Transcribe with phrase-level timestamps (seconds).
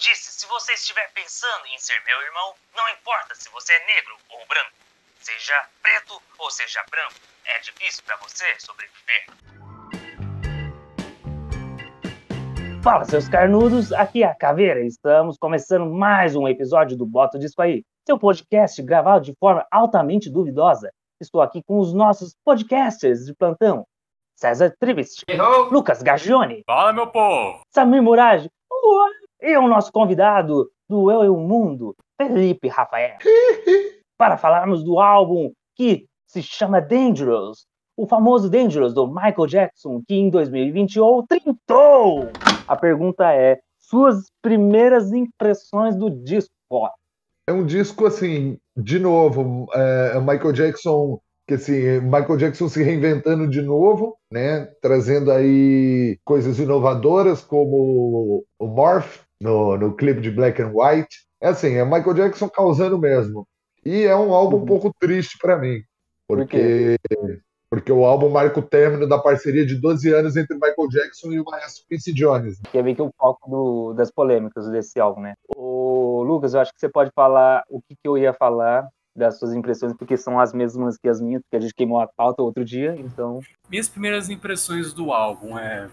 [0.00, 4.16] disse, se você estiver pensando em ser meu irmão, não importa se você é negro
[4.30, 4.72] ou branco,
[5.20, 5.52] seja
[5.82, 9.26] preto ou seja branco, é difícil para você sobreviver.
[12.82, 14.80] Fala, seus carnudos, aqui é a Caveira.
[14.80, 20.30] Estamos começando mais um episódio do Bota Disco aí, seu podcast gravado de forma altamente
[20.30, 20.90] duvidosa.
[21.20, 23.86] Estou aqui com os nossos podcasters de plantão.
[24.34, 25.24] César Trivist,
[25.70, 27.60] Lucas Gagione, Fala, meu povo!
[27.68, 28.50] Samir Murage
[29.42, 33.16] e o nosso convidado do Eu e o Mundo, Felipe Rafael,
[34.18, 40.14] para falarmos do álbum que se chama Dangerous, o famoso Dangerous do Michael Jackson, que
[40.14, 42.28] em 2021 trintou.
[42.66, 46.50] A pergunta é: suas primeiras impressões do disco?
[47.48, 51.20] É um disco assim, de novo, é, Michael Jackson
[51.50, 58.66] que assim, Michael Jackson se reinventando de novo, né, trazendo aí coisas inovadoras como o
[58.68, 61.16] Morph no, no clipe de Black and White.
[61.40, 63.46] É assim, é Michael Jackson causando mesmo.
[63.84, 65.82] E é um álbum um pouco triste para mim,
[66.28, 70.88] porque Por porque o álbum marca o término da parceria de 12 anos entre Michael
[70.88, 72.60] Jackson e o maestro Quincy Jones.
[72.72, 75.34] Que é meio que o foco do, das polêmicas desse álbum, né?
[75.56, 79.38] O Lucas, eu acho que você pode falar o que, que eu ia falar das
[79.38, 82.42] suas impressões, porque são as mesmas que as minhas, porque a gente queimou a pauta
[82.42, 83.40] outro dia, então...
[83.68, 85.88] Minhas primeiras impressões do álbum é...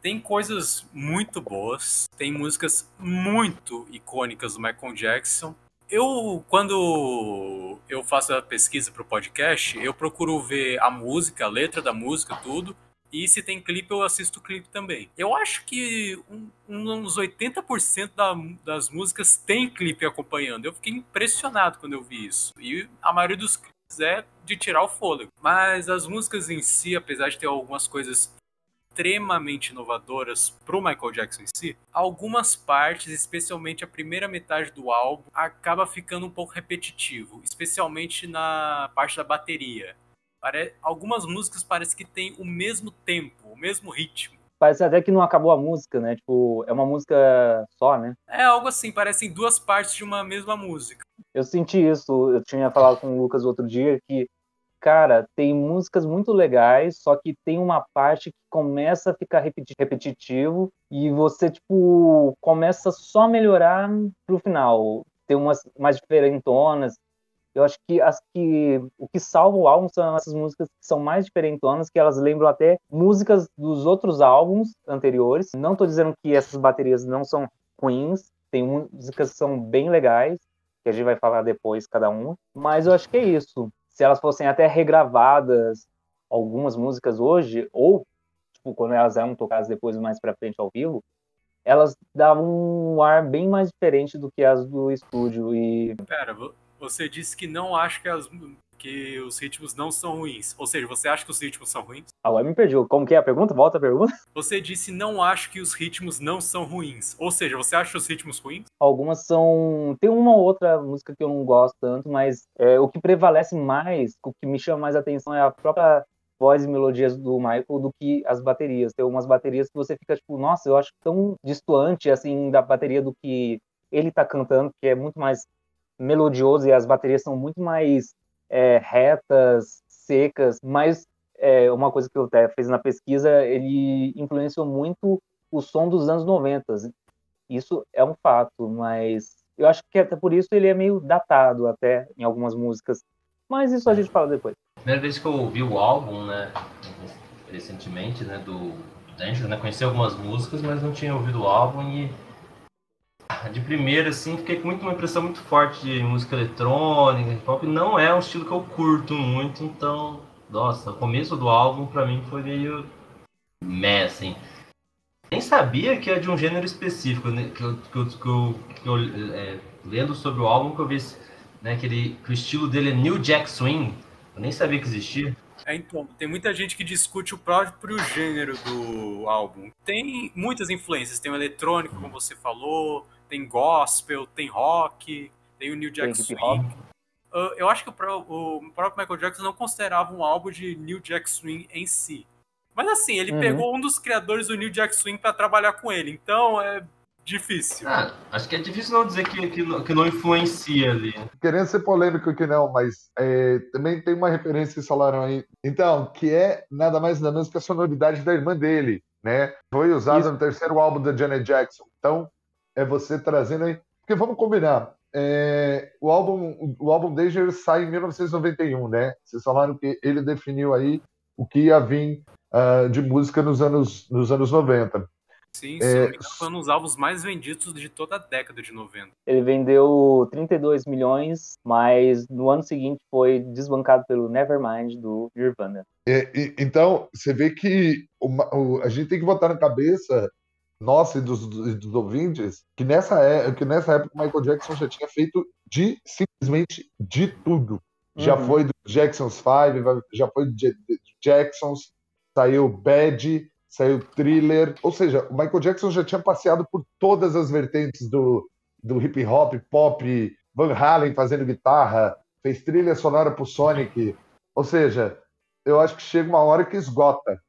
[0.00, 5.54] Tem coisas muito boas, tem músicas muito icônicas do Michael Jackson.
[5.90, 11.48] Eu, quando eu faço a pesquisa para o podcast, eu procuro ver a música, a
[11.48, 12.76] letra da música, tudo,
[13.12, 15.10] e se tem clipe, eu assisto o clipe também.
[15.16, 20.66] Eu acho que um, uns 80% da, das músicas tem clipe acompanhando.
[20.66, 22.52] Eu fiquei impressionado quando eu vi isso.
[22.60, 25.30] E a maioria dos clipes é de tirar o fôlego.
[25.40, 28.34] Mas as músicas em si, apesar de ter algumas coisas
[28.98, 35.22] extremamente inovadoras pro Michael Jackson em si, algumas partes, especialmente a primeira metade do álbum,
[35.32, 39.94] acaba ficando um pouco repetitivo, especialmente na parte da bateria.
[40.40, 40.74] Pare...
[40.82, 44.36] Algumas músicas parece que tem o mesmo tempo, o mesmo ritmo.
[44.58, 46.16] Parece até que não acabou a música, né?
[46.16, 47.14] Tipo, é uma música
[47.78, 48.14] só, né?
[48.28, 51.04] É algo assim, parecem duas partes de uma mesma música.
[51.32, 54.26] Eu senti isso, eu tinha falado com o Lucas outro dia que,
[54.80, 60.70] cara, tem músicas muito legais, só que tem uma parte que começa a ficar repetitivo
[60.90, 63.90] e você, tipo, começa só a melhorar
[64.26, 65.04] pro final.
[65.26, 66.94] Tem umas mais diferentonas,
[67.58, 71.00] eu acho que as que o que salva o álbum são essas músicas que são
[71.00, 75.48] mais diferentonas, que elas lembram até músicas dos outros álbuns anteriores.
[75.54, 77.48] Não estou dizendo que essas baterias não são
[77.80, 80.38] ruins, tem músicas que são bem legais,
[80.84, 83.68] que a gente vai falar depois cada uma, mas eu acho que é isso.
[83.98, 85.88] Se elas fossem até regravadas
[86.30, 88.06] algumas músicas hoje ou
[88.54, 91.02] tipo quando elas eram tocadas depois mais para frente ao vivo,
[91.64, 96.32] elas davam um ar bem mais diferente do que as do estúdio e Pera,
[96.78, 98.30] você disse que não acha que, as,
[98.78, 100.54] que os ritmos não são ruins.
[100.56, 102.06] Ou seja, você acha que os ritmos são ruins?
[102.22, 102.74] Agora me perdi.
[102.88, 103.52] Como que é a pergunta?
[103.52, 104.12] Volta a pergunta.
[104.34, 107.16] Você disse não acho que os ritmos não são ruins.
[107.18, 108.66] Ou seja, você acha os ritmos ruins?
[108.78, 109.96] Algumas são.
[110.00, 113.56] Tem uma ou outra música que eu não gosto tanto, mas é, o que prevalece
[113.56, 116.04] mais, o que me chama mais atenção é a própria
[116.38, 118.92] voz e melodias do Michael do que as baterias.
[118.94, 123.02] Tem umas baterias que você fica tipo, nossa, eu acho tão distoante assim da bateria
[123.02, 123.58] do que
[123.90, 125.46] ele tá cantando, que é muito mais
[125.98, 128.14] melodioso e as baterias são muito mais
[128.48, 131.06] é, retas, secas, mas
[131.38, 135.20] é, uma coisa que eu até fiz na pesquisa, ele influenciou muito
[135.50, 136.64] o som dos anos 90.
[137.48, 141.66] Isso é um fato, mas eu acho que até por isso ele é meio datado
[141.66, 143.02] até em algumas músicas.
[143.48, 144.54] Mas isso a gente fala depois.
[144.76, 146.52] Primeira vez que eu ouvi o álbum, né,
[147.50, 148.72] recentemente, né, do
[149.16, 152.12] Danger, né, conheci algumas músicas, mas não tinha ouvido o álbum e
[153.52, 157.62] de primeira, assim, fiquei com muito, uma impressão muito forte de música eletrônica, hip hop.
[157.64, 162.06] Não é um estilo que eu curto muito, então, nossa, o começo do álbum pra
[162.06, 162.86] mim foi meio
[163.62, 164.34] meh, assim.
[165.30, 167.50] Nem sabia que é de um gênero específico, né?
[167.54, 170.88] que, eu, que, eu, que, eu, que eu é, lendo sobre o álbum, que eu
[170.88, 170.98] vi
[171.60, 173.94] né, que, ele, que o estilo dele é New Jack Swing.
[174.34, 175.36] Eu nem sabia que existia.
[175.66, 179.70] É, então, tem muita gente que discute o próprio gênero do álbum.
[179.84, 185.76] Tem muitas influências, tem o eletrônico, como você falou, tem gospel, tem rock, tem o
[185.76, 186.40] New Jack Swing.
[187.32, 191.00] Uh, eu acho que o, o, próprio Michael Jackson não considerava um álbum de New
[191.00, 192.26] Jack Swing em si.
[192.74, 193.40] Mas assim, ele uhum.
[193.40, 196.82] pegou um dos criadores do New Jack Swing para trabalhar com ele, então é
[197.28, 197.86] difícil.
[197.86, 201.12] Ah, acho que é difícil não dizer que, que, não, que não influencia ali.
[201.40, 205.44] Querendo ser polêmico que não, mas é, também tem uma referência que falaram aí.
[205.62, 209.52] Então, que é nada mais nada menos que a sonoridade da irmã dele, né?
[209.72, 211.84] Foi usada no terceiro álbum da Janet Jackson.
[211.98, 212.30] Então,
[212.78, 213.80] é você trazendo aí.
[214.00, 214.94] Porque vamos combinar.
[215.14, 219.14] É, o álbum o álbum Dangerous sai em 1991, né?
[219.24, 221.02] Vocês falaram que ele definiu aí
[221.36, 222.22] o que ia vir
[222.54, 225.08] uh, de música nos anos nos anos 90.
[225.56, 226.12] Sim, é...
[226.38, 229.08] foi um dos álbuns mais vendidos de toda a década de 90.
[229.26, 235.84] Ele vendeu 32 milhões, mas no ano seguinte foi desbancado pelo Nevermind do Nirvana.
[236.06, 240.30] É, e, então, você vê que uma, o, a gente tem que botar na cabeça
[240.80, 244.88] nossa e dos, dos, ouvintes, que nessa, é, que nessa época o Michael Jackson já
[244.88, 247.80] tinha feito de simplesmente de tudo.
[248.16, 248.46] Já uhum.
[248.46, 249.82] foi do Jackson's Five,
[250.12, 251.92] já foi de, de Jacksons,
[252.36, 254.74] saiu Bad, saiu Thriller.
[254.82, 258.48] Ou seja, o Michael Jackson já tinha passeado por todas as vertentes do,
[258.82, 264.16] do hip hop, pop, Van Halen fazendo guitarra, fez trilha sonora pro Sonic.
[264.54, 265.16] Ou seja,
[265.64, 267.40] eu acho que chega uma hora que esgota.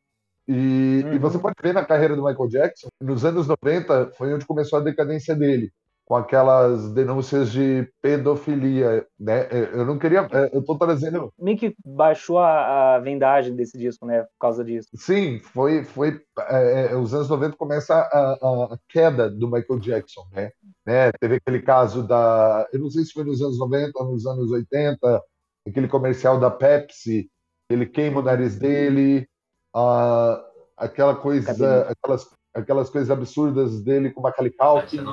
[0.52, 1.14] E, uhum.
[1.14, 4.80] e, você pode ver na carreira do Michael Jackson, nos anos 90 foi onde começou
[4.80, 5.72] a decadência dele,
[6.04, 9.48] com aquelas denúncias de pedofilia, né?
[9.72, 11.32] Eu não queria, é, eu tô trazendo...
[11.38, 14.90] Meio que baixou a, a vendagem desse disco, né, por causa disso.
[14.96, 16.20] Sim, foi, foi
[16.50, 20.50] é, é os anos 90 começa a, a, a, queda do Michael Jackson, né?
[20.84, 21.12] né?
[21.20, 24.50] Teve aquele caso da, eu não sei se foi nos anos 90 ou nos anos
[24.50, 25.22] 80,
[25.68, 27.30] aquele comercial da Pepsi,
[27.70, 29.29] ele queima o nariz dele,
[29.76, 30.42] uh,
[30.78, 35.04] aquela coisa, aquelas, aquelas coisas absurdas dele com Macaulay Culkin.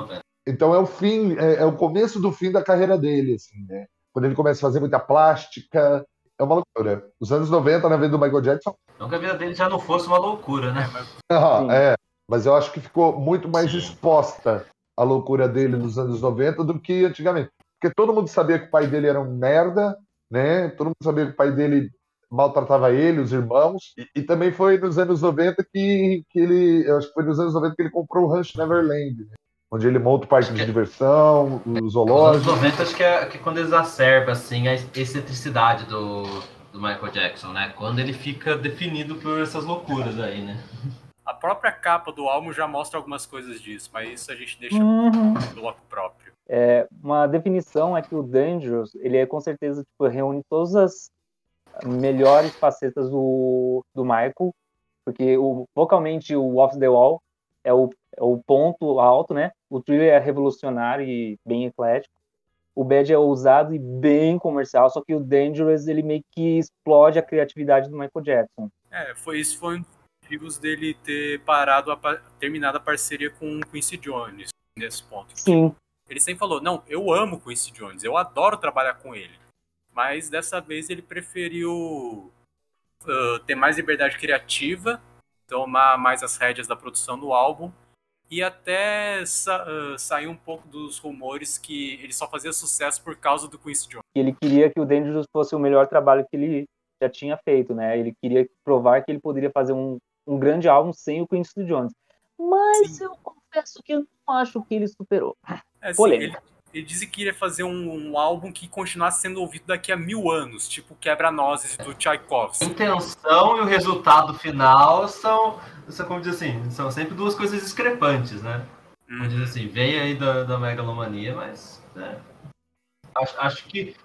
[0.47, 3.85] Então é o fim, é, é, o começo do fim da carreira dele, assim, né?
[4.13, 6.05] Quando ele começa a fazer muita plástica,
[6.39, 7.05] é uma loucura.
[7.19, 8.73] Os anos 90, na vida do Michael Jackson.
[8.97, 10.89] Não que a vida dele já não fosse uma loucura, né?
[11.29, 11.95] Ah, é,
[12.29, 13.77] mas eu acho que ficou muito mais Sim.
[13.77, 14.65] exposta
[14.97, 17.49] a loucura dele nos anos 90 do que antigamente.
[17.79, 19.97] Porque todo mundo sabia que o pai dele era um merda,
[20.31, 20.69] né?
[20.69, 21.91] Todo mundo sabia que o pai dele
[22.29, 27.07] maltratava ele, os irmãos, e, e, também foi nos anos 90 que, que ele, acho
[27.07, 29.35] que foi nos anos 90 que ele comprou o Ranch Neverland, né?
[29.71, 32.45] onde ele monta o parque de é diversão, o zoológico.
[32.45, 36.23] Nos anos 90 acho que é, que é quando exacerba assim, a excentricidade do,
[36.71, 37.73] do Michael Jackson, né?
[37.75, 40.57] Quando ele fica definido por essas loucuras aí, né?
[41.25, 44.77] A própria capa do álbum já mostra algumas coisas disso, mas isso a gente deixa
[44.77, 45.33] uhum.
[45.33, 46.31] no bloco próprio.
[46.47, 51.09] É, uma definição é que o Dangerous, ele é com certeza tipo, reúne todas as
[51.85, 54.53] melhores facetas do, do Michael,
[55.05, 57.21] porque o, vocalmente o Off the Wall
[57.63, 59.51] é o, é o ponto alto, né?
[59.69, 62.13] O thriller é revolucionário e bem eclético.
[62.75, 67.17] O Bad é ousado e bem comercial, só que o Dangerous ele meio que explode
[67.17, 68.69] a criatividade do Michael Jackson.
[68.91, 69.89] É, foi isso foi um dos
[70.21, 71.97] motivos dele ter parado, a,
[72.39, 75.31] terminado a parceria com o Quincy Jones nesse ponto.
[75.33, 75.73] Sim.
[76.07, 79.46] Ele sempre falou: Não, eu amo Quincy Jones, eu adoro trabalhar com ele
[79.97, 82.31] mas dessa vez ele preferiu
[83.01, 85.01] uh, ter mais liberdade criativa,
[85.47, 87.71] tomar mais as rédeas da produção do álbum
[88.29, 93.15] e até sa uh, sair um pouco dos rumores que ele só fazia sucesso por
[93.15, 94.03] causa do Quincy Jones.
[94.13, 96.65] Ele queria que o Dangerous fosse o melhor trabalho que ele
[97.01, 97.97] já tinha feito, né?
[97.97, 99.97] Ele queria provar que ele poderia fazer um,
[100.27, 101.91] um grande álbum sem o Quincy Jones.
[102.37, 103.05] Mas Sim.
[103.05, 105.35] eu confesso que eu não acho que ele superou.
[105.81, 106.37] É, Polêmica.
[106.37, 109.97] Ele, ele disse que iria fazer um, um, álbum que continuasse sendo ouvido daqui a
[109.97, 112.65] mil anos, tipo Quebra-Nozes do Tchaikovsky.
[112.65, 115.59] A intenção e o resultado final são,
[115.89, 118.63] são, como diz assim, são sempre duas coisas discrepantes, né?
[119.09, 119.17] Hum.
[119.17, 122.17] Como diz assim, vem aí da, da megalomania, mas né,
[123.15, 123.95] acho, acho que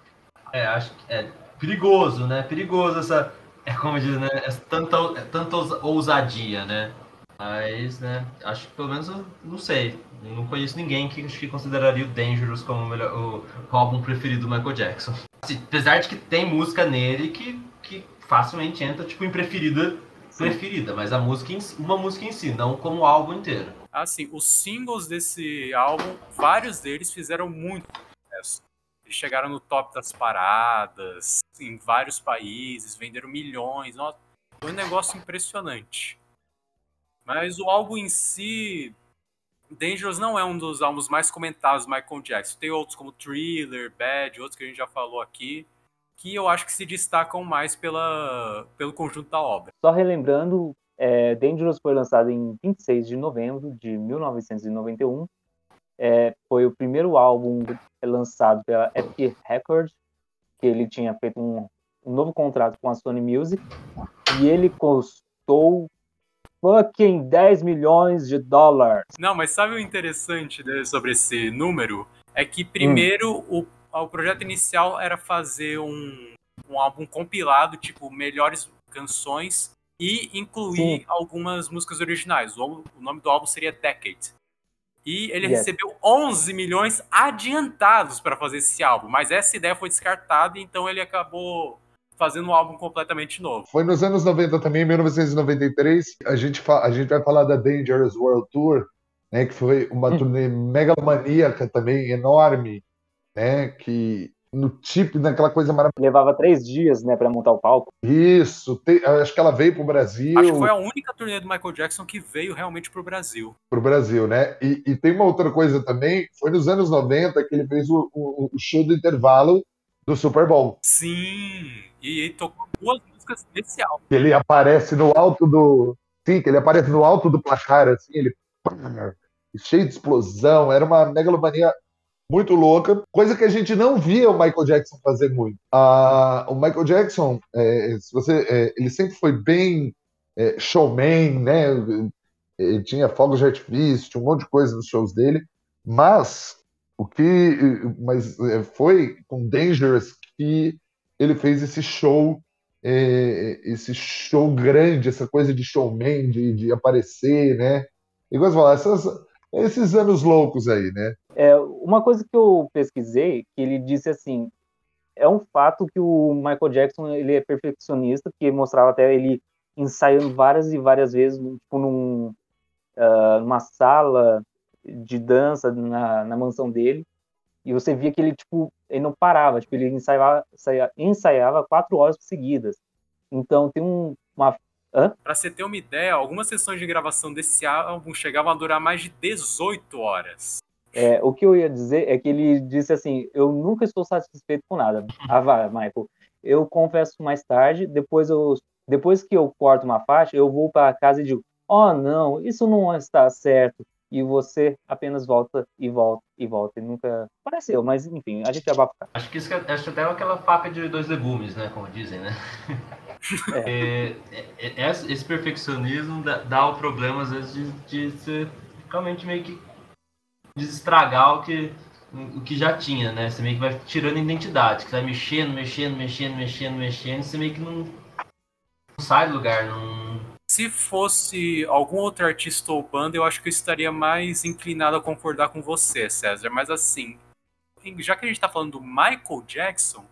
[0.51, 2.41] é, acho que é perigoso, né?
[2.41, 3.33] Perigoso essa,
[3.65, 4.29] é como diz, né?
[4.45, 5.55] Essa tanta, tanta
[5.85, 6.91] ousadia, né?
[7.37, 9.99] Mas, né, acho que pelo menos eu não sei.
[10.23, 14.47] Não conheço ninguém que, que consideraria o Dangerous como o, melhor, o, o álbum preferido
[14.47, 15.13] do Michael Jackson.
[15.41, 19.97] Assim, apesar de que tem música nele que, que facilmente entra tipo em preferida,
[20.37, 23.71] preferida, mas a música em, uma música em si, não como o álbum inteiro.
[23.91, 27.85] Assim, os singles desse álbum, vários deles fizeram muito
[28.23, 28.61] sucesso.
[29.03, 33.95] Eles chegaram no top das paradas, em vários países, venderam milhões.
[33.95, 34.17] Nossa,
[34.59, 36.17] foi um negócio impressionante.
[37.25, 38.95] Mas o álbum em si,
[39.69, 42.59] Dangerous não é um dos álbuns mais comentados do Michael Jackson.
[42.59, 45.65] Tem outros como Thriller, Bad, outros que a gente já falou aqui,
[46.17, 49.71] que eu acho que se destacam mais pela, pelo conjunto da obra.
[49.83, 55.27] Só relembrando, é, Dangerous foi lançado em 26 de novembro de 1991.
[55.97, 57.63] É, foi o primeiro álbum
[58.03, 59.93] lançado pela Epic Records,
[60.59, 61.67] que ele tinha feito um,
[62.05, 63.61] um novo contrato com a Sony Music,
[64.41, 65.87] e ele custou
[66.63, 69.03] fucking 10 milhões de dólares.
[69.19, 72.07] Não, mas sabe o interessante sobre esse número?
[72.33, 73.67] É que primeiro hum.
[73.91, 76.33] o, o projeto inicial era fazer um,
[76.69, 81.05] um álbum compilado, tipo, melhores canções e incluir Sim.
[81.07, 82.57] algumas músicas originais.
[82.57, 84.33] O, o, nome do álbum seria Decade.
[85.05, 85.59] E ele Yes.
[85.59, 91.01] recebeu 11 milhões adiantados para fazer esse álbum, mas essa ideia foi descartada, então ele
[91.01, 91.77] acabou
[92.17, 93.65] fazendo um álbum completamente novo.
[93.71, 98.15] Foi nos anos 90 também, em 1993, a gente, a gente vai falar da Dangerous
[98.15, 98.85] World Tour,
[99.31, 100.17] né, que foi uma Hum.
[100.17, 102.83] turnê megalomaníaca também, enorme,
[103.35, 105.93] né, que no tipo, naquela coisa maravilhosa.
[105.99, 107.91] Levava três dias, né, para montar o palco.
[108.03, 111.49] Isso, te- acho que ela veio pro Brasil, Acho que foi a única turnê do
[111.49, 113.55] Michael Jackson que veio realmente pro Brasil.
[113.67, 114.55] pro Brasil, né?
[114.61, 118.07] E, e tem uma outra coisa também, foi nos anos 90 que ele fez o,
[118.13, 119.63] o- o show do intervalo
[120.05, 120.79] do Super Bowl.
[120.83, 124.03] Sim, e ele tocou duas músicas desse álbum.
[124.11, 125.97] ele aparece no alto do.
[126.27, 128.35] Sim, que ele aparece no alto do placar, assim, ele.
[129.57, 131.71] cheio de explosão, era uma megalomania
[132.31, 135.57] muito louca, coisa que a gente não via o Michael Jackson fazer muito.
[135.71, 139.93] Ah, o Michael Jackson, é, se você, é, ele sempre foi bem
[140.35, 141.65] é, showman, né?
[142.57, 145.43] Ele tinha fogos de artifício, tinha um monte de coisa nos shows dele,
[145.85, 146.55] mas
[146.97, 147.57] o que,
[147.99, 150.77] mas é, foi com Dangerous que
[151.19, 152.41] ele fez esse show
[152.83, 157.85] é, esse show grande, essa coisa de showman, de, de aparecer, né?
[158.29, 161.15] Igual você falar, essas, esses anos loucos aí, né?
[161.35, 164.51] É, uma coisa que eu pesquisei, que ele disse assim,
[165.15, 169.41] é um fato que o Michael Jackson ele é perfeccionista, que mostrava até ele
[169.77, 172.33] ensaiando várias e várias vezes, tipo num,
[172.97, 174.43] ah, numa sala
[174.85, 177.05] de dança na, na mansão dele,
[177.65, 181.97] e você via que ele tipo ele não parava, tipo ele ensaiava, ensaia- ensaiava quatro
[181.97, 182.77] horas seguidas.
[183.31, 184.55] Então tem um, uma
[185.23, 189.01] Pra você ter uma ideia, algumas sessões de gravação desse álbum chegavam a durar mais
[189.01, 190.59] de 18 horas.
[190.93, 194.63] É, o que eu ia dizer é que ele disse assim: Eu nunca estou satisfeito
[194.69, 195.03] com nada.
[195.27, 196.07] Ah, vai, Michael.
[196.43, 198.53] Eu confesso mais tarde, depois, eu,
[198.87, 202.67] depois que eu corto uma faixa, eu vou para casa e digo: Oh, não, isso
[202.67, 203.83] não está certo.
[204.13, 206.79] E você apenas volta e volta e volta.
[206.79, 209.09] E nunca apareceu, mas enfim, a gente vai ficar.
[209.11, 211.71] Acho que isso que- acho até aquela faca de dois legumes, né?
[211.73, 212.29] Como dizem, né?
[213.55, 218.47] É, é, é, esse esse perfeccionismo dá, dá o problema, às vezes, de, de você
[218.87, 219.59] realmente meio que
[220.55, 221.73] desestragar o que,
[222.13, 223.31] o que já tinha, né?
[223.31, 227.37] Você meio que vai tirando identidade, que vai mexendo, mexendo, mexendo, mexendo, mexendo, e você
[227.39, 227.87] meio que não, não
[228.99, 229.92] sai do lugar, não.
[230.53, 235.01] Se fosse algum outro artista ou banda, eu acho que eu estaria mais inclinado a
[235.01, 236.47] concordar com você, César.
[236.51, 237.17] Mas assim,
[237.97, 240.05] já que a gente tá falando do Michael Jackson,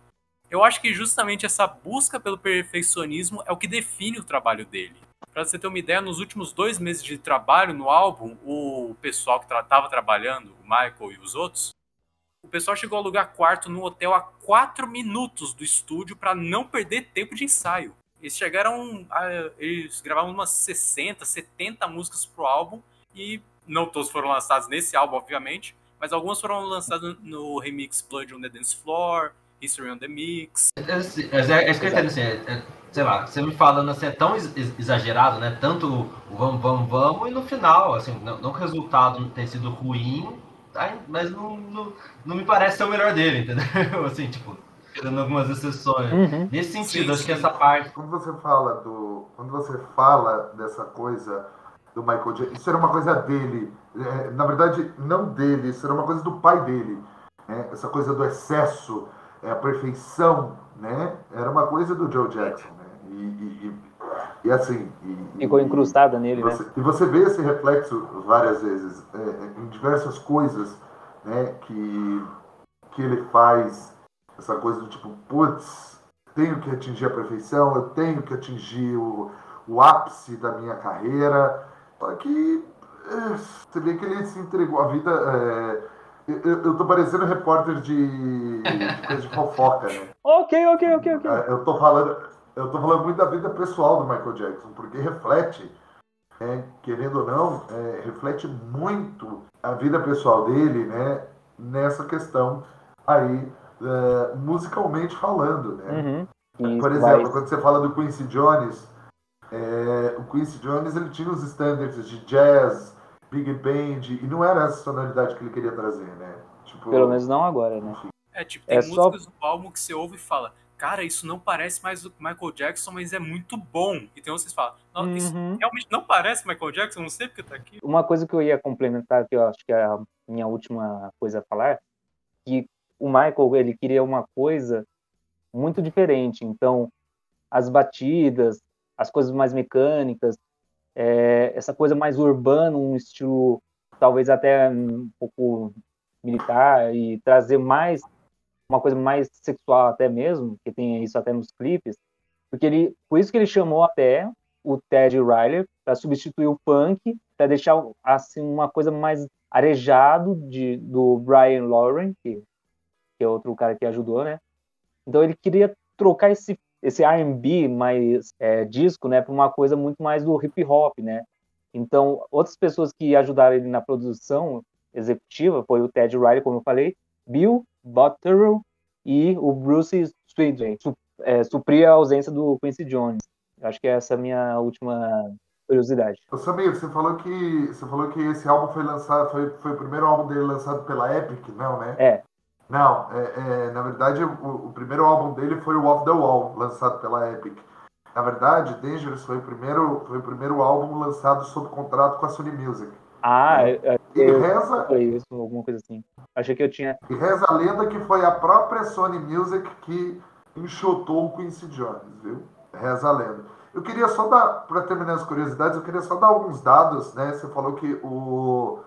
[0.50, 4.96] eu acho que justamente essa busca pelo perfeccionismo é o que define o trabalho dele.
[5.32, 9.38] Pra você ter uma ideia, nos últimos dois meses de trabalho no álbum, o pessoal
[9.38, 11.70] que tra tava trabalhando, o Michael e os outros,
[12.44, 16.66] o pessoal chegou a alugar quarto no hotel a quatro minutos do estúdio para não
[16.66, 17.94] perder tempo de ensaio.
[18.22, 19.04] Eles chegaram.
[19.10, 22.80] A, eles gravaram umas 60, 70 músicas pro álbum
[23.14, 28.34] e não todos foram lançados nesse álbum, obviamente, mas algumas foram lançadas no remix Blood
[28.34, 30.68] on the Dance Floor, History on the Mix.
[30.76, 33.90] É, é, é, isso que eu entendo, assim, é- é- sei lá, você me falando
[33.90, 35.56] assim, é tão ex- ex- exagerado, né?
[35.60, 39.46] Tanto o vamos, vamos, vamos, e no final, assim, não, não que o resultado tenha
[39.46, 40.28] sido ruim,
[41.08, 41.92] mas não, não,
[42.24, 43.64] não me parece ser o melhor dele, entendeu?
[44.06, 44.56] Assim, tipo,
[44.92, 46.12] tirando algumas exceções.
[46.12, 46.48] Uhum.
[46.50, 47.38] Nesse sentido, Sim, acho que sim.
[47.38, 47.90] essa parte.
[47.90, 49.26] Quando você fala do.
[49.36, 51.46] Quando você fala dessa coisa
[51.94, 53.72] do Michael Jackson, isso era uma coisa dele.
[53.96, 56.98] é, na verdade, não dele, isso era uma coisa do pai dele.
[57.48, 57.68] né?
[57.72, 59.08] Essa coisa do excesso,
[59.42, 61.14] é, a perfeição, né?
[61.32, 62.84] Era uma coisa do Joe Jackson, né?
[63.10, 63.92] E, e, e-
[64.44, 64.90] e assim.
[65.04, 66.50] e- Ficou incrustada e nele, né?
[66.50, 70.76] você, e você vê esse reflexo várias vezes é, em diversas coisas
[71.24, 72.24] né, que,
[72.92, 73.91] que ele faz.
[74.42, 76.02] Essa coisa do tipo, putz,
[76.34, 79.30] tenho que atingir a perfeição, eu tenho que atingir o,
[79.68, 81.64] o ápice da minha carreira.
[82.00, 82.64] Só que
[83.06, 85.10] é, você vê que ele se entregou à vida.
[85.12, 85.82] é,
[86.26, 90.08] eu, eu tô parecendo repórter de, de coisa de fofoca, né?
[90.24, 91.30] Ok, ok, ok, ok.
[91.30, 92.16] É, Eu tô falando,
[92.56, 95.70] eu tô falando muito da vida pessoal do Michael Jackson, porque reflete,
[96.40, 101.22] né, querendo ou não, é, reflete muito a vida pessoal dele, né,
[101.56, 102.64] nessa questão
[103.06, 106.26] aí, é, musicalmente falando, né?
[106.58, 106.78] Uhum.
[106.78, 108.86] Por exemplo, quando você fala do Quincy Jones,
[109.50, 112.96] é, o Quincy Jones ele tinha os standards de jazz,
[113.30, 116.34] big band, e não era essa sonoridade que ele queria trazer, né?
[116.64, 117.96] Tipo, Pelo menos não agora, né?
[118.32, 121.26] É, tipo, tem É só- músicas do álbum que você ouve e fala, cara, isso
[121.26, 123.94] não parece mais o Michael Jackson, mas é muito bom.
[124.16, 125.56] E tem outros que falam, não, isso Uhum.
[125.58, 127.78] realmente não parece Michael Jackson, não sei porque tá aqui.
[127.82, 129.98] Uma coisa que eu ia complementar, que eu acho que é a
[130.28, 131.78] minha última coisa a falar,
[132.46, 132.66] que
[133.02, 134.86] o Michael, ele queria uma coisa
[135.52, 136.44] muito diferente.
[136.44, 136.88] Então,
[137.50, 138.62] as batidas,
[138.96, 140.38] as coisas mais mecânicas,
[140.94, 143.60] é, essa coisa mais urbana, um estilo
[143.98, 145.74] talvez até um pouco
[146.22, 148.02] militar e trazer mais
[148.68, 151.96] uma coisa mais sexual até mesmo, que tem isso até nos clipes,
[152.48, 154.30] porque ele, por isso que ele chamou até
[154.62, 157.00] o Ted Riley para substituir o Punk,
[157.36, 162.40] para deixar assim uma coisa mais arejado de do Brian Lauren, que,
[163.22, 164.40] que é outro cara que ajudou, né?
[165.06, 170.02] Então ele queria trocar esse esse R&B mais é, disco, né, para uma coisa muito
[170.02, 171.22] mais do hip hop, né?
[171.72, 176.62] Então outras pessoas que ajudaram ele na produção executiva foi o Ted Riley, como eu
[176.62, 178.60] falei, Bill Botterill
[179.06, 183.22] e o Bruce Swindon, su, é, suprir a ausência do Quincy Jones.
[183.62, 185.32] Acho que essa é a minha última
[185.68, 186.18] curiosidade.
[186.32, 189.76] Ô, Samir, você falou que você falou que esse álbum foi lançado, foi, foi o
[189.76, 191.94] primeiro álbum dele lançado pela Epic, não, né?
[191.96, 192.22] É.
[192.72, 196.54] Não, é, é, na verdade o, o, primeiro álbum dele foi o Off the Wall,
[196.56, 197.58] lançado pela Epic.
[198.14, 202.30] Na verdade, Dangerous foi o primeiro, foi o primeiro álbum lançado sob contrato com a
[202.30, 202.90] Sony Music.
[203.22, 203.98] Ah, é.
[204.14, 206.02] eu, eu, reza, foi isso, alguma coisa assim.
[206.34, 206.96] Achei que eu tinha.
[207.10, 210.18] E reza a lenda que foi a própria Sony Music que
[210.56, 212.42] enxotou o Quincy Jones, viu?
[212.72, 213.44] Reza a lenda.
[213.74, 217.34] Eu queria só dar, para terminar as curiosidades, eu queria só dar alguns dados, né?
[217.34, 218.78] Você falou que o,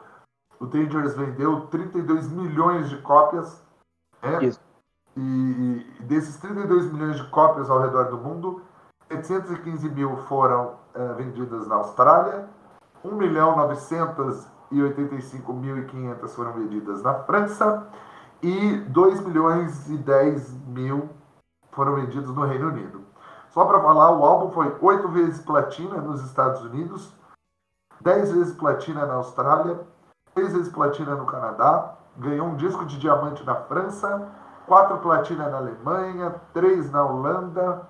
[0.60, 3.64] o Dangerous vendeu 32 milhões de cópias,
[4.26, 4.46] né?
[4.46, 4.60] Isso.
[5.16, 8.64] E, e desses 32 milhões de cópias ao redor do mundo,
[9.10, 12.50] 715 mil foram é, vendidas na Austrália,
[13.04, 17.88] 1 milhão 985.500 foram vendidas na França
[18.42, 21.10] e 2 milhões e 10 mil
[21.72, 23.04] foram vendidos no Reino Unido.
[23.50, 27.14] Só para falar, o álbum foi oito vezes platina nos Estados Unidos,
[28.02, 29.80] dez vezes platina na Austrália,
[30.34, 34.30] três vezes platina no Canadá, ganhou um disco de diamante na França,
[34.66, 37.88] quatro platina na Alemanha, três na Holanda,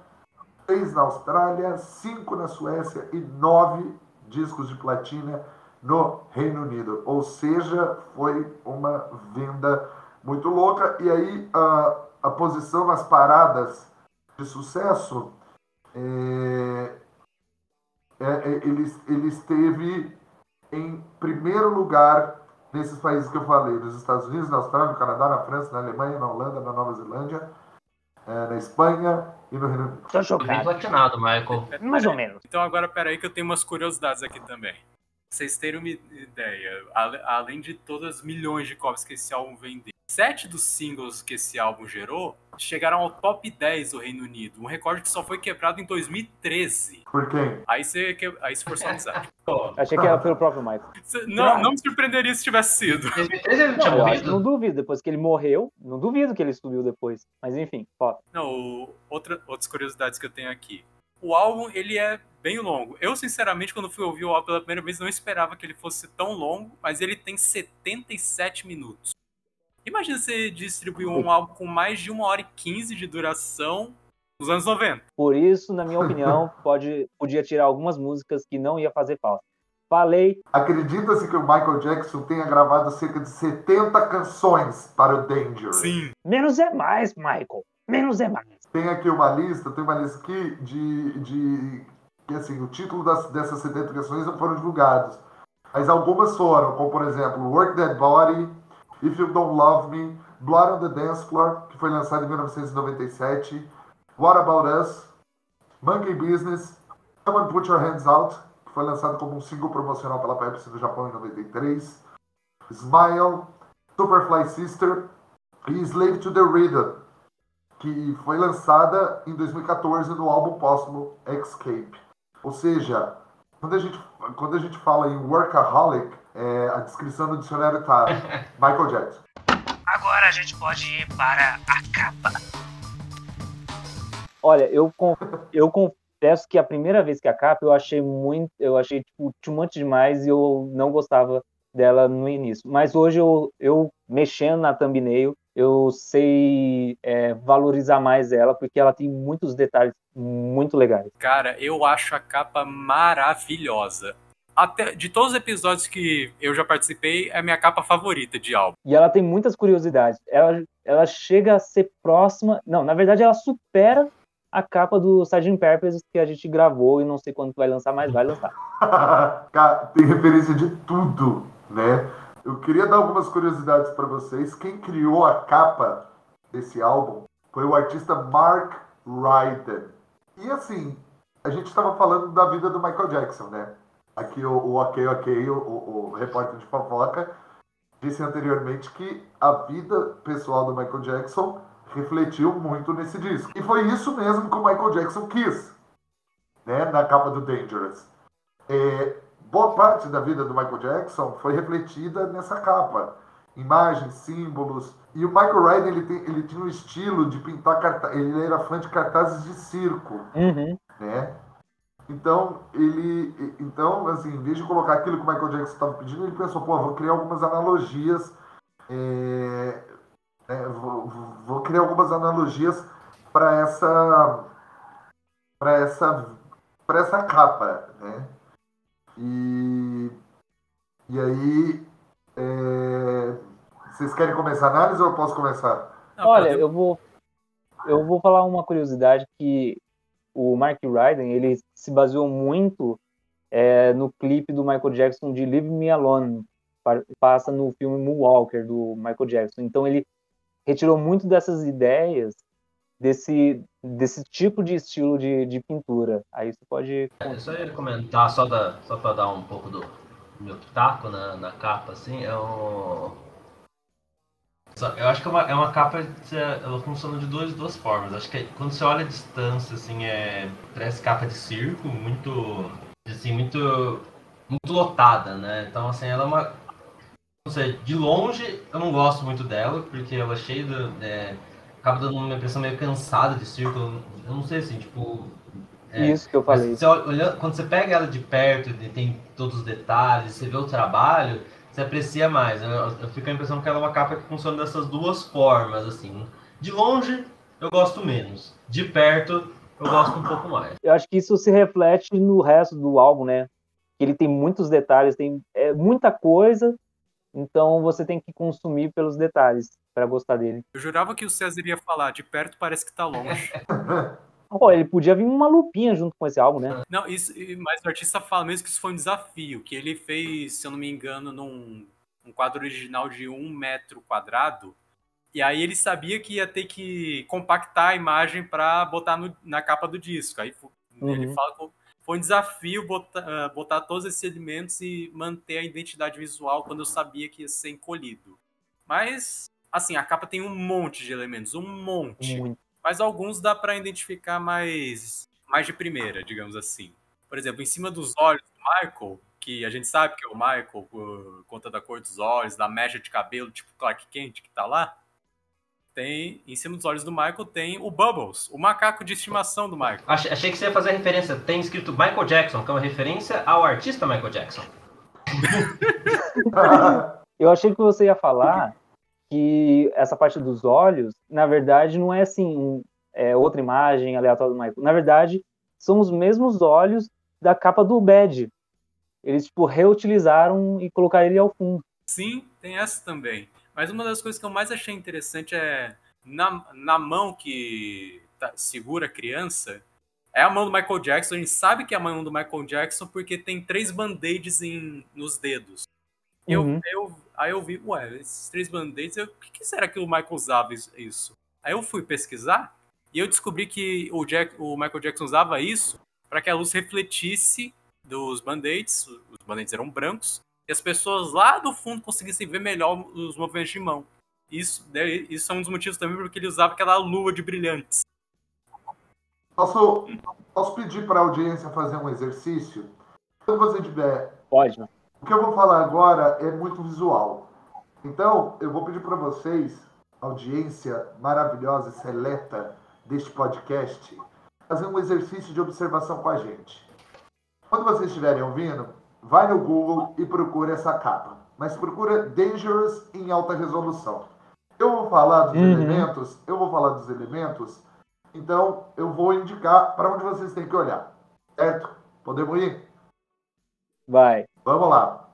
[0.65, 5.43] três na Austrália, cinco na Suécia e nove discos de platina
[5.81, 7.03] no Reino Unido.
[7.05, 9.89] Ou seja, foi uma venda
[10.23, 10.97] muito louca.
[10.99, 13.91] E aí a, a posição nas paradas
[14.37, 15.31] de sucesso
[15.93, 16.91] é,
[18.19, 20.17] é, é, ele, ele esteve
[20.71, 22.44] em primeiro lugar
[22.75, 25.79] nesses países que eu falei, nos Estados Unidos, na Austrália, no Canadá, na França, na
[25.79, 27.49] Alemanha, na Holanda, na Nova Zelândia,
[28.27, 30.01] é, na Espanha e no Reino Unido.
[30.11, 30.49] Tô chocado.
[30.49, 31.67] Bem platinado, Michael.
[31.81, 32.41] Mais ou menos.
[32.45, 34.73] Então agora peraí que eu tenho umas curiosidades aqui também.
[34.73, 34.81] Pra
[35.29, 36.85] vocês terem uma ideia,
[37.25, 41.35] além de todas as milhões de cópias que esse álbum vendeu, sete dos singles que
[41.35, 44.61] esse álbum gerou chegaram ao top 10 do Reino Unido.
[44.61, 47.03] Um recorde que só foi quebrado em 2013.
[47.11, 47.61] Por quem?
[47.67, 48.33] Aí você, que...
[48.41, 49.29] Aí você forçou a amizade.
[49.77, 50.93] Achei que era pelo próprio Michael.
[51.27, 53.09] Não, não me surpreenderia se tivesse sido.
[53.11, 56.53] 2013 ele tinha Não, acho não duvido, depois que ele morreu, não duvido que ele
[56.53, 57.25] subiu depois.
[57.41, 58.17] Mas enfim, foda.
[58.33, 60.83] Não, outra, outras curiosidades que eu tenho aqui.
[61.21, 62.97] O álbum, ele é bem longo.
[63.01, 66.07] Eu, sinceramente, quando fui ouvir o álbum pela primeira vez, não esperava que ele fosse
[66.09, 69.14] tão longo, mas ele tem 77 minutos.
[69.85, 73.93] Imagina você distribuir um álbum com mais de uma hora e 15 de duração
[74.39, 75.03] nos anos 90.
[75.15, 79.43] Por isso, na minha opinião, pode, podia tirar algumas músicas que não ia fazer falta.
[79.87, 85.71] Falei, Acredita-se que o Michael Jackson tenha gravado cerca de 70 canções para o Danger.
[85.73, 86.11] Sim.
[86.25, 87.63] menos é mais, Michael.
[87.87, 88.47] Menos é mais.
[88.73, 91.85] Tem aqui uma lista, tem uma lista aqui de, de
[92.27, 95.19] que assim, o título das, dessas 70 canções não foram divulgados.
[95.71, 98.49] Mas algumas foram, como por exemplo, Work That Body,
[99.01, 103.69] If You Don't Love Me, Blood on the Dance Floor, que foi lançado em 1997,
[104.17, 105.07] What About Us,
[105.81, 106.79] Monkey Business,
[107.25, 110.69] Come and Put Your Hands Out, que foi lançado como um single promocional pela Pepsi
[110.69, 112.03] do Japão em 93,
[112.71, 113.45] Smile,
[113.95, 115.09] Superfly Sister
[115.67, 116.95] e Slave to the Rhythm,
[117.79, 121.99] que foi lançada em 2014 no álbum póstumo Escape.
[122.43, 123.17] Ou seja,
[123.59, 123.99] quando a gente,
[124.35, 128.05] quando a gente fala em workaholic, é, a descrição no dicionário tá
[128.59, 129.21] Michael Jackson.
[129.85, 132.31] Agora a gente pode ir para a capa.
[134.41, 134.93] Olha, eu,
[135.51, 139.31] eu confesso que a primeira vez que a capa eu achei muito, eu achei tipo
[139.41, 141.41] too much demais e eu não gostava
[141.73, 142.61] dela no início.
[142.65, 148.93] Mas hoje eu, eu mexendo na thumbnail, eu sei é, valorizar mais ela porque ela
[148.93, 151.07] tem muitos detalhes muito legais.
[151.17, 154.15] Cara, eu acho a capa maravilhosa.
[154.55, 158.55] Até, de todos os episódios que eu já participei, é a minha capa favorita de
[158.55, 158.75] álbum.
[158.85, 160.19] E ela tem muitas curiosidades.
[160.29, 162.61] Ela, ela chega a ser próxima.
[162.65, 164.07] Não, na verdade, ela supera
[164.49, 165.57] a capa do Sgt.
[165.57, 168.53] Purpose que a gente gravou e não sei quando vai lançar, mas vai lançar.
[169.51, 172.09] Cara, tem referência de tudo, né?
[172.45, 174.53] Eu queria dar algumas curiosidades para vocês.
[174.53, 176.07] Quem criou a capa
[176.51, 179.85] desse álbum foi o artista Mark Ryden.
[180.37, 180.95] E assim,
[181.43, 183.73] a gente estava falando da vida do Michael Jackson, né?
[184.15, 187.35] Aqui o, o Ok Ok, o, o, o repórter de fofoca
[187.99, 191.59] disse anteriormente que a vida pessoal do Michael Jackson
[191.95, 193.51] refletiu muito nesse disco.
[193.55, 195.75] E foi isso mesmo que o Michael Jackson quis,
[196.63, 198.07] né, na capa do Dangerous.
[198.69, 199.17] É,
[199.55, 203.15] boa parte da vida do Michael Jackson foi refletida nessa capa.
[203.55, 204.93] Imagens, símbolos.
[205.13, 208.17] E o Michael Ryder ele, tem, ele tinha um estilo de pintar cartazes.
[208.17, 210.19] Ele era fã de cartazes de circo.
[210.35, 210.77] Uhum.
[210.99, 211.33] Né?
[212.09, 213.55] Então, ele.
[213.57, 216.61] Então, assim, em vez de colocar aquilo que o Michael Jackson estava pedindo, ele pensou,
[216.61, 218.33] pô, vou criar algumas analogias.
[218.89, 219.83] É,
[220.49, 221.07] é, vou,
[221.45, 222.85] vou, criar algumas analogias
[223.31, 224.43] para essa.
[225.57, 226.25] para essa.
[226.85, 228.34] para essa capa, né?
[229.17, 230.11] E.
[231.09, 231.85] E aí.
[232.37, 233.35] É,
[233.93, 236.13] vocês querem começar a análise ou eu posso começar?
[236.17, 236.99] Olha, eu vou.
[237.85, 239.77] Eu vou falar uma curiosidade que
[240.33, 242.99] o Mark Ryden ele se baseou muito
[243.49, 246.43] é, no clipe do Michael Jackson de Leave Me Alone,
[247.19, 249.61] passa no filme Moonwalker do Michael Jackson.
[249.61, 250.05] Então ele
[250.65, 252.35] retirou muito dessas ideias
[252.99, 256.23] desse desse tipo de estilo de, de pintura.
[256.33, 257.09] Aí você pode.
[257.19, 259.85] É, só ia comentar só da, só para dar um pouco do
[260.39, 263.11] meu pitaco na, na capa assim é um
[264.97, 268.13] eu acho que é uma, é uma capa, ela funciona de duas, duas formas.
[268.13, 272.69] Acho que quando você olha a distância, assim, é, parece capa de circo, muito,
[273.07, 274.01] assim, muito,
[274.49, 275.67] muito lotada, né?
[275.69, 276.53] Então, assim, ela é uma,
[277.47, 281.37] não sei, de longe eu não gosto muito dela, porque ela é cheia de, é,
[281.85, 283.77] acaba dando uma impressão meio cansada de circo.
[283.77, 285.27] Eu não sei, assim, tipo...
[285.91, 286.75] É, Isso que eu falei.
[286.75, 290.57] Você olha, quando você pega ela de perto e tem todos os detalhes, você vê
[290.57, 291.39] o trabalho
[291.75, 292.61] você aprecia mais.
[292.61, 295.85] Eu, eu fico a impressão que ela é uma capa que funciona dessas duas formas,
[295.85, 296.25] assim.
[296.61, 297.25] De longe,
[297.59, 298.55] eu gosto menos.
[298.69, 300.75] De perto, eu gosto um pouco mais.
[300.81, 303.47] Eu acho que isso se reflete no resto do álbum, né?
[303.99, 306.75] Ele tem muitos detalhes, tem é, muita coisa,
[307.35, 310.63] então você tem que consumir pelos detalhes para gostar dele.
[310.73, 313.51] Eu jurava que o César ia falar, de perto parece que tá longe.
[314.57, 316.83] Oh, ele podia vir uma lupinha junto com esse álbum, né?
[316.87, 320.53] Não, isso, mas o artista fala mesmo que isso foi um desafio, que ele fez,
[320.53, 321.85] se eu não me engano, num
[322.23, 324.75] um quadro original de um metro quadrado,
[325.33, 329.61] e aí ele sabia que ia ter que compactar a imagem para botar no, na
[329.61, 330.39] capa do disco.
[330.39, 330.53] Aí
[331.01, 331.09] uhum.
[331.09, 331.69] ele fala que
[332.05, 336.79] foi um desafio botar, uh, botar todos esses elementos e manter a identidade visual quando
[336.79, 338.39] eu sabia que ia ser encolhido.
[338.85, 342.37] Mas, assim, a capa tem um monte de elementos, um monte.
[342.37, 346.93] Muito mas alguns dá para identificar mais, mais de primeira, digamos assim.
[347.27, 350.35] Por exemplo, em cima dos olhos do Michael, que a gente sabe que é o
[350.35, 354.51] Michael por conta da cor dos olhos, da mecha de cabelo, tipo Clark Kent que
[354.51, 354.95] tá lá,
[355.95, 359.77] tem, em cima dos olhos do Michael tem o Bubbles, o macaco de estimação do
[359.77, 360.01] Michael.
[360.05, 362.81] Achei, achei que você ia fazer a referência, tem escrito Michael Jackson, que é uma
[362.81, 364.63] referência ao artista Michael Jackson.
[367.39, 368.75] Eu achei que você ia falar
[369.29, 374.53] que essa parte dos olhos, na verdade, não é assim, um, é outra imagem aleatória
[374.53, 374.83] do Michael.
[374.83, 375.41] Na verdade,
[375.79, 377.09] são os mesmos olhos
[377.41, 378.49] da capa do Bad.
[379.23, 381.83] Eles, tipo, reutilizaram e colocaram ele ao fundo.
[382.07, 383.47] Sim, tem essa também.
[383.75, 388.53] Mas uma das coisas que eu mais achei interessante é na, na mão que tá,
[388.55, 389.83] segura a criança,
[390.33, 391.35] é a mão do Michael Jackson.
[391.35, 394.61] A gente sabe que é a mão do Michael Jackson porque tem três band-aids
[395.13, 395.83] nos dedos.
[396.47, 396.79] Uhum.
[396.85, 400.05] Eu, eu Aí eu vi, ué, esses três band-aids, o que, que, será que o
[400.05, 401.33] Michael usava isso?
[401.61, 402.77] Aí eu fui pesquisar
[403.13, 406.71] e eu descobri que o, Jack, o Michael Jackson usava isso para que a luz
[406.71, 412.59] refletisse dos band-aids, os band-aids eram brancos, e as pessoas lá do fundo conseguissem ver
[412.59, 414.05] melhor os movimentos de mão.
[414.49, 414.85] Isso,
[415.29, 418.01] isso é um dos motivos também porque ele usava aquela lua de brilhantes.
[419.55, 420.07] Posso,
[420.53, 422.89] posso pedir para a audiência fazer um exercício?
[423.45, 424.33] Quando você tiver.
[424.49, 424.89] Pode, né?
[425.21, 427.49] O que eu vou falar agora é muito visual.
[428.03, 429.81] Então, eu vou pedir para vocês,
[430.21, 434.17] audiência maravilhosa e seleta deste podcast,
[434.67, 436.87] fazer um exercício de observação com a gente.
[437.69, 438.93] Quando vocês estiverem ouvindo,
[439.25, 441.37] vai no Google e procure essa capa.
[441.57, 444.25] Mas procura Dangerous em alta resolução.
[444.77, 445.71] Eu vou falar dos uhum.
[445.71, 447.81] elementos, eu vou falar dos elementos,
[448.33, 451.13] então eu vou indicar para onde vocês têm que olhar.
[451.55, 451.89] Certo?
[452.23, 452.85] Podemos ir?
[454.07, 454.45] Vai.
[454.63, 455.25] Vamos lá.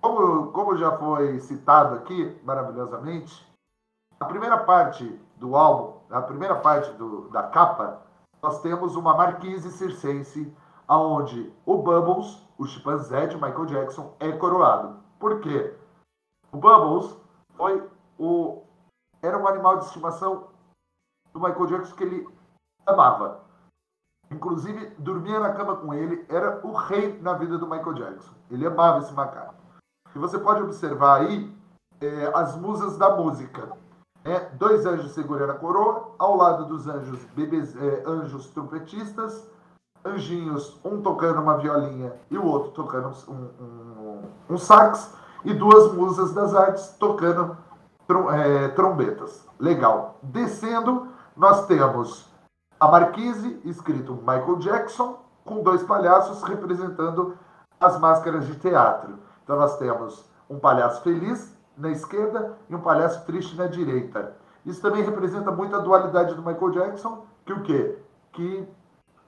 [0.00, 3.46] Como, como já foi citado aqui maravilhosamente,
[4.20, 5.04] a primeira parte
[5.36, 8.00] do álbum, a primeira parte do, da capa,
[8.40, 10.54] nós temos uma marquise circense
[10.88, 14.98] aonde o Bubbles, o chimpanzé de Michael Jackson, é coroado.
[15.20, 15.76] Por quê?
[16.50, 17.14] O Bubbles
[17.56, 18.62] foi o
[19.20, 20.48] era um animal de estimação
[21.32, 22.28] do Michael Jackson que ele
[22.86, 23.42] amava.
[24.30, 28.32] Inclusive, dormia na cama com ele, era o rei na vida do Michael Jackson.
[28.50, 29.54] Ele amava esse macaco.
[30.14, 31.54] E você pode observar aí
[32.00, 33.72] é, as musas da música.
[34.24, 34.40] Né?
[34.54, 39.50] Dois anjos segurando a coroa, ao lado dos anjos, bebês, é, anjos trompetistas,
[40.04, 45.92] anjinhos, um tocando uma violinha e o outro tocando um, um, um sax, e duas
[45.92, 47.56] musas das artes tocando
[48.06, 49.46] trom, é, trombetas.
[49.58, 50.16] Legal.
[50.22, 52.28] Descendo, nós temos
[52.80, 57.36] a marquise, escrito Michael Jackson, com dois palhaços representando
[57.80, 59.18] as máscaras de teatro.
[59.42, 64.36] Então nós temos um palhaço feliz na esquerda e um palhaço triste na direita.
[64.66, 67.98] Isso também representa muito a dualidade do Michael Jackson, que o quê?
[68.32, 68.68] Que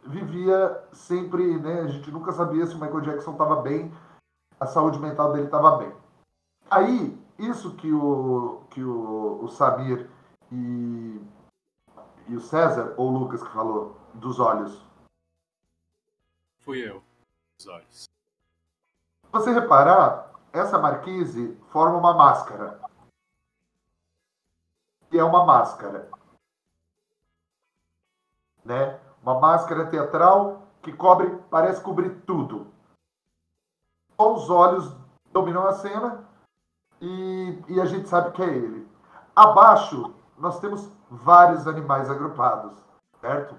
[0.04, 1.80] vivia sempre, né?
[1.80, 3.92] A gente nunca sabia se o Michael Jackson estava bem,
[4.58, 5.92] a saúde mental dele estava bem.
[6.70, 10.08] Aí, isso que o, que o, o Samir
[10.52, 11.20] e,
[12.28, 14.84] e o César, ou o Lucas que falou, dos olhos.
[16.60, 17.02] Fui eu,
[17.56, 18.02] dos olhos.
[18.02, 18.08] Se
[19.32, 22.80] você reparar, essa marquise forma uma máscara.
[25.12, 26.08] E é uma máscara.
[28.64, 29.00] Né?
[29.22, 32.66] Uma máscara teatral que cobre, parece cobrir tudo.
[34.16, 34.94] Só os olhos
[35.32, 36.26] dominam a cena
[37.00, 38.88] e, e a gente sabe que é ele.
[39.34, 42.76] Abaixo, nós temos vários animais agrupados,
[43.20, 43.56] certo?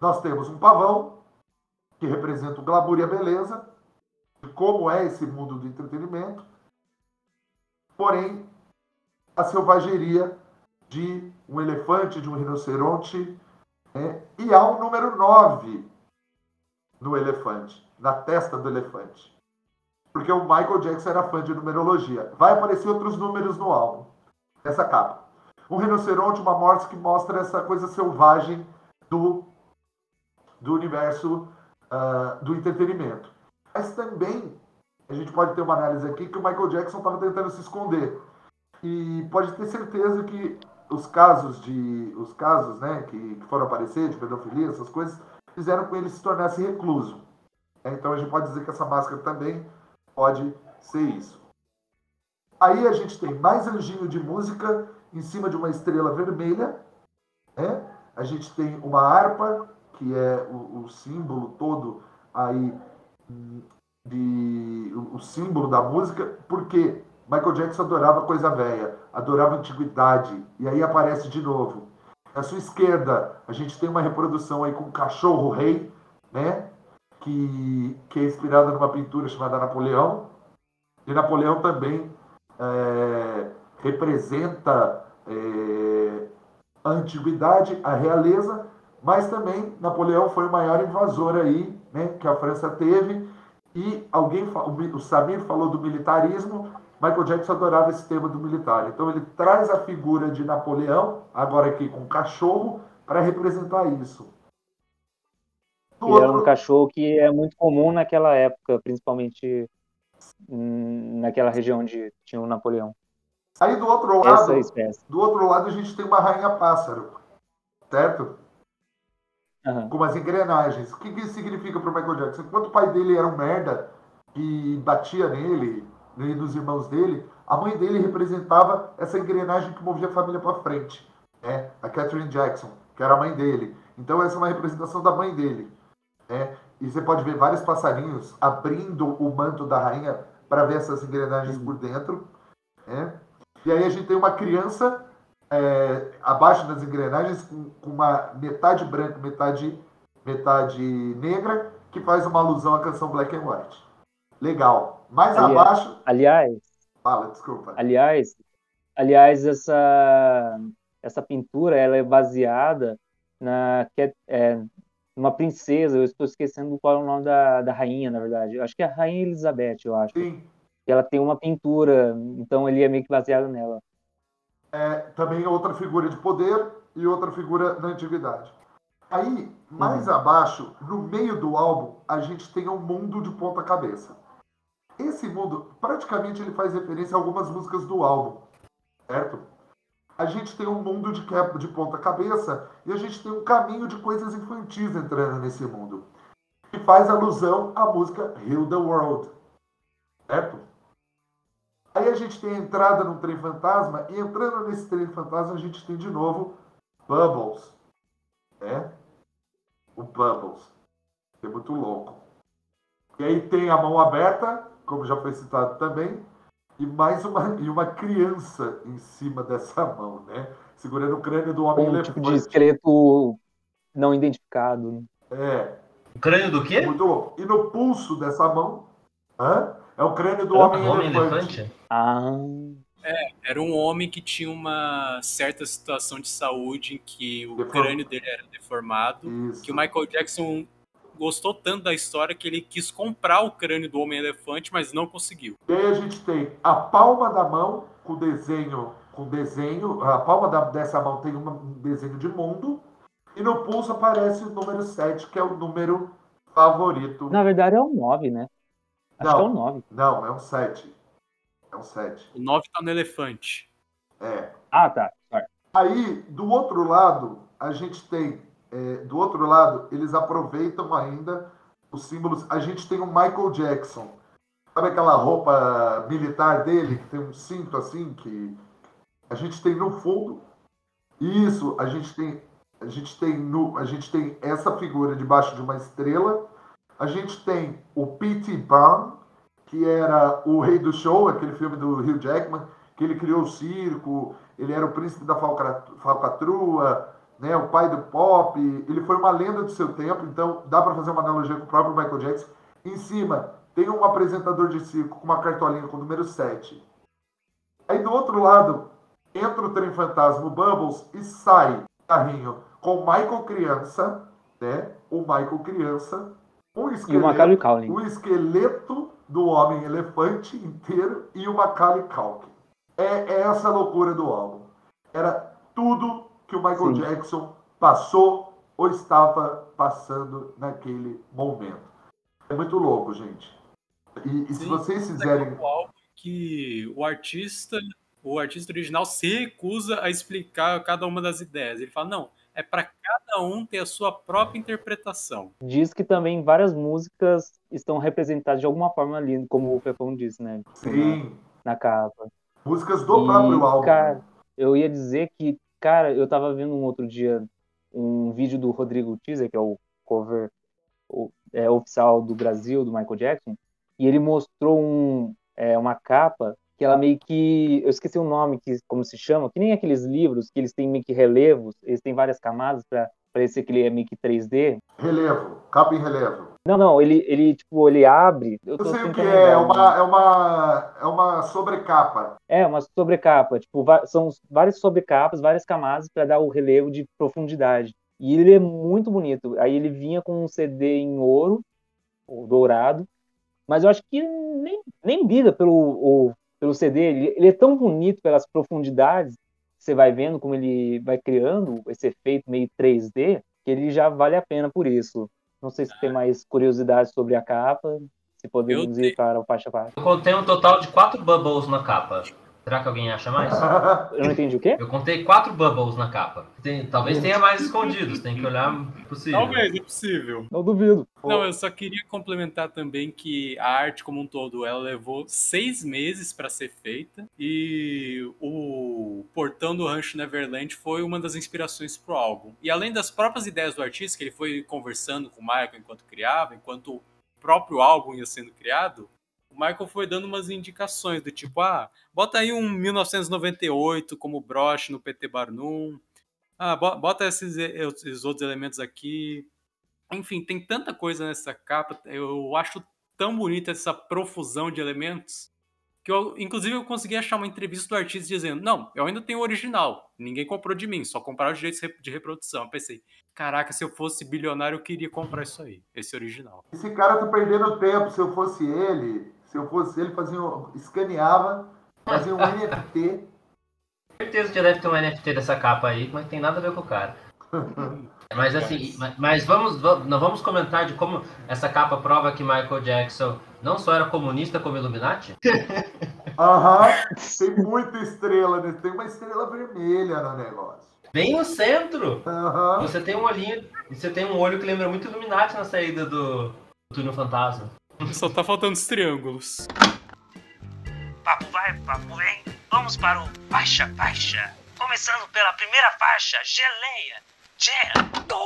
[0.00, 1.18] Nós temos um pavão,
[1.98, 3.68] que representa o glamour e a beleza,
[4.42, 6.44] de como é esse mundo do entretenimento,
[7.96, 8.44] porém,
[9.36, 10.36] a selvageria
[10.88, 13.38] de um elefante, de um rinoceronte,
[13.94, 14.22] né?
[14.38, 15.88] e há um número 9
[17.00, 19.32] no elefante, na testa do elefante.
[20.12, 22.32] Porque o Michael Jackson era fã de numerologia.
[22.38, 24.06] Vai aparecer outros números no álbum,
[24.62, 25.24] nessa capa.
[25.70, 28.66] Um rinoceronte, uma morte que mostra essa coisa selvagem
[29.08, 29.44] do,
[30.60, 31.48] do universo
[31.90, 33.32] uh, do entretenimento.
[33.74, 34.60] Mas também
[35.08, 38.20] a gente pode ter uma análise aqui que o Michael Jackson estava tentando se esconder.
[38.82, 40.58] E pode ter certeza que
[40.92, 45.18] os casos de os casos, né, que, que foram aparecer de pedofilia, essas coisas,
[45.54, 47.20] fizeram com ele se tornasse recluso.
[47.84, 49.66] Então a gente pode dizer que essa máscara também
[50.14, 51.40] pode ser isso.
[52.60, 56.80] Aí a gente tem mais anjinho de música em cima de uma estrela vermelha.
[57.56, 57.84] Né?
[58.14, 62.02] A gente tem uma harpa, que é o, o símbolo todo
[62.32, 62.72] aí
[64.08, 67.02] de, o, o símbolo da música, porque
[67.32, 71.88] Michael Jackson adorava coisa velha, adorava antiguidade, e aí aparece de novo.
[72.34, 75.90] Na sua esquerda, a gente tem uma reprodução aí com o cachorro rei,
[76.30, 76.68] né?
[77.22, 80.26] que, que é inspirada numa pintura chamada Napoleão.
[81.06, 82.10] E Napoleão também
[82.58, 86.26] é, representa é,
[86.84, 88.66] a antiguidade, a realeza,
[89.02, 93.26] mas também Napoleão foi o maior invasor aí, né, que a França teve.
[93.74, 94.44] E alguém,
[94.92, 96.70] o Samir falou do militarismo,
[97.02, 98.88] Michael Jackson adorava esse tema do militar.
[98.88, 104.32] Então ele traz a figura de Napoleão, agora aqui com cachorro, para representar isso.
[105.98, 106.22] Do outro...
[106.22, 109.68] era um cachorro que é muito comum naquela época, principalmente
[110.48, 112.94] naquela região onde tinha o Napoleão.
[113.58, 114.60] Aí do outro lado,
[115.08, 117.14] do outro lado a gente tem uma rainha pássaro,
[117.90, 118.38] certo?
[119.66, 119.88] Uhum.
[119.88, 120.92] Com umas engrenagens.
[120.92, 122.42] O que, que isso significa para o Michael Jackson?
[122.42, 123.90] Enquanto o pai dele era um merda
[124.36, 125.84] e batia nele
[126.16, 130.60] e nos irmãos dele, a mãe dele representava essa engrenagem que movia a família para
[130.62, 131.08] frente,
[131.42, 131.70] né?
[131.82, 133.76] A Catherine Jackson, que era a mãe dele.
[133.96, 135.70] Então essa é uma representação da mãe dele.
[136.28, 136.56] Né?
[136.80, 141.58] E você pode ver vários passarinhos abrindo o manto da rainha para ver essas engrenagens
[141.58, 142.26] por dentro.
[142.86, 143.12] Né?
[143.64, 145.04] E aí a gente tem uma criança
[145.50, 149.78] é, abaixo das engrenagens com, com, uma metade branca, metade,
[150.24, 153.86] metade negra, que faz uma alusão à canção Black and White.
[154.40, 155.01] Legal.
[155.12, 156.02] Mais aliás, abaixo.
[156.06, 156.58] Aliás.
[157.02, 157.74] Fala, desculpa.
[157.76, 158.34] Aliás,
[158.96, 160.58] aliás essa,
[161.02, 162.98] essa pintura ela é baseada
[163.38, 163.86] na,
[164.26, 164.62] é,
[165.14, 168.56] uma princesa, eu estou esquecendo qual é o nome da, da rainha, na verdade.
[168.56, 170.14] Eu acho que é a Rainha Elizabeth, eu acho.
[170.14, 170.42] Sim.
[170.86, 173.80] Ela tem uma pintura, então ele é meio que baseado nela.
[174.72, 178.50] É, também outra figura de poder e outra figura na antiguidade.
[179.10, 180.14] Aí, mais uhum.
[180.14, 184.16] abaixo, no meio do álbum, a gente tem um mundo de ponta cabeça.
[184.98, 188.40] Esse mundo, praticamente, ele faz referência a algumas músicas do álbum,
[189.06, 189.52] certo?
[190.22, 191.22] a gente tem um mundo de,
[191.58, 196.04] de ponta cabeça e a gente tem um caminho de coisas infantis entrando nesse mundo.
[196.70, 199.30] Que faz alusão à música Heal the World.
[200.26, 200.58] Certo?
[201.94, 205.58] Aí a gente tem a entrada num trem fantasma, e entrando nesse trem fantasma, a
[205.58, 206.54] gente tem de novo
[207.06, 207.70] Bubbles.
[208.58, 208.90] Né?
[209.94, 210.62] O Bubbles.
[211.42, 212.14] É muito louco.
[213.18, 216.18] E aí tem a mão aberta, como já foi citado também,
[216.78, 220.46] e mais uma, e uma criança em cima dessa mão, né?
[220.76, 222.12] Segurando o crânio do homem Um elefante.
[222.14, 223.38] tipo de esqueleto
[223.94, 225.02] não identificado.
[225.30, 225.76] É,
[226.14, 226.82] O crânio do quê?
[226.82, 227.32] muito.
[227.38, 228.84] E no pulso dessa mão,
[229.40, 229.74] hã?
[229.96, 231.60] é o crânio do O homem, homem elefante.
[231.60, 231.72] elefante?
[231.88, 232.36] Ah,
[233.42, 238.06] Era um homem que tinha uma certa situação de saúde em que o Deform- crânio
[238.06, 239.62] dele era deformado, Isso.
[239.62, 240.66] que o Michael Jackson
[241.22, 245.54] gostou tanto da história que ele quis comprar o crânio do Homem-Elefante, mas não conseguiu.
[245.68, 250.48] E aí a gente tem a palma da mão com desenho, com desenho, a palma
[250.48, 252.80] da- dessa mão tem um desenho de mundo,
[253.36, 256.10] e no pulso aparece o número 7, que é o número
[256.52, 257.30] favorito.
[257.30, 258.48] na verdade é o 9, né?
[259.16, 259.36] Acho Não.
[259.38, 259.82] que é o 9.
[259.92, 260.92] Não, é um 7.
[261.70, 262.32] É um 7.
[262.34, 263.70] O 9 tá no elefante.
[264.20, 264.50] É.
[264.72, 265.12] Ah, tá.
[265.72, 268.42] Aí, do outro lado, a gente tem.
[268.72, 271.52] É, do outro lado, eles aproveitam ainda
[271.90, 272.46] os símbolos.
[272.48, 274.10] A gente tem o Michael Jackson.
[274.72, 278.56] Sabe aquela roupa militar dele, que tem um cinto assim, que
[279.28, 280.40] a gente tem no fundo.
[281.20, 282.42] Isso, a gente tem.
[282.80, 286.48] A gente tem, no, a gente tem essa figura debaixo de uma estrela.
[286.98, 288.56] A gente tem o P.T.
[288.56, 289.12] Barnum,
[289.66, 292.62] que era o rei do show, aquele filme do Hugh Jackman,
[292.96, 297.88] que ele criou o circo, ele era o príncipe da falca- falcatrua, né, o pai
[297.88, 301.56] do pop, ele foi uma lenda do seu tempo, então dá para fazer uma analogia
[301.56, 302.50] com o próprio Michael Jackson.
[302.84, 306.82] Em cima tem um apresentador de circo com uma cartolinha com o número 7.
[307.88, 308.90] Aí do outro lado
[309.34, 314.28] entra o trem fantasma, o Bubbles, e sai o carrinho com o Michael criança,
[314.60, 316.32] né, o Michael criança,
[316.76, 317.90] um E o esqueleto, Culkin.
[317.90, 322.50] o esqueleto do homem elefante inteiro e o Macaulay Culkin.
[322.96, 324.60] É, é essa loucura do álbum.
[325.12, 326.21] Era tudo
[326.52, 327.00] que o Michael Sim.
[327.00, 331.80] Jackson passou ou estava passando naquele momento.
[332.50, 333.58] É muito louco, gente.
[334.26, 335.54] E, e se vocês fizerem.
[335.54, 337.78] O álbum que o artista,
[338.22, 341.80] o artista original se recusa a explicar cada uma das ideias.
[341.80, 345.52] Ele fala, não, é para cada um ter a sua própria interpretação.
[345.62, 350.42] Diz que também várias músicas estão representadas de alguma forma ali, como o Pepão disse,
[350.42, 350.60] né?
[350.74, 351.34] Sim,
[351.64, 352.28] Na capa.
[352.64, 353.86] músicas do E, próprio álbum.
[353.86, 354.20] Cara,
[354.56, 357.44] eu ia dizer que, cara, eu tava vendo um outro dia
[357.92, 360.50] um vídeo do Rodrigo Teaser, que é o cover
[361.08, 363.56] o- é, oficial do Brasil, do Michael Jackson,
[363.98, 367.82] e ele mostrou um, é, uma capa que ela meio que.
[367.84, 370.88] Eu esqueci o nome, que, como se chama, que nem aqueles livros que eles têm
[370.88, 374.78] meio que relevos, eles têm várias camadas para parecer que ele é meio que 3D.
[374.98, 376.52] Relevo, capa em relevo.
[376.66, 378.56] Não, não, ele, ele tipo, ele abre.
[378.64, 382.36] Eu Eu sei o que é, é uma, é uma, é uma sobrecapa.
[382.48, 383.58] É, uma sobrecapa.
[383.58, 387.92] Tipo, são várias sobrecapas, várias camadas para dar o relevo de profundidade.
[388.20, 389.58] E ele é muito bonito.
[389.58, 391.60] Aí ele vinha com um CD em ouro,
[392.28, 393.04] ou dourado,
[393.66, 397.00] mas eu acho que nem, nem liga pelo, o- pelo CD.
[397.00, 399.34] Ele, ele é tão bonito pelas profundidades,
[399.82, 404.36] você vai vendo como ele vai criando esse efeito meio 3D, que ele já vale
[404.36, 405.28] a pena por isso.
[405.60, 407.98] Não sei se tem mais curiosidade sobre a capa,
[408.36, 409.92] se podemos ir para o faixa a faixa.
[409.96, 412.22] Eu contei um total de quatro bubbles na capa.
[412.64, 413.52] Será que alguém acha mais?
[414.12, 414.76] Eu não entendi o quê?
[414.78, 416.46] Eu contei quatro bubbles na capa.
[416.62, 419.40] Tem- talvez tenha mais escondidos, tem que olhar possível.
[419.40, 420.46] Talvez, é possível.
[420.50, 421.06] Não duvido.
[421.24, 425.84] Não, eu só queria complementar também que a arte como um todo, ela levou seis
[425.84, 432.14] meses para ser feita e o Portão do Rancho Neverland foi uma das inspirações pro
[432.14, 432.52] álbum.
[432.62, 436.04] E além das próprias ideias do artista, que ele foi conversando com o Michael enquanto
[436.04, 437.02] criava, enquanto o
[437.40, 439.08] próprio álbum ia sendo criado,
[439.54, 444.92] o Michael foi dando umas indicações do tipo, ah, bota aí um 1998 como broche
[444.92, 445.98] no PT Barnum,
[446.58, 449.46] ah, bo- bota esses, esses outros elementos aqui,
[450.12, 451.98] enfim, tem tanta coisa nessa capa.
[452.04, 452.82] Eu acho
[453.16, 455.50] tão bonita essa profusão de elementos
[456.04, 459.38] que eu, inclusive, eu consegui achar uma entrevista do artista dizendo: Não, eu ainda tenho
[459.38, 460.12] o original.
[460.18, 462.64] Ninguém comprou de mim, só compraram os direitos de reprodução.
[462.64, 463.02] Eu pensei:
[463.32, 466.64] Caraca, se eu fosse bilionário, eu queria comprar isso aí, esse original.
[466.72, 468.10] Esse cara tá perdendo tempo.
[468.10, 471.68] Se eu fosse ele, se eu fosse ele, fazia um, escaneava,
[472.06, 473.22] fazia um NFT.
[474.16, 476.72] certeza que já deve ter um NFT dessa capa aí, mas tem nada a ver
[476.72, 477.14] com o cara.
[478.34, 482.42] Mas assim, mas, mas vamos, vamos, não vamos comentar de como essa capa prova que
[482.42, 485.36] Michael Jackson não só era comunista como Illuminati?
[486.38, 486.88] Aham,
[487.38, 488.72] tem muita estrela, né?
[488.80, 490.88] tem uma estrela vermelha no negócio.
[491.12, 492.22] Bem no centro!
[492.26, 492.80] Aham.
[492.80, 496.48] Você tem um olhinho, você tem um olho que lembra muito Illuminati na saída do,
[496.48, 496.54] do
[496.94, 497.68] túnel fantasma.
[498.12, 499.66] Só tá faltando os triângulos.
[501.24, 502.42] Papo vai, papo vem.
[502.70, 504.54] Vamos para o faixa, faixa.
[504.78, 507.22] Começando pela primeira faixa, geleia.
[507.58, 508.26] Jam.
[508.28, 508.42] Go.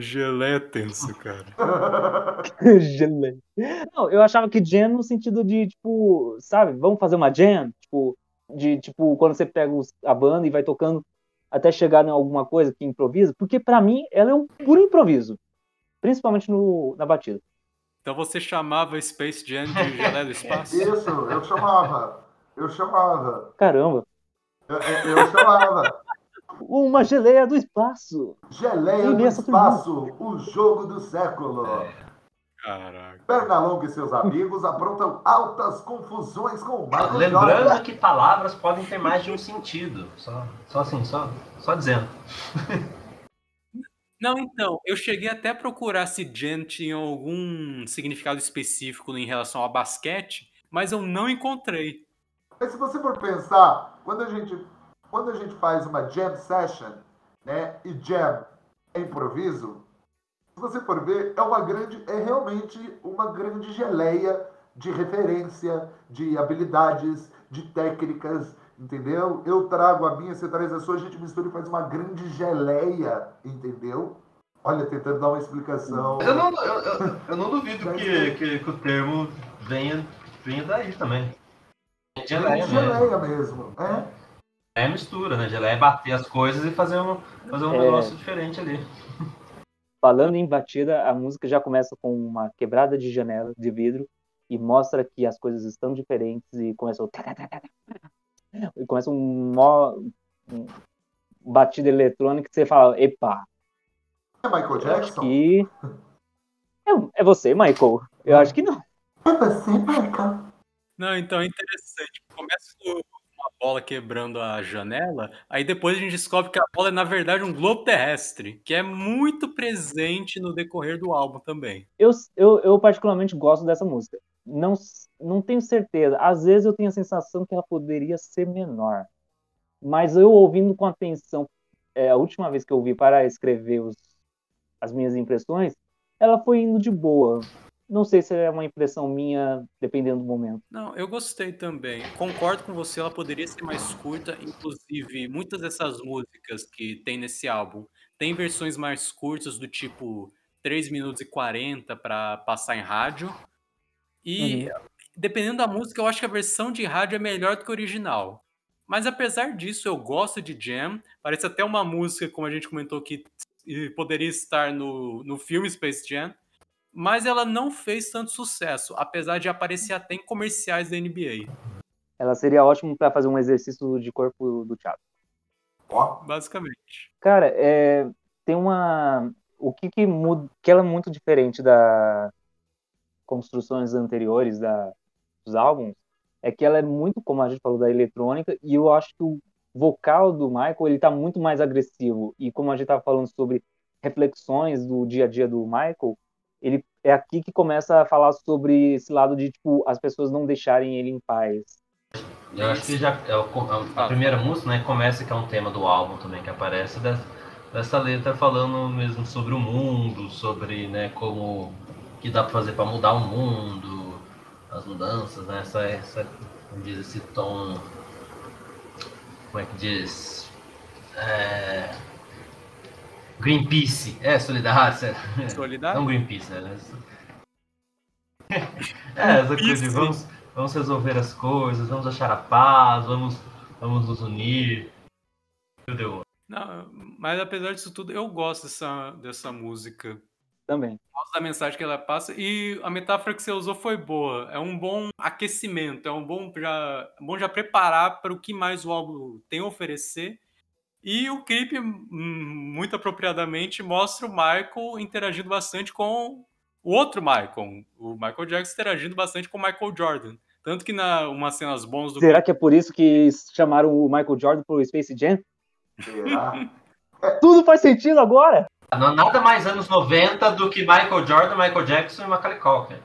[0.00, 1.46] Gelé é tenso, cara.
[2.80, 3.36] Gelé.
[3.92, 7.72] Não, eu achava que jam no sentido de, tipo, sabe, vamos fazer uma jam?
[7.80, 8.16] Tipo,
[8.54, 11.02] de, tipo, quando você pega os- a banda e vai tocando
[11.50, 15.38] até chegar em alguma coisa que improvisa, porque pra mim ela é um puro improviso,
[16.00, 17.40] principalmente no, na batida.
[18.02, 20.76] Então você chamava Space Jam de Gelé do Espaço?
[20.80, 22.24] Isso, eu chamava.
[22.56, 23.52] Eu chamava.
[23.56, 24.04] Caramba,
[24.68, 26.00] Eu, eu- eu chamava.
[26.60, 28.36] uma geleia do espaço.
[28.50, 31.64] Geleia do Espaço, o jogo do século.
[32.64, 33.20] Caraca.
[33.26, 38.96] Pernalonga e seus amigos aprontam altas confusões com o Michael Lembrando que palavras podem ter
[38.96, 40.10] mais de um sentido.
[40.16, 42.08] Só, só assim, só, só dizendo.
[44.18, 49.60] Não, então, eu cheguei até a procurar se Jam tinha algum significado específico em relação
[49.60, 52.06] ao basquete, mas eu não encontrei.
[52.58, 54.56] Mas se você for pensar, quando a gente,
[55.10, 56.92] quando a gente faz uma jam session,
[57.44, 58.46] né, e jam
[58.94, 59.83] é improviso,
[60.54, 64.40] se você for ver, é uma grande, é realmente uma grande geleia
[64.76, 69.42] de referência, de habilidades, de técnicas, entendeu?
[69.44, 72.28] Eu trago a minha, você traz a sua, a gente mistura e faz uma grande
[72.30, 74.16] geleia, entendeu?
[74.62, 76.20] Olha, tentando dar uma explicação.
[76.22, 79.28] Eu não, eu, eu- eu não duvido que, que, que o termo
[79.60, 80.06] venha,
[80.42, 81.34] venha daí também.
[82.26, 82.78] Geleia mesmo.
[82.80, 83.72] Geleia mesmo.
[83.78, 84.04] É?
[84.76, 85.48] É mistura, né?
[85.48, 87.78] Geleia é bater as coisas e fazer um, fazer um É.
[87.78, 88.78] negócio diferente ali.
[90.04, 94.06] Falando em batida, a música já começa com uma quebrada de janela de vidro
[94.50, 97.10] e mostra que as coisas estão diferentes e começa o
[98.76, 99.96] e começa um, mó,
[100.52, 100.66] um
[101.40, 103.46] batida eletrônica que você fala, epa,
[104.42, 105.22] É Michael Jackson?
[105.22, 105.66] que
[106.86, 108.02] é, é você, Michael.
[108.26, 108.78] Eu acho que não.
[109.24, 110.52] É você, Michael.
[110.98, 112.22] Não, então é interessante.
[112.36, 113.00] Começa com
[113.44, 117.04] uma bola quebrando a janela, aí depois a gente descobre que a bola é, na
[117.04, 121.86] verdade, um globo terrestre, que é muito presente no decorrer do álbum também.
[121.98, 124.18] Eu, eu, eu particularmente gosto dessa música.
[124.46, 124.74] Não,
[125.20, 126.16] não tenho certeza.
[126.18, 129.04] Às vezes eu tenho a sensação que ela poderia ser menor.
[129.80, 131.46] Mas eu ouvindo com atenção,
[131.94, 133.96] é, a última vez que eu ouvi para escrever os,
[134.80, 135.74] as minhas impressões,
[136.18, 137.40] ela foi indo de boa.
[137.88, 140.62] Não sei se é uma impressão minha, dependendo do momento.
[140.70, 142.02] Não, eu gostei também.
[142.16, 144.38] Concordo com você, ela poderia ser mais curta.
[144.40, 150.32] Inclusive, muitas dessas músicas que tem nesse álbum tem versões mais curtas, do tipo
[150.62, 153.32] 3 minutos e 40 para passar em rádio.
[154.24, 154.68] E
[155.14, 157.74] dependendo da música, eu acho que a versão de rádio é melhor do que a
[157.74, 158.44] original.
[158.86, 161.02] Mas apesar disso, eu gosto de Jam.
[161.22, 163.24] Parece até uma música, como a gente comentou, que
[163.94, 166.34] poderia estar no, no filme Space Jam.
[166.94, 171.52] Mas ela não fez tanto sucesso, apesar de aparecer até em comerciais da NBA.
[172.16, 175.00] Ela seria ótima para fazer um exercício de corpo do Thiago.
[175.88, 177.12] Ó, Basicamente.
[177.20, 178.08] Cara, é,
[178.44, 179.32] tem uma.
[179.58, 182.32] O que que muda, que ela é muito diferente das
[183.26, 184.92] construções anteriores da,
[185.44, 185.94] dos álbuns,
[186.42, 189.24] é que ela é muito, como a gente falou, da eletrônica, e eu acho que
[189.24, 189.40] o
[189.74, 193.64] vocal do Michael, ele tá muito mais agressivo, e como a gente tava falando sobre
[194.02, 196.16] reflexões do dia a dia do Michael,
[196.64, 200.46] ele é aqui que começa a falar sobre esse lado de, tipo, as pessoas não
[200.46, 201.62] deixarem ele em paz.
[202.56, 203.32] Eu acho que já é
[203.96, 207.24] a, primeira música, né, começa que é um tema do álbum também que aparece dessa,
[207.70, 211.74] dessa letra falando mesmo sobre o mundo, sobre, né, como
[212.22, 214.18] que dá para fazer para mudar o mundo,
[214.70, 216.26] as mudanças, né, essa, essa
[216.82, 217.76] diz esse tom,
[219.50, 220.48] como é que diz,
[221.16, 221.90] é,
[223.44, 224.96] Greenpeace, é solidário,
[225.38, 226.00] é, Solidário?
[226.00, 226.78] não Greenpeace, né?
[229.16, 233.38] É, essa coisa de vamos, vamos resolver as coisas, vamos achar a paz, vamos,
[233.80, 234.90] vamos nos unir.
[235.94, 236.22] Deus.
[236.48, 236.88] Não,
[237.18, 240.20] mas apesar disso tudo, eu gosto dessa, dessa música.
[240.66, 240.98] Também.
[241.12, 242.32] Gosto da mensagem que ela passa.
[242.36, 244.48] E a metáfora que você usou foi boa.
[244.50, 248.84] É um bom aquecimento, é um bom já, bom já preparar para o que mais
[248.84, 250.40] o álbum tem a oferecer.
[251.04, 256.42] E o clipe, hum, muito apropriadamente, mostra o Michael interagindo bastante com
[256.82, 257.84] o outro Michael.
[257.98, 260.36] O Michael Jackson interagindo bastante com o Michael Jordan.
[260.64, 264.06] Tanto que na umas cenas bons do Será que é por isso que chamaram o
[264.06, 265.38] Michael Jordan pro Space Jam?
[266.02, 266.70] será?
[267.40, 268.66] Tudo faz sentido agora!
[268.90, 272.96] Não, nada mais anos 90 do que Michael Jordan, Michael Jackson e Macaulay Culkin.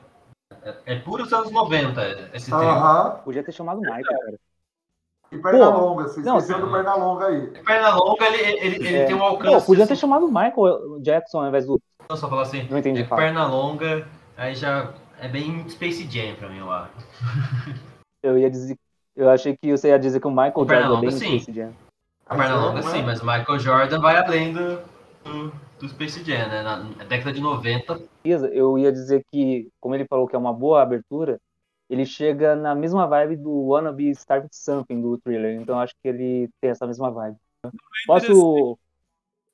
[0.63, 2.63] É, é puro os anos 90 esse tema.
[2.63, 3.21] Aham.
[3.25, 4.39] Podia ter chamado o Michael, cara.
[5.31, 7.47] E perna Pô, longa, você não, esqueceu do perna longa aí.
[7.63, 9.05] Perna longa, ele, ele, ele É.
[9.05, 9.65] tem um Pô, alcance.
[9.65, 11.79] podia ter assim, chamado o Michael Jackson ao invés do.
[12.09, 13.21] Não só falar assim, Não entendi é falar.
[13.21, 16.91] perna longa, aí já é bem Space Jam pra mim, eu acho.
[18.23, 18.77] Eu ia dizer.
[19.15, 21.25] Eu achei que você ia dizer que o Michael O Perna Jordan é bem longa,
[21.25, 21.39] sim.
[21.39, 21.71] Space Jam.
[22.25, 22.91] A perna Mas longa não é.
[22.91, 24.79] sim, mas o Michael Jordan vai além do,
[25.23, 26.61] do, do Space Jam, né?
[26.63, 28.01] Na década de 90.
[28.23, 31.39] Eu ia dizer que, como ele falou que é uma boa abertura,
[31.89, 36.07] ele chega na mesma vibe do Wanna Be Started Something do Thriller, então acho que
[36.07, 37.37] ele tem essa mesma vibe.
[37.65, 37.69] É
[38.05, 38.77] Posso.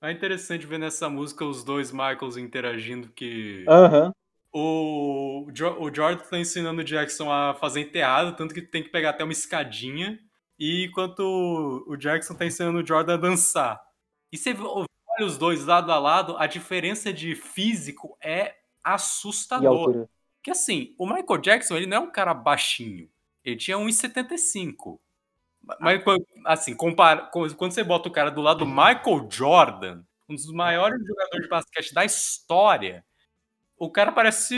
[0.02, 3.66] É interessante ver nessa música os dois Michaels interagindo que.
[3.68, 4.14] Aham.
[4.54, 8.90] O, jo o Jordan tá ensinando o Jackson a fazer enteado, tanto que tem que
[8.90, 10.20] pegar até uma escadinha.
[10.58, 13.82] E enquanto o Jackson tá ensinando o Jordan a dançar.
[14.32, 19.78] E você olha os dois lado a lado, a diferença de físico é assustador.
[19.80, 20.10] altura.
[20.46, 23.10] Que assim, o Michael Jackson, ele não é um cara baixinho.
[23.44, 25.00] Ele tinha 1,75.
[25.80, 26.04] Mas,
[26.46, 31.00] assim, compara, quando você bota o cara do lado do Michael Jordan, um dos maiores
[31.04, 33.04] jogadores de basquete da história,
[33.76, 34.56] o cara parece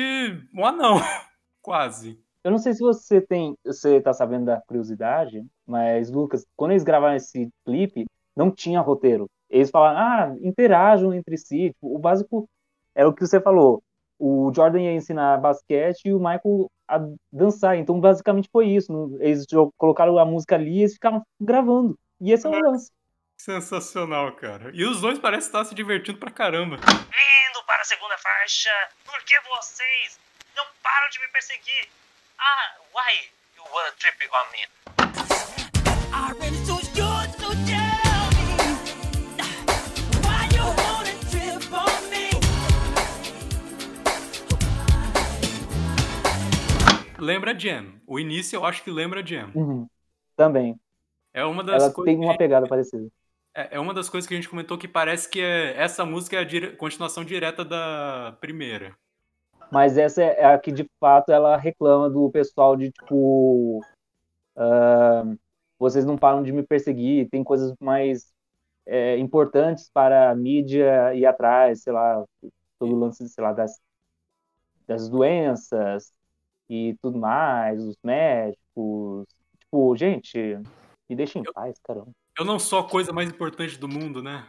[0.54, 0.98] um anão,
[1.64, 2.22] quase.
[2.44, 6.84] Eu não sei se você tem, você tá sabendo da curiosidade, mas Lucas, quando eles
[6.84, 9.30] gravaram esse clipe, não tinha roteiro.
[9.50, 11.70] Eles falaram, ah, interajam entre si.
[11.70, 12.46] Tipo, o básico
[12.94, 13.82] é o que você falou.
[14.20, 17.00] O Jordan ia ensinar basquete e o Michael a
[17.32, 17.78] dançar.
[17.78, 19.18] Então, basicamente foi isso.
[19.20, 19.46] Eles
[19.78, 21.98] colocaram a música ali e eles ficaram gravando.
[22.20, 22.92] E esse é o lance.
[23.38, 24.72] Sensacional, cara.
[24.74, 26.78] E os dois parecem estar se divertindo pra caramba.
[26.78, 28.72] Indo para a segunda faixa,
[29.06, 30.20] por que vocês
[30.56, 31.90] não param de me perseguir?
[32.40, 34.66] Ah, why you wanna trip on me?
[36.12, 36.58] I really
[47.20, 47.94] Lembra Jam.
[48.06, 49.52] O início eu acho que lembra Jam.
[49.56, 49.88] Uhum.
[50.36, 50.80] Também.
[51.34, 53.08] É uma das Ela tem uma pegada parecida.
[53.56, 56.36] É é uma das coisas que a gente comentou que parece que é- essa música
[56.38, 58.96] é a dire- continuação direta da primeira.
[59.72, 63.82] Mas essa é a que, de fato, ela reclama do pessoal de, tipo...
[64.56, 65.24] ah,
[65.80, 68.32] vocês não param de me perseguir, tem coisas mais
[68.86, 72.24] é, importantes para a mídia ir atrás, sei lá,
[72.80, 73.80] todo o lance, sei lá, das,
[74.88, 76.14] das doenças
[76.70, 79.26] e tudo mais, os médicos.
[79.60, 80.60] Tipo, gente,
[81.10, 82.12] me deixa em paz, caramba.
[82.38, 84.48] Eu não sou a coisa mais importante do mundo, né?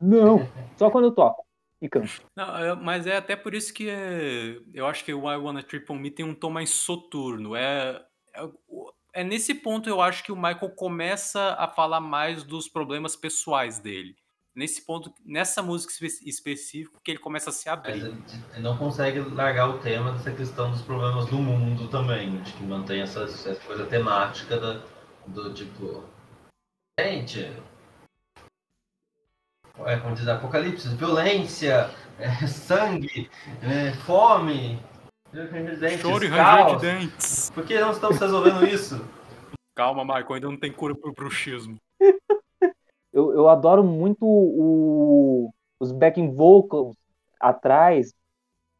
[0.00, 0.40] Não,
[0.76, 1.44] só quando eu toco
[1.80, 2.22] e canto.
[2.36, 5.90] Não, mas é até por isso que é- eu acho que o I Wanna Trip
[5.90, 7.56] On Me tem um tom mais soturno.
[7.56, 8.04] É,
[8.34, 8.50] é,
[9.14, 13.78] é nesse ponto eu acho que o Michael começa a falar mais dos problemas pessoais
[13.78, 14.14] dele.
[14.54, 17.92] Nesse ponto, nessa música espe- específica, que ele começa a se abrir.
[17.92, 18.22] ele
[18.52, 22.40] ele não consegue largar o tema dessa questão dos problemas do mundo também.
[22.40, 24.82] Acho que mantém essa, essa coisa temática da,
[25.26, 26.04] do tipo.
[26.98, 27.52] Gente.
[29.86, 33.30] É, como diz Apocalipse, violência, é, sangue,
[33.62, 34.82] é, fome,
[35.32, 37.50] dentes, Choro e ranger de dentes.
[37.54, 39.02] Por que não estamos resolvendo isso?
[39.74, 41.78] Calma, Michael, ainda não tem cura pro bruxismo.
[43.20, 46.96] Eu, eu adoro muito o- os backing vocals
[47.38, 48.12] atrás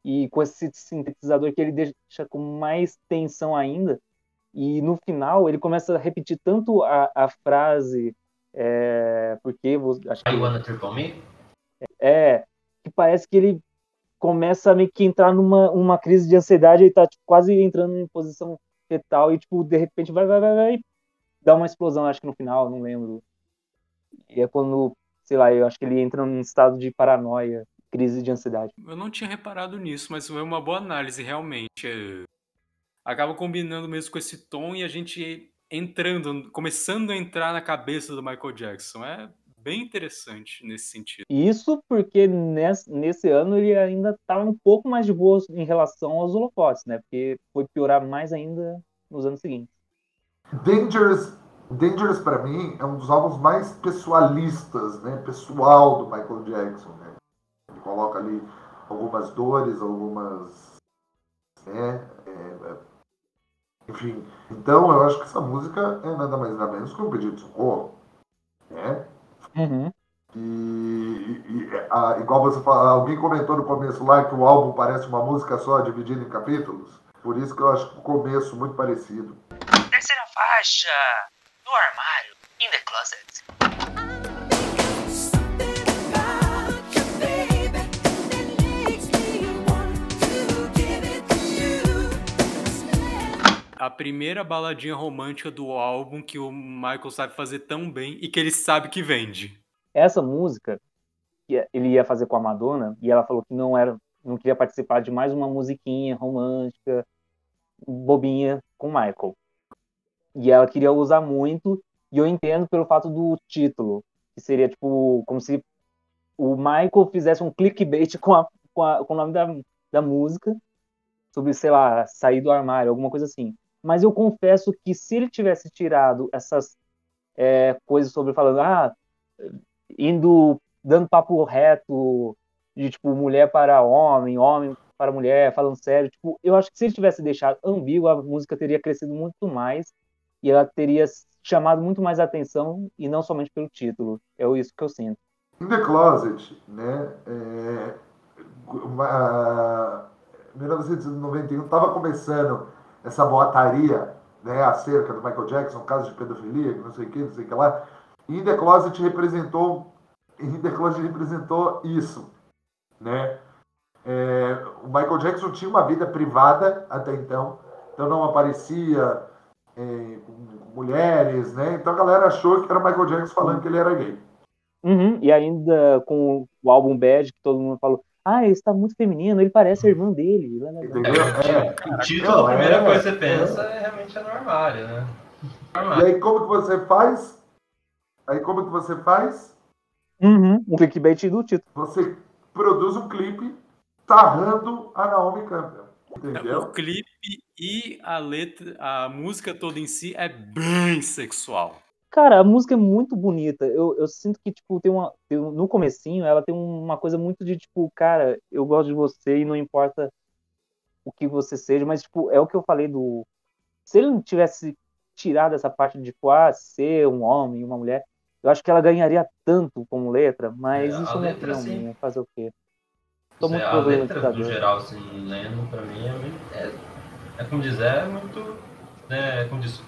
[0.05, 3.99] e com esse sintetizador que ele deixa com mais tensão ainda.
[4.53, 8.15] E no final ele começa a repetir tanto a, a frase
[8.55, 10.61] é, porque você, acho que I wanna
[10.95, 11.23] me?
[12.01, 12.45] é
[12.83, 13.61] que parece que ele
[14.19, 17.97] começa a meio que entrar numa uma crise de ansiedade, ele tá tipo, quase entrando
[17.97, 20.81] em posição fetal e tipo de repente vai vai vai vai
[21.43, 23.23] dá uma explosão, acho que no final, não lembro.
[24.29, 24.93] E é quando,
[25.23, 28.73] sei lá, eu acho que ele entra num estado de paranoia, crise de ansiedade.
[28.87, 31.87] Eu não tinha reparado nisso, mas foi uma boa análise, realmente.
[31.87, 32.25] É,
[33.05, 38.15] Acaba combinando mesmo com esse tom e a gente entrando, começando a entrar na cabeça
[38.15, 39.05] do Michael Jackson.
[39.05, 41.25] É bem interessante nesse sentido.
[41.29, 46.13] Isso porque nesse, nesse ano ele ainda estava um pouco mais de boa em relação
[46.13, 46.99] aos holofotes, né?
[46.99, 48.81] Porque foi piorar mais ainda
[49.11, 49.75] nos anos seguintes.
[50.65, 51.39] Dangerous,
[51.71, 55.17] Dangerous para mim é um dos álbuns mais pessoalistas, né?
[55.25, 57.13] Pessoal do Michael Jackson, né?
[57.71, 58.43] Ele coloca ali
[58.89, 60.77] algumas dores, algumas,
[61.67, 62.05] né?
[62.27, 62.31] é,
[62.71, 62.77] é,
[63.89, 67.37] enfim, então eu acho que essa música é nada mais nada menos que um pedido
[67.37, 67.95] de socorro,
[68.69, 69.07] né?
[69.57, 69.93] Uhum.
[70.35, 74.73] E, e- e, a- igual você fala, alguém comentou no começo lá que o álbum
[74.73, 77.01] parece uma música só dividida em capítulos.
[77.23, 79.37] Por isso que eu acho que o começo muito parecido.
[79.91, 80.89] Terceira faixa,
[81.71, 83.45] no armário, in the closet.
[93.77, 98.41] A primeira baladinha romântica do álbum que o Michael sabe fazer tão bem e que
[98.41, 99.59] ele sabe que vende.
[99.95, 100.81] Essa música
[101.47, 104.57] que ele ia fazer com a Madonna e ela falou que não era, não queria
[104.57, 107.07] participar de mais uma musiquinha romântica,
[107.87, 109.37] bobinha com o Michael.
[110.35, 114.05] E ela queria usar muito, e eu entendo pelo fato do título,
[114.35, 115.63] que seria tipo como se
[116.39, 119.47] o Michael fizesse um clickbait com, a, com, a- com o nome da,
[119.93, 120.57] da música,
[121.35, 123.55] sobre, sei lá, sair do armário, alguma coisa assim.
[123.83, 126.77] Mas eu confesso que se ele tivesse tirado essas
[127.37, 128.95] é, coisas sobre falando, ah,
[129.99, 132.37] indo, dando papo reto,
[132.77, 136.85] de tipo, mulher para homem, homem para mulher, falando sério, tipo, eu acho que se
[136.87, 139.93] ele tivesse deixado ambíguo, a música teria crescido muito mais
[140.43, 141.05] e ela teria
[141.43, 144.21] chamado muito mais atenção e não somente pelo título.
[144.39, 145.19] É isso que eu sinto.
[145.61, 147.13] In the Closet, né?
[147.27, 147.95] É,
[148.67, 150.11] uma,
[150.55, 152.69] 1991 estava começando
[153.05, 157.33] essa boataria, né, acerca do Michael Jackson, caso de pedofilia, não sei o que, não
[157.33, 157.87] sei o que lá.
[158.29, 159.93] E In the Closet representou,
[160.39, 162.31] In the Closet representou isso,
[163.01, 163.39] né?
[164.05, 167.59] É, o Michael Jackson tinha uma vida privada até então,
[167.93, 169.23] então não aparecia
[169.77, 171.75] é, com mulheres, né?
[171.75, 174.19] Então a galera achou que era o Michael Jackson falando que ele era gay.
[174.83, 178.95] Uhum, E ainda com o álbum Bad, que todo mundo falou, ah, ele está muito
[178.97, 180.59] feminino, ele parece a irmã dele.
[180.59, 180.85] Lá, lá, lá.
[180.85, 181.13] Entendeu?
[181.15, 181.95] É.
[181.95, 185.07] O título, a primeira é, coisa que você pensa é realmente é no armário, né?
[186.01, 187.43] E aí como que você faz?
[188.27, 189.57] Aí como que você faz?
[190.21, 191.71] Uhum, Um clickbait do título.
[191.75, 192.17] Você
[192.53, 193.55] produz um clipe
[194.07, 195.90] sarrando a Naomi Campbell.
[196.11, 196.73] O Entendeu?
[196.73, 201.81] clipe e a letra, a música toda em si é bem sexual.
[202.11, 203.65] Cara, a música é muito bonita.
[203.67, 205.15] Eu, eu sinto que, tipo, tem uma.
[205.29, 209.39] tem no comecinho, ela tem uma coisa muito de, tipo, cara, eu gosto de você
[209.39, 210.13] e não importa
[211.05, 213.27] o que você seja, mas, tipo, é o que eu falei do.
[213.85, 214.77] Se ele não tivesse
[215.17, 218.05] tirado essa parte de, tipo, ah, ser um homem e uma mulher,
[218.43, 221.55] eu acho que ela ganharia tanto como letra, mas É, isso a é uma letra,
[221.55, 221.85] opinião sim.
[221.85, 222.51] minha, fazer o quê?
[223.41, 227.43] Tô Isso muito é, a letra, no geral, assim, lendo, pra mim, é, muito- é,
[227.43, 228.39] é como dizer, é muito,
[229.09, 229.83] né, como diz,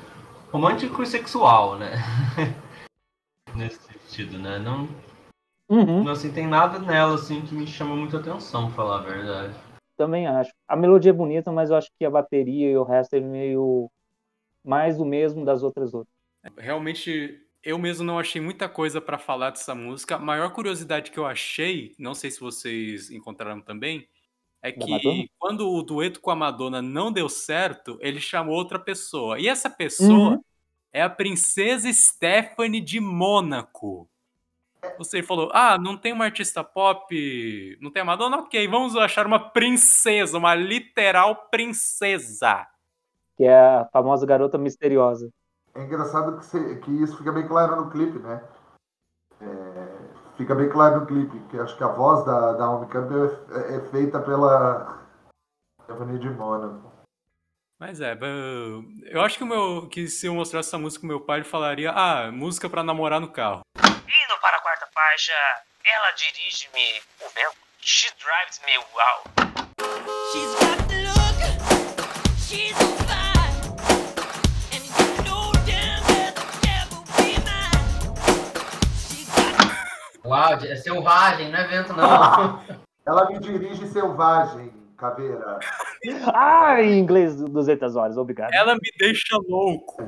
[0.50, 1.92] romântico e sexual, né?
[3.54, 4.58] Nesse sentido, né?
[4.58, 4.88] Não,
[5.68, 9.02] Uhum, não, assim, tem nada nela, assim, que me chama muita atenção, pra falar a
[9.02, 9.54] verdade.
[9.98, 10.50] também acho.
[10.66, 13.90] A melodia é bonita, mas eu acho que a bateria e o resto é meio
[14.64, 16.12] mais o mesmo das outras outras.
[16.56, 20.16] Realmente, eu mesmo não achei muita coisa pra falar dessa música.
[20.16, 24.08] A maior curiosidade que eu achei, não sei se vocês encontraram também,
[24.62, 29.38] é que quando o dueto com a Madonna não deu certo, ele chamou outra pessoa.
[29.40, 30.44] E essa pessoa Uhum.
[30.92, 34.08] é a princesa Stephanie de Mônaco.
[34.98, 38.38] Você falou, ah, não tem uma artista pop, não tem a Madonna?
[38.38, 42.66] Ok, vamos achar uma princesa, uma literal princesa.
[43.36, 45.30] Que é a famosa garota misteriosa.
[45.74, 48.42] É engraçado que, você- que isso fica bem claro no clipe, né?
[49.40, 53.76] É, fica bem claro no clipe, que acho que a voz da, da Campbell é,
[53.76, 55.02] é feita pela
[55.82, 56.92] Stephanie de Mônaco.
[57.80, 58.16] Mas é,
[59.10, 61.44] eu- acho que, o meu, que se eu mostrasse essa música pro meu pai, ele
[61.48, 63.62] falaria, ah, música pra namorar no carro.
[63.76, 65.32] Indo para a quarta faixa,
[65.84, 67.56] ela dirige-me o vento.
[67.80, 69.24] She drives me wild.
[70.30, 73.21] She's got the look, she's on
[80.32, 82.58] Uau, é selvagem, não é vento, não.
[83.04, 85.58] Ela me dirige selvagem, caveira.
[86.32, 88.50] Ah, em inglês, 200 horas, obrigado.
[88.54, 90.02] Ela me deixa louco.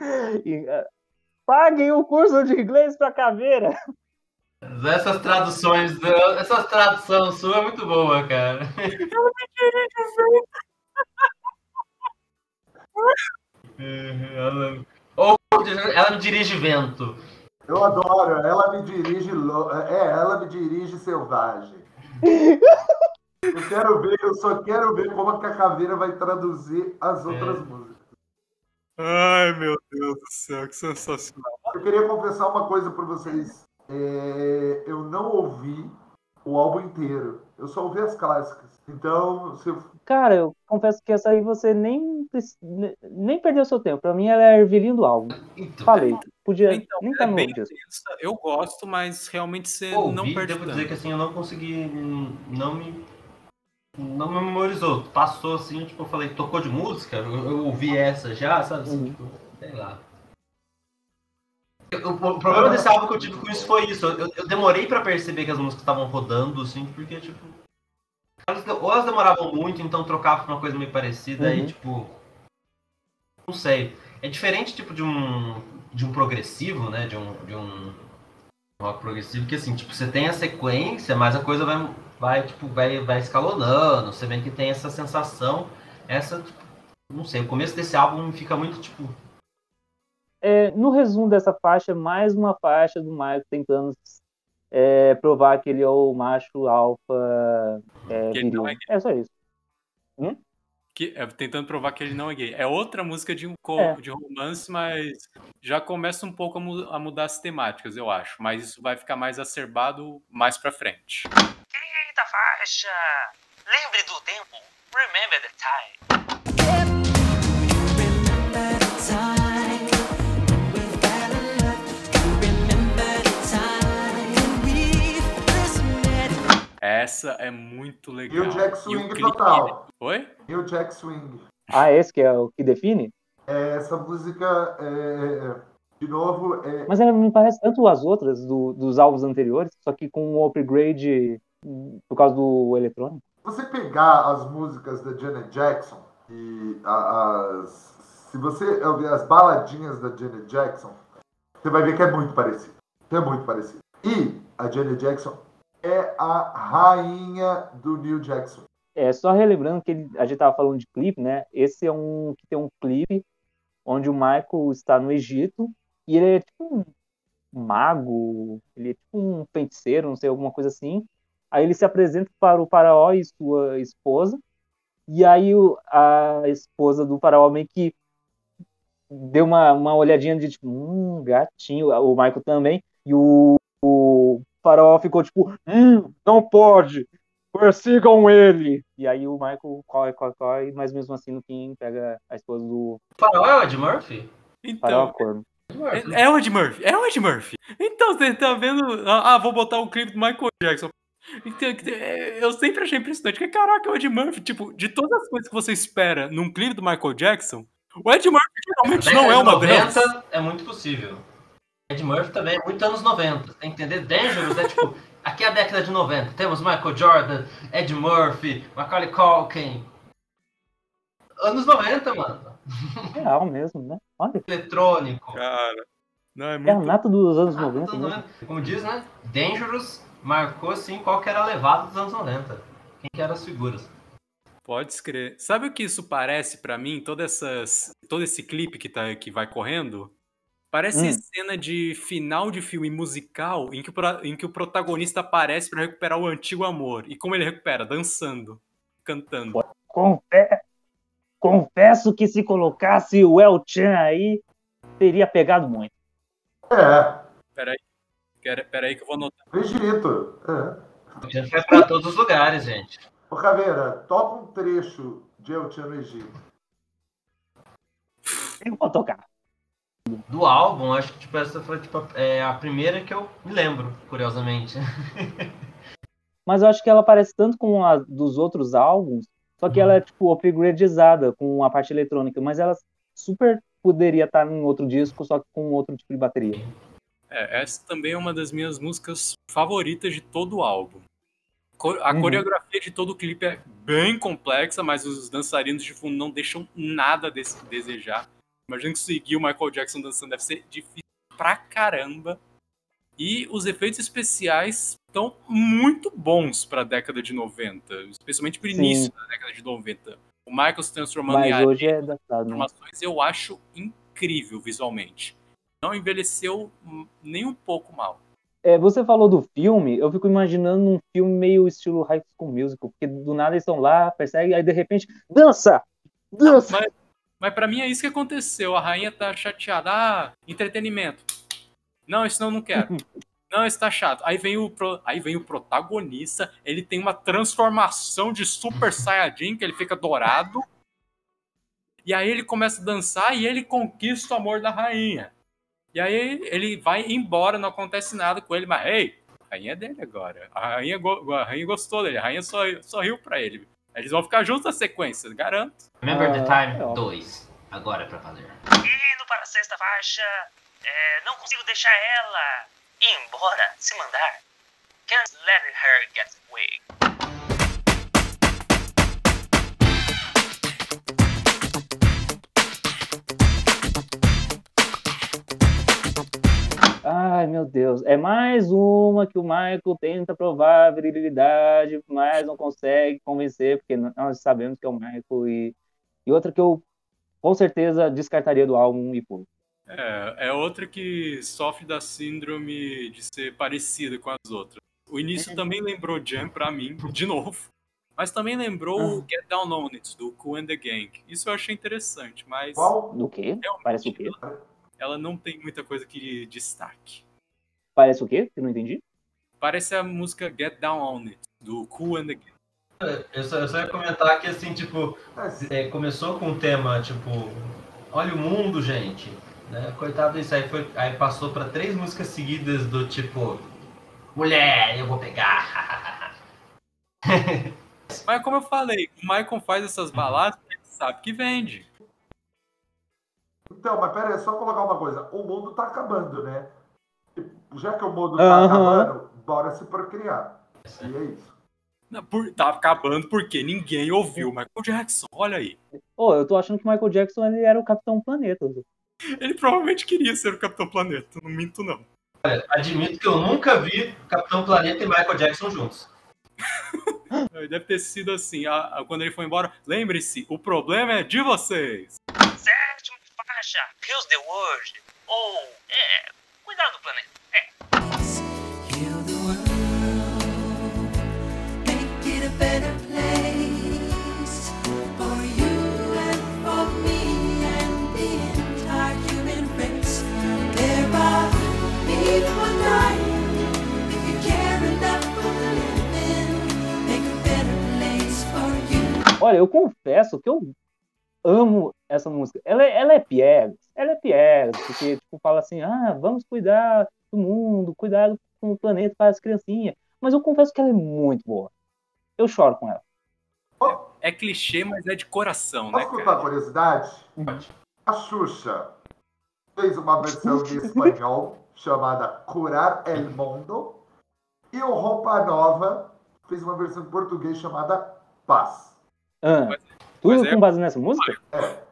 [0.00, 0.86] Ah,
[1.44, 3.76] Paguem o curso de inglês pra caveira.
[4.86, 5.98] Essas traduções,
[6.38, 8.60] essa tradução sua é muito boa, cara.
[13.78, 14.84] Ela,
[15.16, 15.36] ou
[15.92, 17.16] ela me dirige vento.
[17.70, 19.30] Eu adoro, ela me dirige.
[19.30, 21.78] lo- É, ela me dirige selvagem.
[23.42, 27.58] Eu quero ver, eu só quero ver como que a caveira vai traduzir as outras
[27.66, 27.96] músicas.
[28.98, 31.50] Ai, meu Deus do céu, que sensacional.
[31.74, 33.64] Eu queria confessar uma coisa pra vocês.
[33.88, 35.90] É, eu não ouvi
[36.44, 37.40] o álbum inteiro.
[37.56, 38.78] Eu só ouvi as clássicas.
[38.86, 42.28] Então, se eu Cara, eu confesso que essa aí você nem,
[43.02, 44.02] nem perdeu seu tempo.
[44.02, 45.30] Pra mim, ela é a ervilhinha do álbum.
[45.56, 46.14] Então, Falei.
[46.50, 47.46] Podia Então, nem tá é no bem
[48.18, 50.98] eu gosto, mas realmente você ouvi, não perde devo dizer que tanto.
[50.98, 51.84] assim, eu não consegui,
[52.48, 53.06] não me,
[53.96, 55.04] não me memorizou.
[55.04, 57.18] Passou assim, tipo, eu falei, tocou de música?
[57.18, 58.82] Eu, eu ouvi essa já, sabe?
[58.82, 59.10] Assim, Uhum.
[59.10, 59.30] tipo,
[59.60, 60.00] sei lá.
[61.92, 64.04] Eu- O, o problema desse álbum que eu tive com isso foi isso.
[64.06, 67.38] Eu, eu demorei pra perceber que as músicas estavam rodando, assim, porque, tipo.
[68.48, 71.66] elas- ou elas demoravam muito, então trocava pra uma coisa meio parecida, aí, Uhum.
[71.66, 72.10] tipo.
[73.46, 73.96] Não sei.
[74.22, 75.60] É diferente, tipo, de um.
[75.92, 77.06] De um progressivo, né?
[77.06, 77.32] De um.
[77.44, 77.92] De um
[78.80, 82.66] rock progressivo, que assim, tipo, você tem a sequência, mas a coisa vai, vai tipo,
[82.66, 85.68] vai, vai escalonando, você vê que tem essa sensação,
[86.08, 86.58] essa, tipo,
[87.12, 89.06] não sei, o começo desse álbum fica muito, tipo,
[90.40, 93.94] É, no resumo dessa faixa, é mais uma faixa do Michael tentando
[94.70, 98.32] é, provar que ele é o macho alfa é, é
[98.88, 99.30] É só isso.
[100.94, 102.54] Que, é, tentando provar que ele não é gay.
[102.54, 103.94] É outra música de, um É.
[104.00, 105.12] de romance, mas
[105.62, 108.36] já começa um pouco a, mu- a mudar as temáticas, eu acho.
[108.42, 111.22] Mas isso vai ficar mais acerbado mais pra frente.
[111.28, 112.88] Quinta faixa.
[113.66, 114.56] Lembre do tempo.
[114.94, 116.39] Remember the time.
[126.80, 128.36] Essa é muito legal.
[128.44, 129.86] E o Jack E Swing clipe- total.
[130.00, 130.26] Oi?
[130.48, 131.40] E o Jack Swing.
[131.70, 133.10] Ah, esse que é o que define?
[133.46, 135.60] É, essa música, é,
[136.00, 139.92] de novo, é, Mas ela me parece tanto as outras do- dos álbuns anteriores, só
[139.92, 141.40] que com um upgrade
[142.08, 143.20] por causa do eletrônico.
[143.44, 146.00] você pegar as músicas da Janet Jackson
[146.30, 147.98] e as.
[148.30, 150.92] Se você ouvir as baladinhas da Janet Jackson,
[151.60, 152.74] você vai ver que é muito parecido.
[153.10, 153.80] É muito parecido.
[154.04, 155.36] E a Janet Jackson
[155.82, 158.64] é a rainha do New Jackson.
[158.94, 161.44] É, só relembrando que ele- a gente tava falando de clipe, né?
[161.52, 163.24] Esse é um que tem um clipe
[163.84, 165.70] onde o Michael está no Egito
[166.08, 166.84] e ele é tipo um
[167.52, 171.04] mago, ele é tipo um feiticeiro, não sei, alguma coisa assim.
[171.50, 174.38] Aí ele se apresenta para o faraó e sua esposa,
[175.08, 177.94] e aí o- a esposa do faraó meio que
[179.10, 184.98] deu uma, uma olhadinha de tipo, hum, gatinho, o Michael também, e o, o faraó
[184.98, 187.06] ficou tipo, hum, não pode,
[187.52, 188.82] persigam ele.
[188.96, 192.64] E aí o Michael corre, corre, corre, mas mesmo assim no fim pega a esposa
[192.64, 194.28] do O farol é o Ed Murphy?
[194.80, 195.42] faraó Então, corno.
[195.70, 196.14] Ed Murphy.
[196.14, 196.84] é, é o Ed Murphy.
[196.84, 197.56] É o Ed Murphy.
[197.78, 199.08] Então, você tá vendo.
[199.08, 200.88] Ah, vou botar o clipe do Michael Jackson.
[201.44, 203.38] Então, é, Eu sempre achei impressionante.
[203.38, 204.40] Que caraca, é o Ed Murphy.
[204.40, 207.64] Tipo, de todas as coisas que você espera num clipe do Michael Jackson,
[208.04, 210.24] o Ed Murphy geralmente não é uma 90 delas.
[210.32, 211.18] é muito possível.
[211.90, 213.54] Ed Murphy também é muito anos 90.
[213.54, 214.06] Tem que entender?
[214.06, 214.94] Dangerous é tipo.
[215.24, 216.32] Aqui é a década de 90.
[216.34, 219.84] Temos Michael Jordan, Ed Murphy, Macaulay Culkin.
[221.42, 222.40] Anos 90, mano.
[223.12, 223.98] Real mesmo, né?
[224.18, 225.32] Olha, Eletrônico.
[225.34, 225.84] Cara,
[226.36, 226.86] não, é é a muito.
[226.86, 228.08] nata dos anos Ah, 90 anos mesmo.
[228.22, 228.46] 90.
[228.46, 229.04] Como diz, né?
[229.24, 232.54] Dangerous marcou assim qual que era a levada dos anos 90.
[233.00, 233.90] Quem que eram as figuras.
[234.64, 235.34] Pode escrever.
[235.38, 237.02] Sabe o que isso parece pra mim?
[237.02, 240.12] Todas essas, todo esse clipe que, tá, que vai correndo?
[240.70, 241.12] Parece Hum.
[241.12, 243.94] cena de final de filme musical em que, o
[244.24, 247.04] em que o protagonista aparece pra recuperar o antigo amor.
[247.08, 247.84] E como ele recupera?
[247.84, 248.60] Dançando,
[249.04, 249.52] cantando.
[249.88, 250.60] Confe-
[251.40, 254.42] Confesso que se colocasse o El Chan aí,
[254.98, 255.92] teria pegado muito.
[256.70, 257.18] É,
[257.54, 257.78] Peraí,
[258.42, 259.46] pera- peraí que eu vou anotar.
[259.54, 260.38] Egito.
[260.46, 261.30] É.
[261.30, 263.00] Já foi pra todos os lugares, gente.
[263.30, 266.40] Ô, Caveira, toca um trecho de El Chan no Egito.
[268.64, 269.26] Eu vou tocar.
[270.28, 273.92] Do álbum, acho que tipo, essa foi tipo, é, a primeira que eu me lembro,
[274.08, 274.76] curiosamente.
[276.46, 279.26] Mas eu acho que ela parece tanto com a dos outros álbuns,
[279.58, 282.74] só que ela é tipo upgradeizada com a parte eletrônica, mas ela
[283.14, 286.56] super poderia estar em outro disco, só que com outro tipo de bateria.
[287.28, 291.00] É, essa também é uma das minhas músicas favoritas de todo o álbum.
[292.02, 292.20] A Uhum.
[292.20, 296.66] coreografia de todo o clipe é bem complexa, mas os dançarinos de fundo não deixam
[296.74, 298.28] nada a des- desejar.
[298.70, 301.02] Imagina que seguir o Michael Jackson dançando deve ser difícil
[301.36, 302.38] pra caramba.
[303.18, 308.76] E os efeitos especiais estão muito bons pra década de 90, especialmente pro Sim.
[308.76, 310.16] início da década de 90.
[310.46, 312.14] O Michael se transformando em Mas hoje é datado,
[312.48, 312.56] né?
[312.56, 315.36] transformações eu acho incrível visualmente.
[315.82, 316.70] Não envelheceu
[317.20, 318.20] nem um pouco mal.
[318.62, 322.90] É, você falou do filme, eu fico imaginando um filme meio estilo High School Musical,
[322.90, 325.82] porque do nada eles estão lá, perseguem, aí de repente, dança!
[326.32, 326.78] Dança!
[326.78, 326.99] Mas,
[327.40, 328.76] mas para mim é isso que aconteceu.
[328.76, 329.90] A rainha tá chateada.
[329.90, 331.24] Ah, entretenimento.
[332.06, 332.96] Não, isso não, não quero.
[333.52, 334.22] Não, isso tá chato.
[334.24, 339.56] Aí vem, o pro- aí vem o protagonista, ele tem uma transformação de Super Saiyajin,
[339.56, 340.62] que ele fica dourado.
[342.06, 345.32] E aí ele começa a dançar e ele conquista o amor da rainha.
[345.92, 346.14] E aí
[346.44, 350.48] ele vai embora, não acontece nada com ele, mas ei, a rainha é dele agora.
[350.54, 353.66] A rainha, go- a rainha gostou dele, a rainha sorriu, sorriu pra ele.
[353.94, 355.90] Eles vão ficar juntos na sequência, garanto.
[356.00, 357.04] Remember the Ah, Time é óbvio.
[357.04, 357.50] 2.
[357.70, 358.44] Agora é pra valer.
[358.44, 360.22] Indo para a sexta faixa.
[360.84, 362.66] É, não consigo deixar ela
[363.00, 364.40] ir embora, se mandar.
[365.06, 367.29] Can't let her get away.
[377.40, 378.02] Ai, meu Deus.
[378.04, 383.96] É mais uma que o Michael tenta provar a virilidade, mas não consegue convencer, porque
[383.96, 385.48] nós sabemos que é o Michael.
[385.48, 385.74] E,
[386.26, 386.82] e outra que eu
[387.40, 389.46] com certeza descartaria do álbum e pulo.
[389.88, 394.76] É, é outra que sofre da síndrome de ser parecida com as outras.
[395.08, 397.70] O início também lembrou Jam pra mim, de novo.
[398.14, 401.10] Mas também lembrou o Get Down On It, do Cool and the Gang.
[401.26, 403.14] Isso eu achei interessante, mas Qual?
[403.14, 403.58] Do quê?
[403.62, 404.30] realmente Parece o quê?
[404.98, 407.24] ela não tem muita coisa que destaque.
[408.00, 408.50] Parece o quê?
[408.56, 409.02] Eu não entendi.
[409.58, 413.26] Parece a música Get Down On It, do Cool and the Gang.
[413.30, 415.18] Eu só, eu só ia comentar que, assim, tipo,
[415.70, 417.50] É, é, começou com um tema, tipo,
[418.10, 419.30] olha o mundo, gente.
[419.70, 419.94] Né?
[419.98, 423.60] Coitado disso, aí, foi, aí passou pra três músicas seguidas do tipo,
[424.34, 426.34] mulher, eu vou pegar.
[428.26, 431.86] Mas como eu falei, o Michael faz essas baladas, ele sabe que vende.
[433.70, 435.28] Então, mas pera aí, só colocar uma coisa.
[435.32, 436.66] O mundo tá acabando, né?
[437.76, 439.00] Já que o mundo tá Aham.
[439.02, 440.60] acabando, bora se procriar.
[441.02, 441.50] E é isso.
[442.10, 445.26] Não, por- tá acabando porque ninguém ouviu o Michael Jackson.
[445.32, 445.78] Olha aí.
[446.16, 448.66] Ô, eu tô achando que o Michael Jackson ele era o Capitão Planeta.
[449.40, 452.04] Ele provavelmente queria ser o Capitão Planeta, não minto não.
[452.70, 456.08] Admito que eu nunca vi Capitão Planeta e Michael Jackson juntos.
[457.68, 459.72] Deve ter sido assim, a- a- quando ele foi embora.
[459.86, 462.16] Lembre-se, o problema é de vocês.
[462.56, 465.02] Sétima faixa, Heals the World.
[465.28, 465.58] Ou,
[465.88, 466.30] é,
[466.64, 467.28] cuidado do planeta.
[489.40, 490.60] Olha, eu confesso que eu
[491.44, 492.60] amo essa música.
[492.64, 497.06] Ela, é- ela é piegas, ela é piegas, porque tipo, fala assim, ah, vamos cuidar
[497.32, 499.94] do mundo, cuidar com o planeta para as criancinhas.
[500.20, 501.70] Mas eu confesso que ela é muito boa.
[502.36, 503.00] Eu choro com ela.
[504.20, 506.40] É clichê, mas é de coração, né, Posso contar uma cara?
[506.42, 507.10] curiosidade?
[508.04, 508.90] A Xuxa
[509.78, 513.94] fez uma versão em espanhol chamada Curar el Mundo.
[514.72, 516.12] E o Roupa Nova
[516.48, 518.14] fez uma versão em português chamada
[518.46, 518.94] Paz.
[519.42, 519.80] Ah, Mas-
[520.20, 521.40] tudo mas é- com base nessa música?
[521.52, 521.82] É.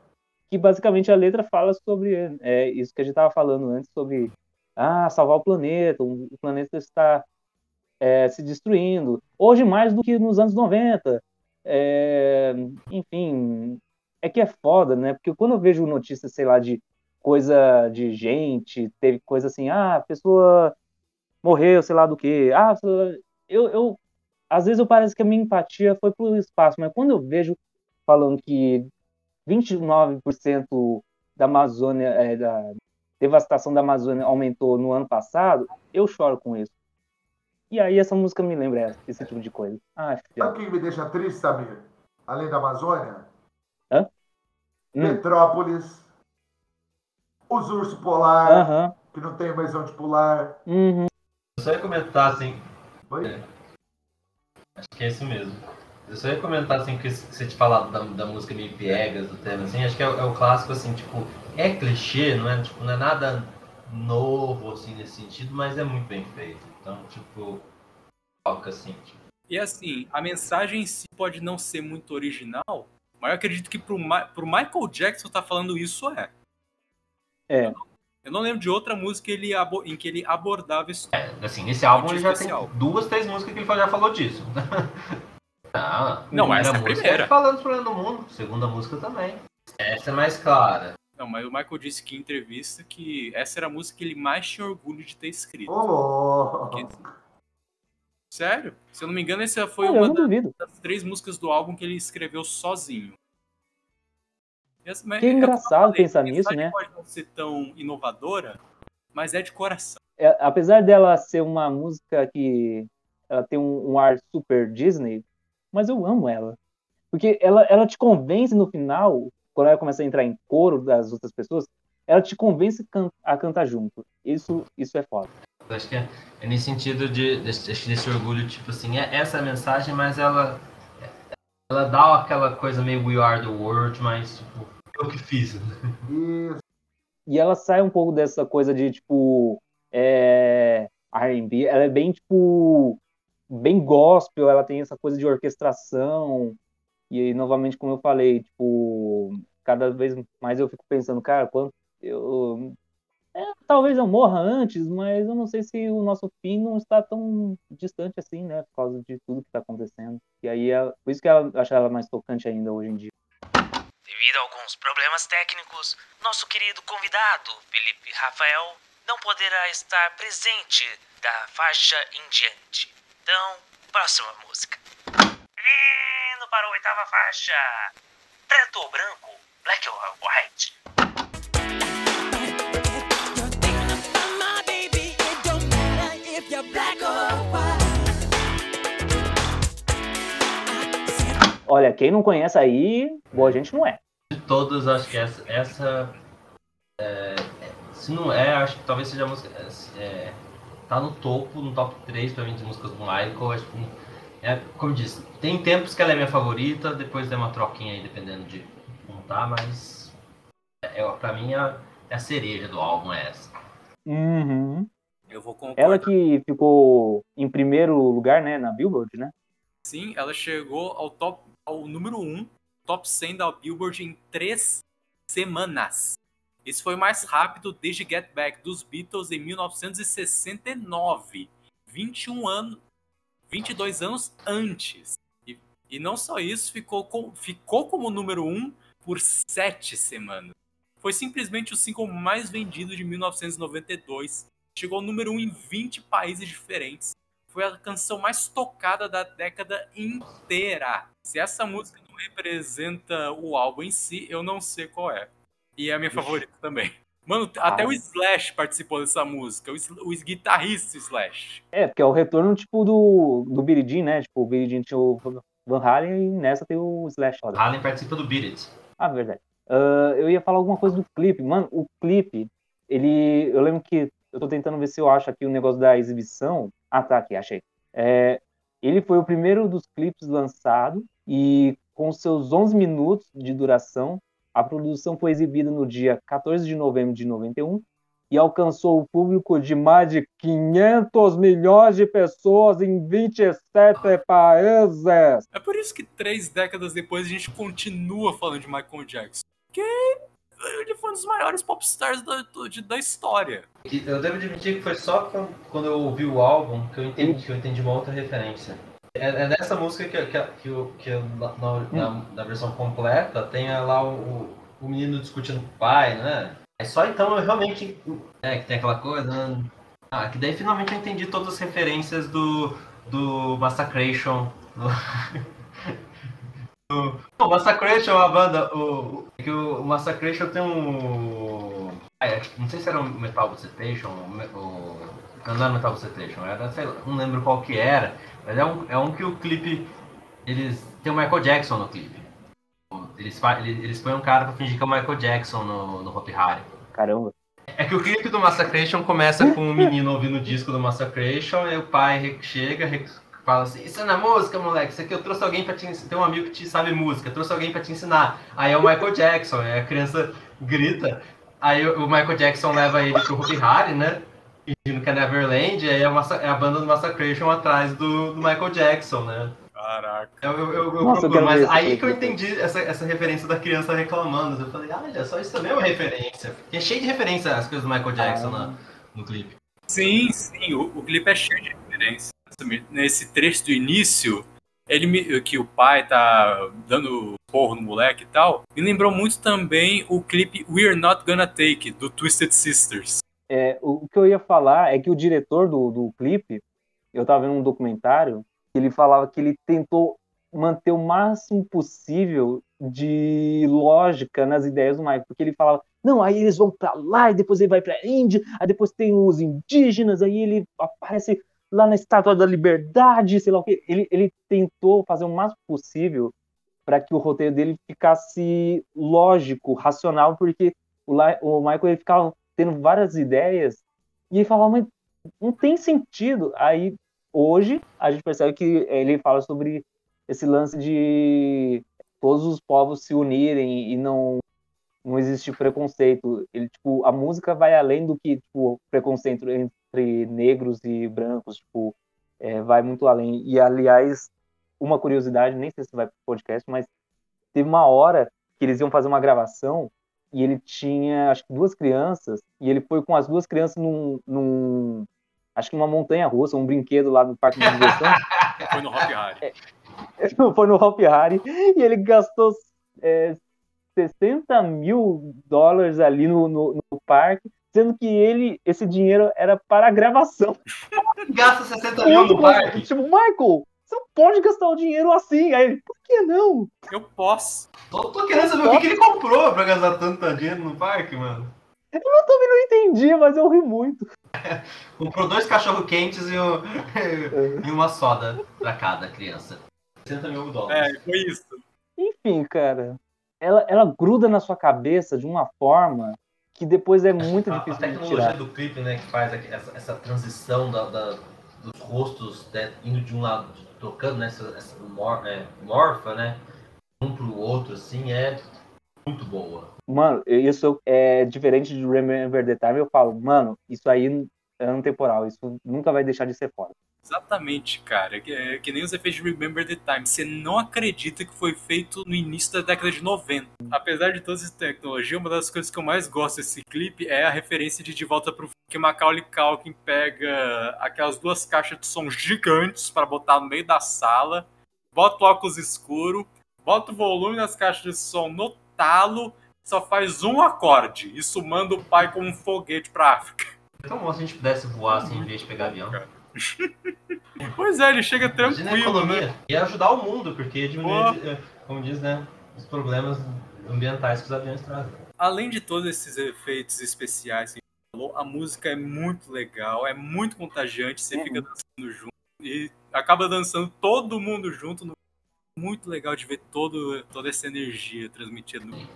[0.50, 4.30] Que basicamente a letra fala sobre é, isso que a gente estava falando antes, sobre
[4.78, 7.24] ah, salvar o planeta, o planeta está
[8.00, 9.22] é, se destruindo.
[9.38, 11.22] Hoje mais do que nos anos 90.
[11.64, 12.54] É,
[12.90, 13.78] enfim,
[14.22, 15.14] é que é foda, né?
[15.14, 16.80] Porque quando eu vejo notícias, sei lá, de
[17.20, 20.74] coisa de gente, teve coisa assim, ah, a pessoa
[21.42, 22.52] morreu, sei lá do que.
[22.52, 22.74] Ah,
[23.48, 24.00] eu, eu
[24.50, 27.56] às vezes eu parece que a minha empatia foi pro espaço, mas quando eu vejo
[28.06, 28.86] falando que
[29.46, 31.02] 29%
[31.36, 32.72] da Amazônia, é, da
[33.20, 36.72] devastação da Amazônia aumentou no ano passado, eu choro com isso.
[37.70, 39.78] E aí essa música me lembra essa- esse tipo de coisa.
[39.96, 40.46] Ah, filha.
[40.46, 41.78] Sabe o que me deixa triste, Samir?
[42.26, 43.26] Além da Amazônia?
[44.94, 45.02] Hum.
[45.02, 46.04] Petrópolis,
[47.48, 48.94] os ursos polar, Aham.
[49.12, 50.58] que não tem mais onde pular.
[50.66, 51.06] Uhum.
[51.58, 52.60] Eu só ia comentar assim,
[53.10, 53.26] Oi?
[53.34, 53.44] É.
[54.76, 55.54] acho que é isso mesmo.
[56.08, 59.36] Eu só ia comentar assim que você te falado da, da música meio piegas, do
[59.36, 61.18] tema, assim, acho que é, é o clássico assim, tipo,
[61.58, 63.44] é clichê, não é, tipo, não é nada
[63.92, 66.64] novo assim nesse sentido, mas é muito bem feito.
[66.80, 67.60] Então, tipo,
[68.44, 72.86] toca assim, tipo, E assim, a mensagem em si pode não ser muito original,
[73.20, 76.30] mas eu acredito que pro, Ma- pro Michael Jackson tá falando isso é.
[77.50, 77.72] É.
[78.24, 79.52] Eu não lembro de outra música ele
[79.86, 81.08] em que ele abordava isso.
[81.42, 82.68] assim, nesse álbum ele já especial.
[82.68, 84.42] tem duas, três músicas que ele já falou disso.
[85.72, 87.26] Ah, Não, essa é a primeira.
[87.26, 89.34] Falando dos problemas do mundo, segunda música também.
[89.78, 90.94] Essa é mais clara.
[91.18, 94.14] Não, mas o Michael disse que em entrevista que essa era a música que ele
[94.14, 95.70] mais tinha orgulho de ter escrito.
[95.72, 96.78] Ô, louco.
[98.30, 98.74] Sério?
[98.92, 100.08] Se eu não me engano, essa foi uma
[100.56, 103.14] das três músicas do álbum que ele escreveu sozinho.
[104.84, 106.70] Essa- Que é engraçado falei, pensar nisso, né?
[106.70, 108.60] pode não ser tão inovadora,
[109.12, 109.98] mas é de coração.
[110.16, 112.86] É, apesar dela ser uma música que
[113.28, 115.24] ela tem um, um ar super Disney,
[115.72, 116.56] mas eu amo ela.
[117.10, 119.28] Porque ela, ela te convence no final,
[119.58, 121.66] quando ela começa a entrar em coro das outras pessoas,
[122.06, 122.86] ela te convence
[123.24, 124.06] a cantar junto.
[124.24, 125.28] Isso, isso é foda.
[125.68, 126.08] Acho que é,
[126.40, 130.60] é nesse sentido de, desse, desse orgulho, tipo assim, é essa a mensagem, mas ela
[131.68, 134.64] ela dá aquela coisa meio We Are the World, mas tipo,
[134.96, 135.54] eu que fiz.
[136.08, 136.60] Isso.
[137.26, 141.64] E ela sai um pouco dessa coisa de, tipo, é, R&B.
[141.64, 142.96] Ela é bem, tipo,
[143.50, 144.48] bem gospel.
[144.48, 146.54] Ela tem essa coisa de orquestração.
[147.10, 149.38] E aí, novamente, como eu falei, tipo,
[149.68, 152.72] cada vez mais eu fico pensando, cara, quanto eu...
[153.36, 157.02] é, talvez eu morra antes, mas eu não sei se o nosso fim não está
[157.02, 158.62] tão distante assim, né?
[158.62, 160.16] Por causa de tudo que está acontecendo.
[160.42, 163.10] E aí, é, por isso que eu acho ela mais tocante ainda hoje em dia.
[163.52, 168.74] Devido a alguns problemas técnicos, nosso querido convidado, Felipe Rafael,
[169.06, 170.88] não poderá estar presente
[171.20, 172.90] da faixa em diante.
[173.22, 173.56] Então,
[173.92, 174.78] próxima música.
[175.12, 177.52] Indo para a oitava faixa.
[178.48, 179.92] Preto ou branco, black or
[180.24, 180.72] white.
[191.66, 193.98] Olha, quem não conhece aí, boa gente não é.
[194.32, 195.44] De todas, acho que essa.
[195.46, 196.14] essa
[196.98, 199.50] é, é, se não é, acho que talvez seja a música.
[199.54, 200.32] É, é,
[200.88, 203.52] tá no topo, no top 3 pra mim de músicas do Michael.
[203.52, 203.86] Acho que,
[204.42, 207.92] é, como eu disse, tem tempos que ela é minha favorita, depois tem uma troquinha
[207.92, 208.64] aí, dependendo de
[209.28, 210.12] tá, mas.
[210.82, 213.52] É, pra mim, a, é a cereja do álbum é essa.
[214.06, 214.88] Uhum.
[215.28, 215.82] Eu vou concordar.
[215.82, 219.30] Ela que ficou em primeiro lugar, né, na Billboard, né?
[219.86, 222.48] Sim, ela chegou ao top, ao número 1,
[222.86, 224.80] top 100 da Billboard em três
[225.30, 226.14] semanas.
[226.64, 231.48] Isso foi mais rápido desde Get Back dos Beatles em 1969,
[231.86, 232.78] 21 anos,
[233.50, 235.14] 22 anos antes.
[235.46, 235.58] E,
[235.90, 238.72] e não só isso, ficou, com, ficou como número 1
[239.04, 240.52] por sete semanas.
[241.00, 244.46] Foi simplesmente o single mais vendido de 1992.
[244.76, 247.12] Chegou ao número 1 em 20 países diferentes
[247.58, 251.06] foi a canção mais tocada da década inteira.
[251.24, 255.28] Se essa música não representa o álbum em si, eu não sei qual é.
[255.76, 256.92] E é a minha favorita também.
[257.26, 261.62] Mano, até o Slash participou dessa música, o, o guitarrista Slash.
[261.72, 264.22] É, porque é o retorno, tipo, do, do Jean, né?
[264.22, 265.20] Tipo, o Jean tinha o
[265.66, 267.38] Van Halen e nessa tem o Slash.
[267.42, 267.58] Olha.
[267.58, 268.68] Allen participa do Beat It.
[268.98, 269.40] Ah, verdade.
[269.68, 271.42] Ah, eu ia falar alguma coisa do clipe.
[271.42, 272.48] Mano, o clipe,
[272.88, 273.50] ele.
[273.54, 274.10] Eu lembro que.
[274.32, 276.70] Eu tô tentando ver se eu acho aqui o negócio da exibição.
[276.90, 277.62] Ah, tá, aqui, achei.
[277.94, 278.40] É,
[278.82, 284.20] ele foi o primeiro dos clipes lançado e com seus 11 minutos de duração,
[284.54, 287.82] a produção foi exibida no dia 14 de novembro de 91
[288.30, 293.58] e alcançou o público de mais de 500 milhões de pessoas em 27
[294.26, 295.06] países.
[295.52, 299.42] É por isso que três décadas depois a gente continua falando de Michael Jackson.
[299.66, 299.80] Porque
[300.80, 302.44] ele foi um dos maiores popstars da,
[302.86, 303.64] da história.
[303.84, 305.38] Eu devo admitir que foi só que
[305.70, 308.76] quando eu ouvi o álbum que eu entendi, que eu entendi uma outra referência.
[309.14, 311.54] É, é nessa música que, que, que, que na,
[311.92, 314.48] na- na versão completa tem lá o,
[314.80, 316.56] o menino discutindo com o pai, né?
[316.80, 317.96] É só então eu realmente.
[318.42, 319.48] É, que tem aquela coisa.
[319.48, 319.64] né?
[320.10, 322.76] Ah, que daí finalmente eu entendi todas as referências do,
[323.10, 324.50] do Massacration.
[326.90, 327.20] Do...
[327.38, 328.74] O Massacration é uma banda.
[328.74, 331.90] O, é que o, o Massacration tem um.
[332.18, 335.08] Ah, é, não sei se era o Metal Bucetation, o, o,
[335.46, 338.16] não era Metal Bucetation, era, sei lá, não lembro qual que era,
[338.46, 339.86] mas é um, é um que o clipe,
[340.46, 342.17] eles, tem o Michael Jackson no clipe.
[343.18, 346.32] Eles, eles, põem um cara pra fingir que é o Michael Jackson no, no Hopi
[346.32, 346.62] Hari.
[346.92, 347.34] Caramba.
[347.76, 351.66] É que o clipe do Massacration começa com o menino ouvindo o disco do Massacration,
[351.68, 352.88] e o pai chega,
[353.44, 356.08] fala assim, isso não é música, moleque, isso aqui eu trouxe alguém pra te ensinar,
[356.08, 358.40] tem um amigo que te sabe música, eu trouxe alguém pra te ensinar.
[358.56, 361.22] Aí é o Michael Jackson, aí a criança grita,
[361.60, 364.22] aí o Michael Jackson leva ele pro Hopi Hari, né,
[364.64, 368.36] fingindo que é Neverland, e aí é, é a banda do Massacration atrás do, do
[368.36, 369.50] Michael Jackson, né.
[369.88, 370.30] Caraca.
[370.42, 373.58] Eu, eu, eu, Nossa, procuro, ver mas aí que eu entendi essa, essa referência da
[373.58, 374.62] criança reclamando.
[374.62, 376.50] Eu falei, ah, olha só, isso também é uma referência.
[376.50, 378.50] Porque é cheio de referência às coisas do Michael Jackson Ah.
[378.50, 378.74] na-
[379.14, 379.56] no clipe.
[379.86, 382.28] Sim, sim, o, o clipe é cheio de referências.
[382.90, 384.44] Nesse trecho do início,
[384.86, 389.40] ele me- que o pai tá dando porro no moleque e tal, me lembrou muito
[389.40, 393.20] também o clipe We're Not Gonna Take, do Twisted Sisters.
[393.50, 396.60] É, o o que eu ia falar é que o diretor do, do clipe,
[397.14, 398.44] eu tava vendo um documentário,
[398.78, 400.16] que ele falava que ele tentou
[400.52, 406.38] manter o máximo possível de lógica nas ideias do Michael, porque ele falava, não, aí
[406.38, 410.22] eles vão pra lá, e depois ele vai pra Índia, aí depois tem os indígenas,
[410.22, 413.82] aí ele aparece lá na Estátua da Liberdade, sei lá o quê.
[413.88, 416.32] Ele, ele tentou fazer o máximo possível
[416.84, 420.72] para que o roteiro dele ficasse lógico, racional, porque
[421.04, 423.82] o, o Michael ele ficava tendo várias ideias
[424.30, 424.86] e ele falava, mas
[425.40, 426.52] não tem sentido.
[426.56, 426.94] Aí,
[427.32, 429.84] hoje, a gente percebe que ele fala sobre
[430.26, 431.82] esse lance de
[432.20, 434.38] todos os povos se unirem e não
[435.04, 436.46] não existe preconceito.
[436.52, 441.94] Ele, tipo, a música vai além do que, tipo, preconceito entre negros e brancos, tipo,
[442.38, 443.42] é, vai muito além.
[443.46, 444.30] E, aliás,
[444.78, 446.86] uma curiosidade, nem sei se vai pro podcast, mas
[447.54, 449.90] teve uma hora que eles iam fazer uma gravação
[450.32, 454.20] e ele tinha, acho que duas crianças, e ele foi com as duas crianças num,
[454.26, 455.06] num
[455.58, 458.08] acho que numa montanha russa, um brinquedo lá no parque de diversão.
[458.70, 459.52] Foi no Hop Hari.
[460.54, 462.52] foi no Hop Hari e ele gastou
[463.02, 463.36] é,
[463.94, 469.88] 60 mil dólares ali no, no, no parque, sendo que ele, esse dinheiro era para
[469.88, 470.56] a gravação.
[471.30, 472.82] Gasta 60 mil no parque.
[472.82, 475.52] Tipo, Michael, você não pode gastar o dinheiro assim.
[475.52, 476.68] Aí ele, por que não?
[476.92, 477.68] Eu posso.
[477.90, 481.16] Tô, tô querendo saber o que, que ele comprou pra gastar tanto dinheiro no parque,
[481.16, 481.57] mano.
[481.92, 484.06] Eu também não entendi, mas eu ri muito.
[484.98, 486.62] Comprou dois cachorro quentes e, um-
[487.66, 489.58] e uma soda pra cada criança.
[490.06, 490.94] 60 mil dólares.
[490.96, 491.44] É, foi isso.
[491.98, 492.96] Enfim, cara,
[493.40, 496.12] ela, ela gruda na sua cabeça de uma forma
[496.54, 498.36] que depois é muito A- a, difícil de tecnologia tirar.
[498.38, 501.18] do clipe, né, que faz essa, essa transição da, da-
[501.62, 503.48] dos rostos né, indo de um lado,
[503.80, 506.38] trocando, né, essa, essa mor- é, morfa, né,
[507.02, 508.40] um pro outro, assim, é
[509.06, 509.76] muito boa.
[509.88, 512.78] Mano, isso é diferente de Remember the Time.
[512.78, 514.26] Eu falo, mano, isso aí
[514.60, 515.26] é antemporal.
[515.26, 516.72] Isso nunca vai deixar de ser foda.
[517.02, 518.18] Exatamente, cara.
[518.18, 520.06] É que, é que nem os efeitos de Remember the Time.
[520.06, 523.46] Você não acredita que foi feito no início da década de 90.
[523.70, 527.24] Apesar de toda essa tecnologia, uma das coisas que eu mais gosto desse clipe é
[527.24, 532.10] a referência de De Volta pro que Macaulay Culkin pega aquelas duas caixas de som
[532.10, 534.46] gigantes para botar no meio da sala,
[534.94, 536.28] bota o óculos escuro,
[536.62, 539.32] bota o volume das caixas de som no talo,
[539.68, 541.16] só faz um acorde.
[541.16, 543.46] Isso manda o pai como um foguete pra África.
[543.84, 545.90] Então, bom se a gente pudesse voar assim, em vez de pegar avião.
[547.54, 549.26] Pois é, ele chega Imagina a tranquilo, economia.
[549.28, 549.34] né?
[549.48, 553.18] E ajudar o mundo, porque diminui, eh, como diz, né, os problemas
[553.68, 554.92] ambientais que os aviões trazem.
[555.16, 559.86] além de todos esses efeitos especiais que a gente falou, a música é muito legal,
[559.86, 561.24] é muito contagiante, você Uhum.
[561.24, 562.12] fica dançando junto
[562.42, 564.84] e acaba dançando todo mundo junto.
[564.84, 564.92] no-
[565.58, 568.64] Muito legal de ver todo, toda essa energia transmitida.
[568.64, 568.88] no-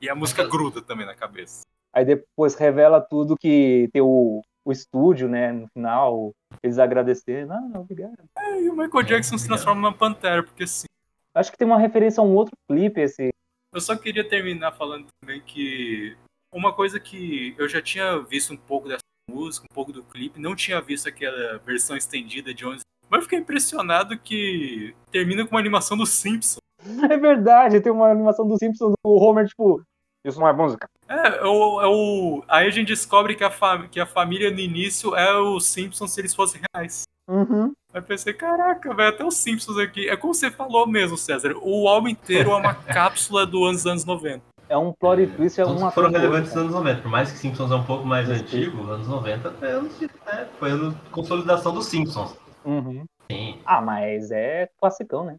[0.00, 1.62] E a música gruda também na cabeça.
[1.92, 5.52] Aí depois revela tudo que tem o, o estúdio, né?
[5.52, 6.32] No final,
[6.62, 7.52] eles agradecendo.
[7.52, 8.16] Ah, obrigado.
[8.58, 10.86] E o Michael Jackson se transforma numa pantera, porque assim.
[11.34, 13.30] Acho que tem uma referência a um outro clipe, esse.
[13.72, 16.16] Eu só queria terminar falando também que
[16.52, 20.40] uma coisa que eu já tinha visto um pouco dessa música, um pouco do clipe,
[20.40, 25.54] não tinha visto aquela versão estendida de 11, mas eu fiquei impressionado que termina com
[25.54, 26.58] uma animação do Simpson.
[27.10, 29.82] É verdade, tem uma animação do Simpsons do Homer, tipo,
[30.24, 30.88] isso não é música.
[31.08, 34.50] É, é o, é o- aí a gente descobre que a, fam- que a família
[34.50, 37.02] no início é o Simpsons se eles fossem reais.
[37.28, 37.72] Uhum.
[37.92, 40.08] Aí eu pensei, caraca, velho, até os Simpsons aqui.
[40.08, 41.54] É como você falou mesmo, César.
[41.62, 44.42] O álbum inteiro é uma cápsula do anos, anos 90.
[44.68, 47.02] É um plot twist, é Todos uma foram relevantes nos anos 90.
[47.02, 48.34] Por mais que Simpsons é um pouco mais Sim.
[48.34, 52.34] antigo, anos 90 foi anos de, né, foi de consolidação dos Simpsons.
[52.64, 53.04] Uhum.
[53.30, 53.60] Sim.
[53.64, 55.36] Ah, mas é classicão, né?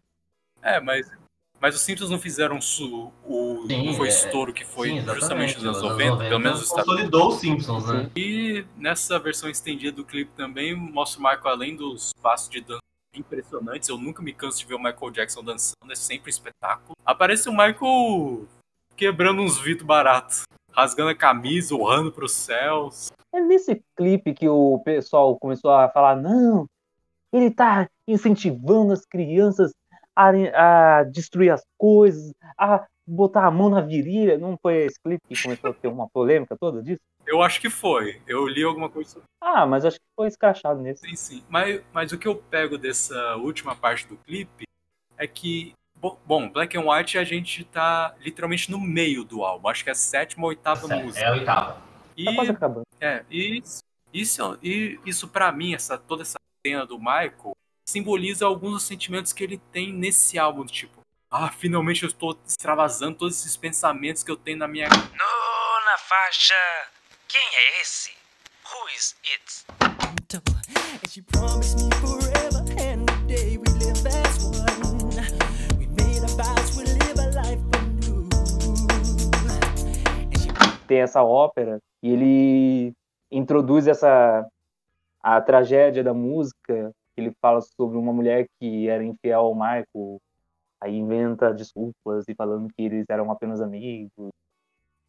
[0.62, 1.10] É, mas,
[1.60, 5.00] mas os Simpsons não fizeram su, o Sim, não foi é- estouro que foi Sim,
[5.02, 8.10] justamente nos anos Os 90, pelo menos consolidou os Simpsons, né?
[8.16, 12.80] E nessa versão estendida do clipe também mostra o Michael além dos passos de dança
[13.14, 13.88] impressionantes.
[13.88, 16.94] Eu nunca me canso de ver o Michael Jackson dançando, é sempre um espetáculo.
[17.04, 18.46] Aparece o Michael
[18.94, 23.08] quebrando uns vidros baratos, rasgando a camisa, urrando pros céus.
[23.34, 26.66] É nesse clipe que o pessoal começou a falar, não,
[27.32, 29.72] ele tá incentivando as crianças
[30.16, 34.38] a, a destruir as coisas, a botar a mão na virilha.
[34.38, 37.00] Não foi esse clipe que começou a ter uma polêmica toda disso?
[37.26, 38.20] Eu acho que foi.
[38.26, 41.06] Eu li alguma coisa sobre Ah, mas acho que foi escrachado nesse.
[41.08, 41.44] Sim, sim.
[41.48, 44.64] Mas, mas o que eu pego dessa última parte do clipe
[45.18, 49.68] é que, bo- bom, Black and White a gente tá literalmente no meio do álbum.
[49.68, 51.28] Acho que é a sétima ou oitava É música.
[51.28, 51.82] a oitava.
[52.16, 52.86] E, Tá quase acabando.
[53.00, 53.82] é, e isso,
[54.12, 57.56] isso, e isso para mim, essa, toda essa cena do Michael,
[57.88, 60.66] simboliza alguns dos sentimentos que ele tem nesse álbum.
[60.66, 61.00] Tipo,
[61.30, 66.54] ah, finalmente eu estou extravasando todos esses pensamentos que eu tenho na minha Nona faixa.
[67.28, 68.10] Quem é esse?
[68.64, 69.66] Who is it?
[80.88, 82.92] Tem essa ópera e ele
[83.30, 84.46] introduz essa
[85.22, 86.92] a tragédia da música.
[87.16, 90.18] Ele fala sobre uma mulher que era infiel ao Michael,
[90.82, 94.30] aí inventa desculpas e falando que eles eram apenas amigos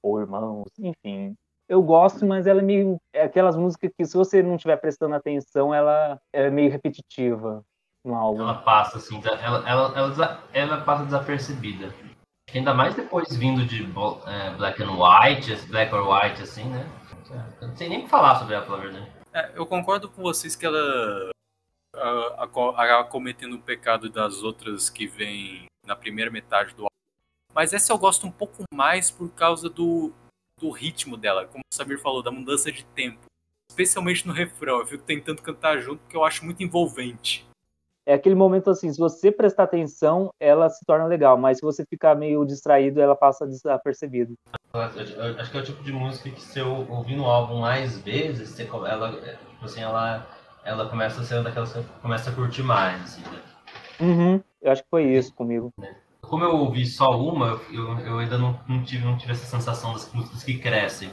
[0.01, 1.35] ou irmãos, enfim.
[1.67, 5.15] Eu gosto, mas ela é meio é aquelas músicas que se você não estiver prestando
[5.15, 7.61] atenção, ela é meio repetitiva
[8.05, 8.43] no álbum.
[8.43, 11.93] Ela passa, assim, ela, ela, ela, desa- ela passa desapercebida.
[12.55, 16.87] Ainda mais depois vindo de é, Black and White, Black or White, assim, né?
[17.61, 19.11] Eu não sei nem o que falar sobre ela, pela verdade.
[19.33, 21.29] É, eu concordo com vocês que ela
[21.99, 26.87] acaba cometendo o pecado das outras que vêm na primeira metade do álbum.
[27.53, 30.11] Mas essa eu gosto um pouco mais por causa do,
[30.59, 33.19] do ritmo dela, como o Samir falou, da mudança de tempo.
[33.69, 37.45] Especialmente no refrão, eu fico tentando cantar junto porque eu acho muito envolvente.
[38.05, 41.85] é aquele momento assim, se você prestar atenção, ela se torna legal, mas se você
[41.85, 44.33] ficar meio distraído, ela passa desapercebida.
[44.73, 48.59] Acho que é o tipo de música que se eu ouvir no álbum mais vezes,
[48.59, 50.27] ela, tipo assim, ela,
[50.67, 53.41] ela começa a ser uma daquelas que começa a curtir mais, assim, né?
[54.01, 54.43] Uhum.
[54.61, 55.73] Eu acho que foi isso comigo.
[56.21, 59.93] Como eu ouvi só uma, eu, eu ainda não, não, tive, não tive essa sensação
[59.93, 61.09] das músicas que crescem.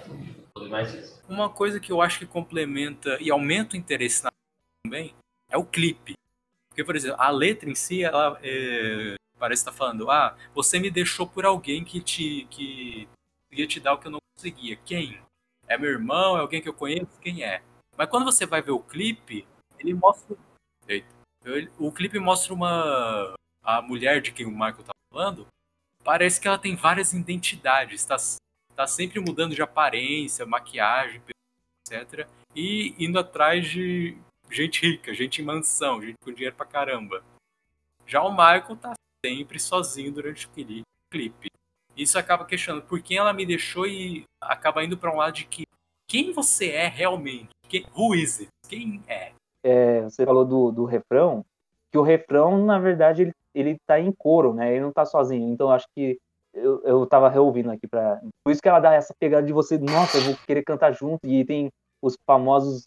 [0.56, 1.22] Ouvi mais isso.
[1.28, 4.30] Uma coisa que eu acho que complementa e aumenta o interesse na
[4.84, 5.14] também
[5.48, 6.14] é o clipe.
[6.68, 10.90] Porque, por exemplo, a letra em si, ela é, parece estar falando, ah, você me
[10.90, 13.08] deixou por alguém que te que
[13.52, 14.76] ia te dar o que eu não conseguia.
[14.84, 15.16] Quem?
[15.68, 16.36] É meu irmão?
[16.36, 17.20] É alguém que eu conheço?
[17.20, 17.62] Quem é?
[17.96, 19.46] Mas quando você vai ver o clipe,
[19.78, 20.36] ele mostra.
[20.88, 21.06] Eita.
[21.44, 23.34] Ele- O clipe mostra uma.
[23.62, 25.46] A mulher de quem o Michael tá falando.
[26.02, 28.04] Parece que ela tem várias identidades.
[28.04, 28.16] Tá,
[28.76, 31.22] tá sempre mudando de aparência, maquiagem,
[31.90, 32.28] etc.
[32.54, 34.16] E indo atrás de
[34.50, 37.24] gente rica, gente em mansão, gente com dinheiro pra caramba.
[38.06, 38.92] Já o Michael tá
[39.24, 41.50] sempre sozinho durante o cli- clipe.
[41.96, 45.46] Isso acaba questionando por quem ela me deixou e acaba indo pra um lado de
[45.46, 45.64] que
[46.06, 47.48] quem você é realmente?
[47.68, 48.48] Quem, who is it?
[48.68, 49.32] Quem é?
[49.62, 51.44] É, você falou do, do refrão,
[51.90, 54.72] que o refrão, na verdade, ele, ele tá em coro, né?
[54.72, 55.48] Ele não tá sozinho.
[55.52, 56.18] Então, acho que
[56.52, 58.20] eu, eu tava reouvindo aqui pra.
[58.44, 61.26] Por isso que ela dá essa pegada de você, nossa, eu vou querer cantar junto.
[61.26, 61.70] E tem
[62.02, 62.84] os famosos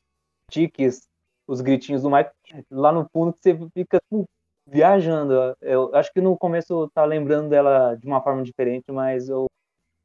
[0.51, 1.01] tiques,
[1.47, 2.31] os gritinhos do Michael,
[2.71, 4.25] lá no fundo que você fica tipo,
[4.67, 5.55] viajando.
[5.61, 9.47] Eu acho que no começo eu tava lembrando dela de uma forma diferente, mas eu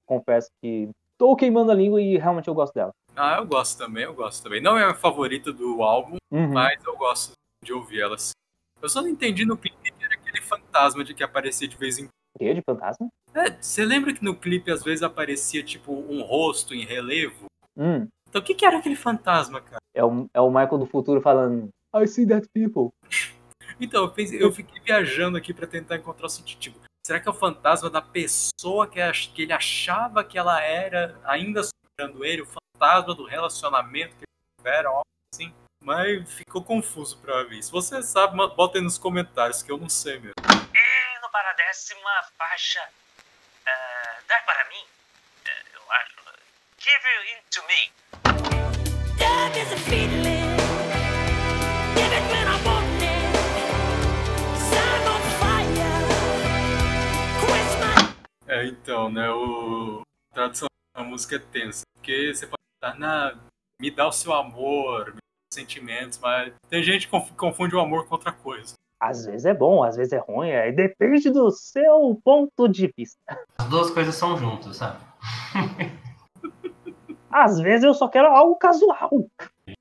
[0.06, 0.88] confesso que
[1.18, 2.92] tô queimando a língua e realmente eu gosto dela.
[3.16, 4.60] Ah, eu gosto também, eu gosto também.
[4.60, 6.52] Não é a favorita do álbum, Uhum.
[6.52, 7.32] mas eu gosto
[7.64, 8.32] de ouvir ela assim.
[8.80, 11.98] Eu só não entendi no clipe que era aquele fantasma de que aparecia de vez
[11.98, 12.08] em
[12.38, 12.54] Quê?
[12.54, 13.08] De fantasma?
[13.34, 17.44] É, você lembra que no clipe às vezes aparecia tipo um rosto em relevo?
[17.76, 18.08] Hum.
[18.28, 19.78] Então o que, que era aquele fantasma, cara?
[19.94, 22.90] É o, é o Michael do futuro falando I see that people.
[23.80, 26.58] Então, eu, pensei- eu fiquei viajando aqui pra tentar encontrar o sentido.
[26.58, 29.00] Tipo, será que é o fantasma da pessoa que,
[29.34, 32.71] que ele achava que ela era, ainda superando ele, o fantasma
[33.14, 35.54] do relacionamento que eles tiveram, algo assim?
[35.80, 37.62] Mas ficou confuso pra mim.
[37.62, 40.34] Se você sabe, bota aí nos comentários, que eu não sei mesmo.
[40.38, 42.80] Indo para a décima faixa.
[43.66, 44.84] ah, dá para mim?
[45.44, 46.16] Eh, eu acho.
[46.78, 47.92] Give you into me.
[49.20, 50.56] Love is a feeling.
[51.94, 52.92] Give it when I want
[58.48, 60.02] É, então, né, o...
[60.30, 61.84] a tradução da música é tensa.
[61.94, 63.38] Porque você pode estar, na...
[63.80, 67.76] me dá o seu amor, me dá os sentimentos, mas tem gente que conf- confunde
[67.76, 68.74] o amor com outra coisa.
[68.98, 73.18] Às vezes é bom, às vezes é ruim, aí depende do seu ponto de vista.
[73.58, 74.98] As duas coisas são juntas, sabe?
[77.30, 79.10] Às vezes eu só quero algo casual.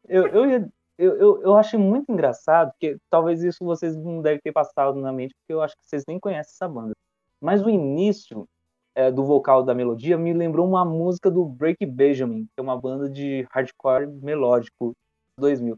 [0.07, 4.53] Eu, eu, eu, eu, eu achei muito engraçado, porque talvez isso vocês não devem ter
[4.53, 6.93] passado na mente, porque eu acho que vocês nem conhecem essa banda.
[7.41, 8.47] Mas o início
[8.95, 12.79] é, do vocal da melodia me lembrou uma música do Break Benjamin, que é uma
[12.79, 14.93] banda de hardcore melódico
[15.39, 15.77] 2000.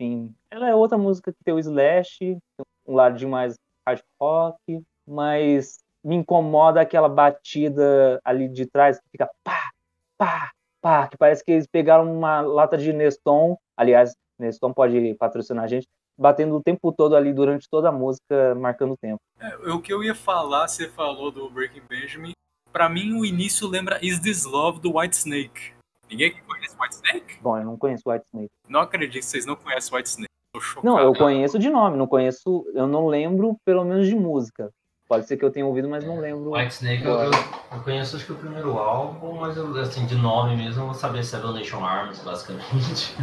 [0.00, 2.38] Enfim, ela é outra música que tem o Slash,
[2.86, 3.54] um lado de mais
[3.86, 9.70] hard rock, mas me incomoda aquela batida ali de trás que fica pá,
[10.18, 10.50] pá,
[10.80, 15.68] pá, que parece que eles pegaram uma lata de Neston, aliás, Neston pode patrocinar a
[15.68, 15.86] gente,
[16.18, 19.20] batendo o tempo todo ali durante toda a música, marcando o tempo.
[19.38, 22.32] É, o que eu ia falar, você falou do Breaking Benjamin.
[22.74, 25.72] Pra mim, o início lembra Is This Love do White Snake.
[26.10, 27.38] Ninguém aqui conhece White Snake?
[27.40, 28.50] Bom, eu não conheço White Snake.
[28.68, 30.32] Não acredito que vocês não conhecem White Snake.
[30.52, 30.84] Tô chocado.
[30.84, 34.72] Não, eu conheço de nome, não conheço, eu não lembro pelo menos de música.
[35.08, 36.50] Pode ser que eu tenha ouvido, mas não lembro.
[36.50, 40.16] White Snake eu, eu, eu conheço acho que o primeiro álbum, mas eu, assim, de
[40.16, 43.14] nome mesmo, eu vou saber se é Donation Arms, basicamente.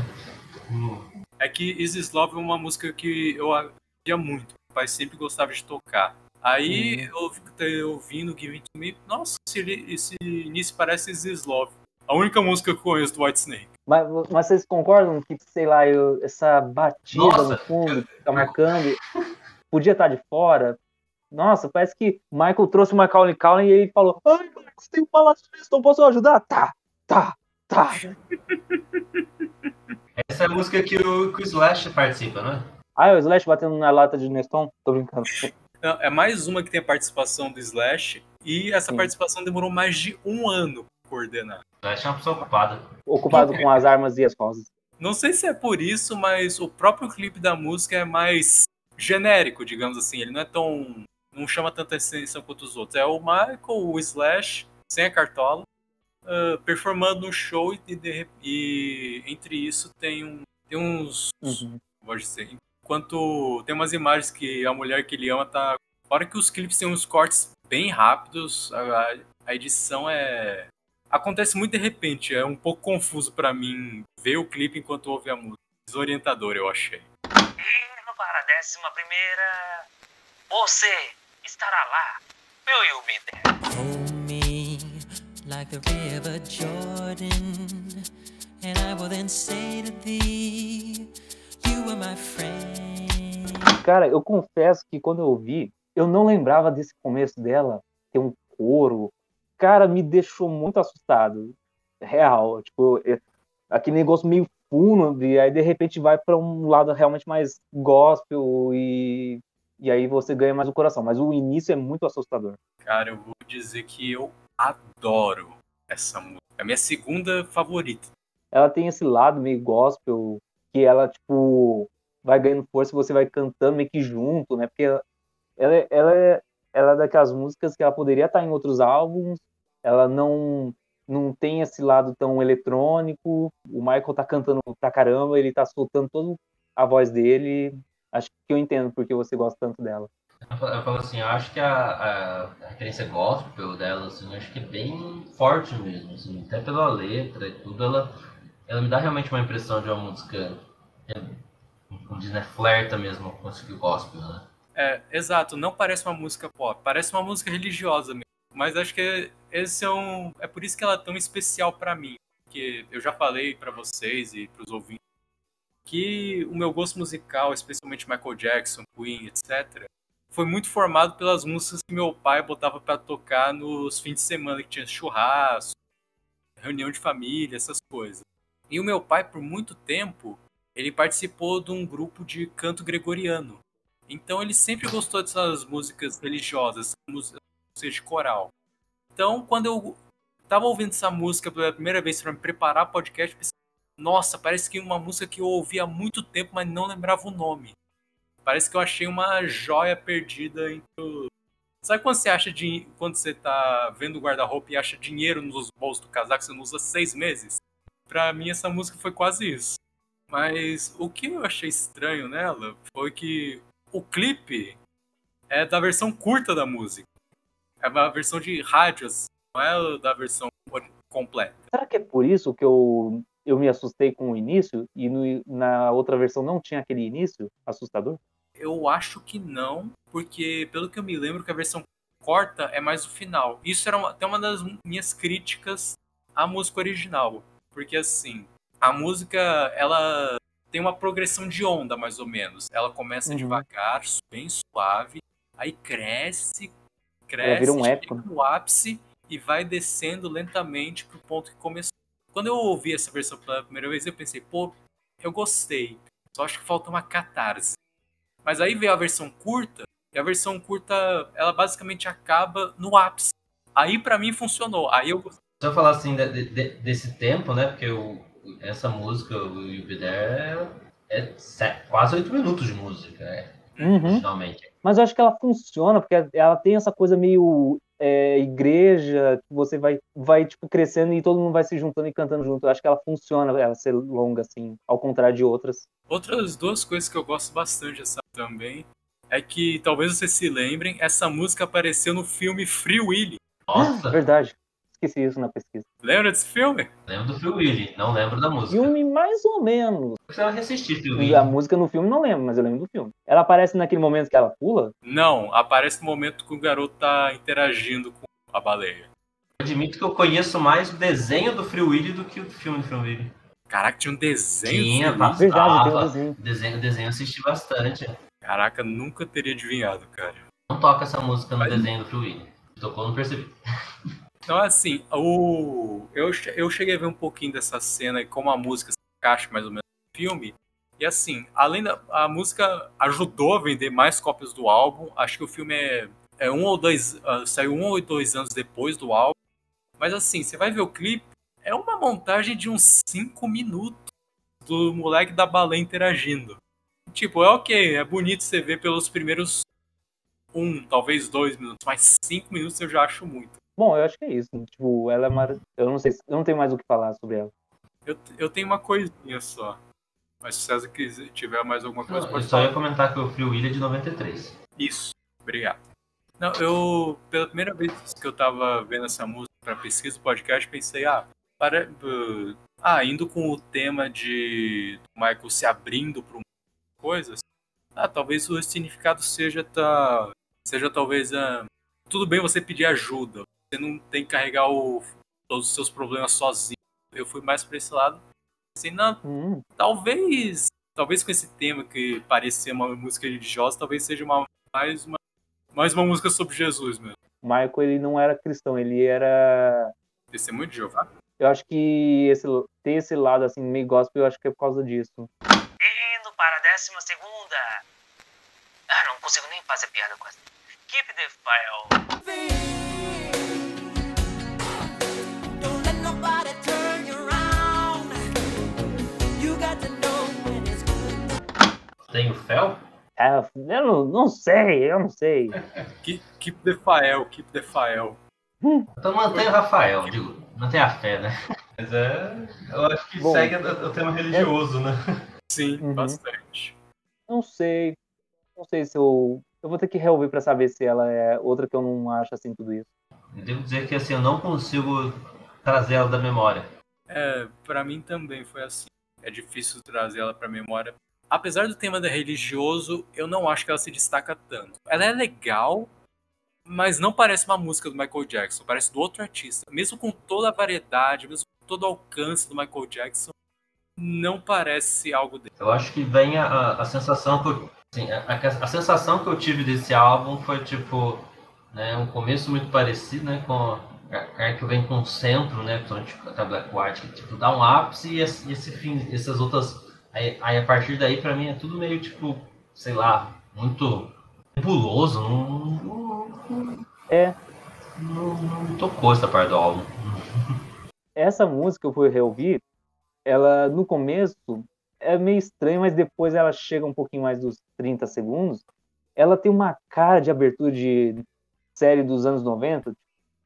[1.37, 4.55] É que Is This Love é uma música que eu ouvia muito.
[4.69, 6.15] Meu pai sempre gostava de tocar.
[6.43, 8.97] Aí eu fiquei ouvindo Give It To Me.
[9.07, 11.71] Nossa, esse, esse início parece Is This Love.
[12.07, 13.67] A única música que eu conheço do White Snake.
[13.87, 17.43] Mas, mas vocês concordam que, sei lá, eu- essa batida Nossa.
[17.49, 18.95] no fundo, que tá marcando,
[19.69, 20.77] podia estar de fora?
[21.31, 25.03] Nossa, parece que o Michael trouxe o Macaulay Culkin e ele falou: Ai, você tem
[25.03, 26.41] um palácio disso, não posso ajudar?
[26.41, 26.73] Tá,
[27.07, 27.35] tá,
[27.67, 27.91] tá.
[30.29, 32.63] Essa é a música que o, que o Slash participa, né?
[32.95, 34.69] Ah, o Slash batendo na lata de Neston?
[34.83, 35.23] Tô brincando.
[35.81, 38.23] Não, é mais uma que tem a participação do Slash.
[38.43, 38.97] E essa Sim.
[38.97, 41.59] participação demorou mais de um ano pra coordenar.
[41.59, 42.81] O Slash é uma pessoa ocupada.
[43.05, 44.65] Ocupado com as armas e as rosas.
[44.99, 48.63] Não sei se é por isso, mas o próprio clipe da música é mais
[48.97, 50.21] genérico, digamos assim.
[50.21, 51.03] Ele não é tão.
[51.35, 52.95] não chama tanta atenção quanto os outros.
[52.95, 55.63] É o Michael, o Slash, sem a cartola,
[56.25, 61.29] ah, performando no show e, de- e entre isso tem, um, tem uns.
[61.41, 61.77] Uhum.
[62.05, 62.55] Pode dizer.
[62.91, 65.75] Enquanto tem umas imagens que a mulher que ele ama tá.
[66.07, 69.15] Fora que os clipes têm uns cortes bem rápidos, a,
[69.45, 70.67] a edição é.
[71.09, 75.29] Acontece muito de repente, é um pouco confuso pra mim ver o clipe enquanto ouve
[75.29, 75.57] a música.
[75.87, 77.01] Desorientador, eu achei.
[77.25, 79.85] Indo para a décima primeira.
[80.49, 81.11] Você
[81.45, 82.19] estará lá,
[82.67, 83.41] meu Yubiter.
[85.47, 87.29] Like the river Jordan,
[88.63, 91.09] and I will then say to thee,
[91.65, 92.70] You are my friend.
[93.83, 97.81] Cara, eu confesso que quando eu ouvi, eu não lembrava desse começo dela,
[98.11, 99.11] ter um coro.
[99.57, 101.53] Cara, me deixou muito assustado.
[102.01, 102.61] Real.
[102.61, 103.19] Tipo, é-
[103.69, 108.71] aquele negócio meio fundo, e aí de repente vai pra um lado realmente mais gospel
[108.73, 109.39] e,
[109.79, 111.03] e aí você ganha mais o coração.
[111.03, 112.53] Mas o início é muito assustador.
[112.79, 115.53] Cara, eu vou dizer que eu adoro
[115.87, 116.39] essa música.
[116.57, 118.09] É a minha segunda favorita.
[118.51, 120.37] Ela tem esse lado meio gospel,
[120.73, 121.89] que ela, tipo,
[122.23, 124.67] vai ganhando força você vai cantando meio que junto, né?
[124.67, 125.01] Porque ela,
[125.57, 126.41] ela, é- ela, é,
[126.73, 129.39] ela é daquelas músicas que ela poderia estar em outros álbuns,
[129.83, 130.73] ela não
[131.07, 133.49] não tem esse lado tão eletrônico.
[133.69, 136.35] O Michael tá cantando pra caramba, ele tá soltando toda
[136.75, 137.77] a voz dele.
[138.13, 140.07] Acho que eu entendo porque você gosta tanto dela.
[140.49, 144.63] Eu falo assim, eu acho que a, a, referência gospel dela, assim, acho que é
[144.63, 148.11] bem forte mesmo, assim, até pela letra e tudo, ela,
[148.67, 150.57] ela me dá realmente uma impressão de uma música,
[152.19, 154.47] diz, né, flerta mesmo com o gospel, né?
[154.73, 158.23] É, exato, não parece uma música pop, parece uma música religiosa mesmo.
[158.53, 160.33] Mas acho que esse é um.
[160.39, 162.15] É por isso que ela é tão especial pra mim.
[162.43, 165.01] Porque eu já falei pra vocês e pros ouvintes
[165.85, 169.85] que o meu gosto musical, especialmente Michael Jackson, Queen, etc.,
[170.29, 174.63] foi muito formado pelas músicas que meu pai botava pra tocar nos fins de semana
[174.63, 175.73] que tinha churrasco,
[176.61, 178.21] reunião de família, essas coisas.
[178.69, 180.39] E o meu pai, por muito tempo,
[180.75, 183.59] ele participou de um grupo de canto gregoriano.
[184.09, 187.39] Então ele sempre gostou dessas músicas religiosas, músicas
[187.79, 188.49] de coral.
[189.13, 189.97] Então, quando eu
[190.47, 193.51] tava ouvindo essa música pela primeira vez para me preparar o podcast, pensei,
[193.97, 197.31] nossa, parece que uma música que eu ouvi há muito tempo, mas não lembrava o
[197.31, 197.71] nome.
[198.43, 201.27] Parece que eu achei uma joia perdida entre.
[201.83, 205.69] Sabe quando você acha de quando você tá vendo o guarda-roupa e acha dinheiro nos
[205.79, 207.57] bolsos do casaco que você não usa seis meses?
[208.07, 209.75] Pra mim essa música foi quase isso.
[210.31, 214.77] Mas o que eu achei estranho nela foi que o clipe
[215.49, 217.05] é da versão curta da música.
[217.81, 220.47] É uma versão de rádio, assim, não é da versão
[221.11, 221.53] completa.
[221.73, 225.43] Será que é por isso que eu, eu me assustei com o início e no-
[225.45, 228.17] na outra versão não tinha aquele início assustador?
[228.55, 231.83] Eu acho que não, porque pelo que eu me lembro que a versão
[232.23, 233.59] corta é mais o final.
[233.65, 235.95] Isso era uma- até uma das minhas críticas
[236.33, 238.45] à música original, porque assim,
[238.81, 239.39] a música
[239.75, 240.35] ela
[240.71, 242.67] tem uma progressão de onda mais ou menos.
[242.71, 243.37] Ela começa Uhum.
[243.37, 244.01] devagar,
[244.31, 245.19] bem suave,
[245.57, 246.71] aí cresce,
[247.23, 248.23] É, cresce, vira um épico, né?
[248.25, 248.99] no ápice
[249.29, 251.91] e vai descendo lentamente pro ponto que começou.
[252.33, 254.73] Quando eu ouvi essa versão pela primeira vez, eu pensei, pô,
[255.21, 255.97] eu gostei.
[256.35, 257.73] Só acho que falta uma catarse.
[258.43, 259.83] Mas aí veio a versão curta,
[260.13, 263.29] e a versão curta, ela basicamente acaba no ápice.
[263.75, 264.89] Aí pra mim funcionou.
[264.91, 265.39] Aí eu gostei.
[265.61, 268.23] Se eu falar assim de- de- desse tempo, né, porque o,
[268.61, 270.67] essa música, o You Be There,
[271.09, 274.03] é, é se- quase oito minutos de música, é, Uhum.
[274.05, 274.71] originalmente.
[274.83, 279.53] Mas eu acho que ela funciona, porque ela tem essa coisa meio é, igreja, que
[279.53, 282.63] você vai, vai tipo, crescendo e todo mundo vai se juntando e cantando junto.
[282.65, 285.83] Eu acho que ela funciona, ela ser longa, assim, ao contrário de outras.
[286.09, 288.83] Outras duas coisas que eu gosto bastante dessa também
[289.29, 293.35] é que talvez vocês se lembrem, essa música apareceu no filme Free Willy.
[293.67, 294.55] Nossa, Verdade.
[295.03, 295.83] Esqueci isso na pesquisa.
[296.03, 296.87] Lembra desse filme?
[297.07, 298.79] lembro do Phil Willy, não lembro da música.
[298.79, 300.11] Filme mais ou menos.
[300.11, 301.51] Eu precisava reassistir Phil A Willy.
[301.51, 303.09] música no filme não lembro, mas eu lembro do filme.
[303.25, 304.91] Ela aparece naquele momento que ela pula?
[305.03, 309.09] Não, aparece no momento que o garoto tá interagindo com a baleia.
[309.59, 312.77] Eu admito que eu conheço mais o desenho do Free Willy do que o filme
[312.77, 313.31] do Free Willy.
[313.67, 314.83] Caraca, tinha um desenho.
[314.83, 315.17] Tinha, Free Willy.
[315.17, 316.35] passa- Verdade, tem um desenho.
[316.37, 318.07] Desenho, desenho eu assisti bastante.
[318.39, 320.35] Caraca, nunca teria adivinhado, cara.
[320.71, 322.51] Não toca essa música no Mas- desenho do Free Willy.
[322.79, 323.47] Tocou, não percebi.
[324.43, 326.07] Então, assim, o...
[326.13, 329.49] eu, eu cheguei a ver um pouquinho dessa cena e como a música se encaixa
[329.51, 330.53] mais ou menos no filme.
[330.99, 335.11] E assim, além da a música ajudou a vender mais cópias do álbum.
[335.15, 337.19] Acho que o filme é, é um ou dois.
[337.23, 339.39] ah, saiu um ou dois anos depois do álbum.
[339.97, 341.25] Mas assim, você vai ver o clipe,
[341.63, 344.11] é uma montagem de uns cinco minutos
[344.65, 346.57] do moleque da baleia interagindo.
[347.13, 349.61] Tipo, é ok, é bonito você ver pelos primeiros
[350.53, 353.60] um, talvez dois minutos, mas cinco minutos eu já acho muito.
[353.77, 354.49] Bom, eu acho que é isso.
[354.71, 355.55] Tipo, ela é mar...
[355.77, 357.49] Eu não sei, se- eu não tenho mais o que falar sobre ela.
[358.05, 359.77] Eu, eu tenho uma coisinha só.
[360.41, 363.13] Mas se o César quiser, tiver mais alguma coisa, Não, eu pode só ia comentar
[363.13, 364.57] que o Free Will é de 93.
[364.77, 365.11] Isso,
[365.41, 365.79] obrigado.
[366.39, 370.67] Não, eu, pela primeira vez que eu tava vendo essa música para pesquisa do podcast,
[370.67, 371.27] pensei, ah,
[371.59, 376.39] para, uh, ah, indo com o tema de do Michael se abrindo para
[376.99, 377.39] coisas,
[377.95, 380.31] ah, talvez o significado seja tá,
[380.67, 381.65] seja talvez ah,
[382.09, 385.01] tudo bem você pedir ajuda, você não tem que carregar o,
[385.47, 386.75] todos os seus problemas sozinho.
[387.13, 388.21] Eu fui mais para esse lado,
[388.77, 394.03] assim, não, Hum, talvez talvez com esse tema que parece ser uma música religiosa talvez
[394.03, 395.17] seja uma mais uma
[395.73, 399.91] mais uma música sobre Jesus mesmo o Michael, ele não era cristão, ele era...
[400.29, 401.07] testemunho de Jeová
[401.39, 402.45] Eu acho que esse,
[402.83, 405.27] ter esse lado, assim, meio gospel, eu acho que é por causa disso.
[405.43, 407.57] Indo para a décima segunda.
[408.87, 410.37] Ah, não consigo nem fazer piada com essa.
[410.87, 412.11] Keep the file.
[412.25, 412.80] Don't
[422.11, 422.77] Tem o Fel?
[423.17, 425.49] É, eu não, não sei, eu não sei.
[426.03, 428.17] keep, keep the file keep the file
[428.97, 431.29] Então mantém o Rafael, digo, mantém a fé, né?
[431.77, 432.47] Mas é.
[432.71, 433.31] Eu acho que Bom.
[433.31, 434.91] segue o tema religioso, né?
[435.51, 435.95] sim Uhum.
[435.95, 436.75] bastante
[437.29, 437.93] Não sei.
[438.57, 439.41] Não sei se eu.
[439.63, 442.33] Eu vou ter que reouvir pra saber se ela é outra que eu não acho
[442.33, 442.89] assim tudo isso.
[443.37, 445.13] Eu devo dizer que assim, eu não consigo
[445.63, 446.65] trazer ela da memória.
[447.07, 448.87] é para mim também foi assim
[449.23, 450.95] é difícil trazer ela para memória
[451.31, 455.89] apesar do tema religioso eu não acho que ela se destaca tanto ela é legal
[456.63, 459.65] mas não parece uma música do Michael Jackson, parece do outro artista.
[459.71, 463.31] Mesmo com toda a variedade, mesmo com todo o alcance do Michael Jackson,
[463.97, 465.55] não parece algo dele.
[465.59, 467.69] Eu acho que vem a, a, sensação que eu.
[467.93, 471.19] Assim, a, a- sensação que eu tive desse álbum foi tipo.
[471.73, 473.43] Né, um começo muito parecido, né?
[473.47, 473.79] Com
[474.13, 475.85] a que vem com o centro, né?
[475.87, 479.90] Com a Black White, que tipo, dá um ápice e esse, esse fim, essas outras.
[480.13, 482.37] Aí, aí a partir daí, pra mim, é tudo meio tipo,
[482.73, 484.11] sei lá, muito
[484.55, 485.21] nebuloso.
[485.21, 485.71] Não,
[486.49, 487.33] não, É,
[487.97, 489.81] não, não tocou essa parte do álbum.
[491.15, 492.61] essa música eu fui reouvir,
[493.23, 494.35] ela no começo
[494.99, 498.63] é meio estranha, mas depois ela chega um pouquinho mais dos 30 segundos.
[499.15, 501.15] Ela tem uma cara de abertura de
[501.73, 502.93] série dos anos 90,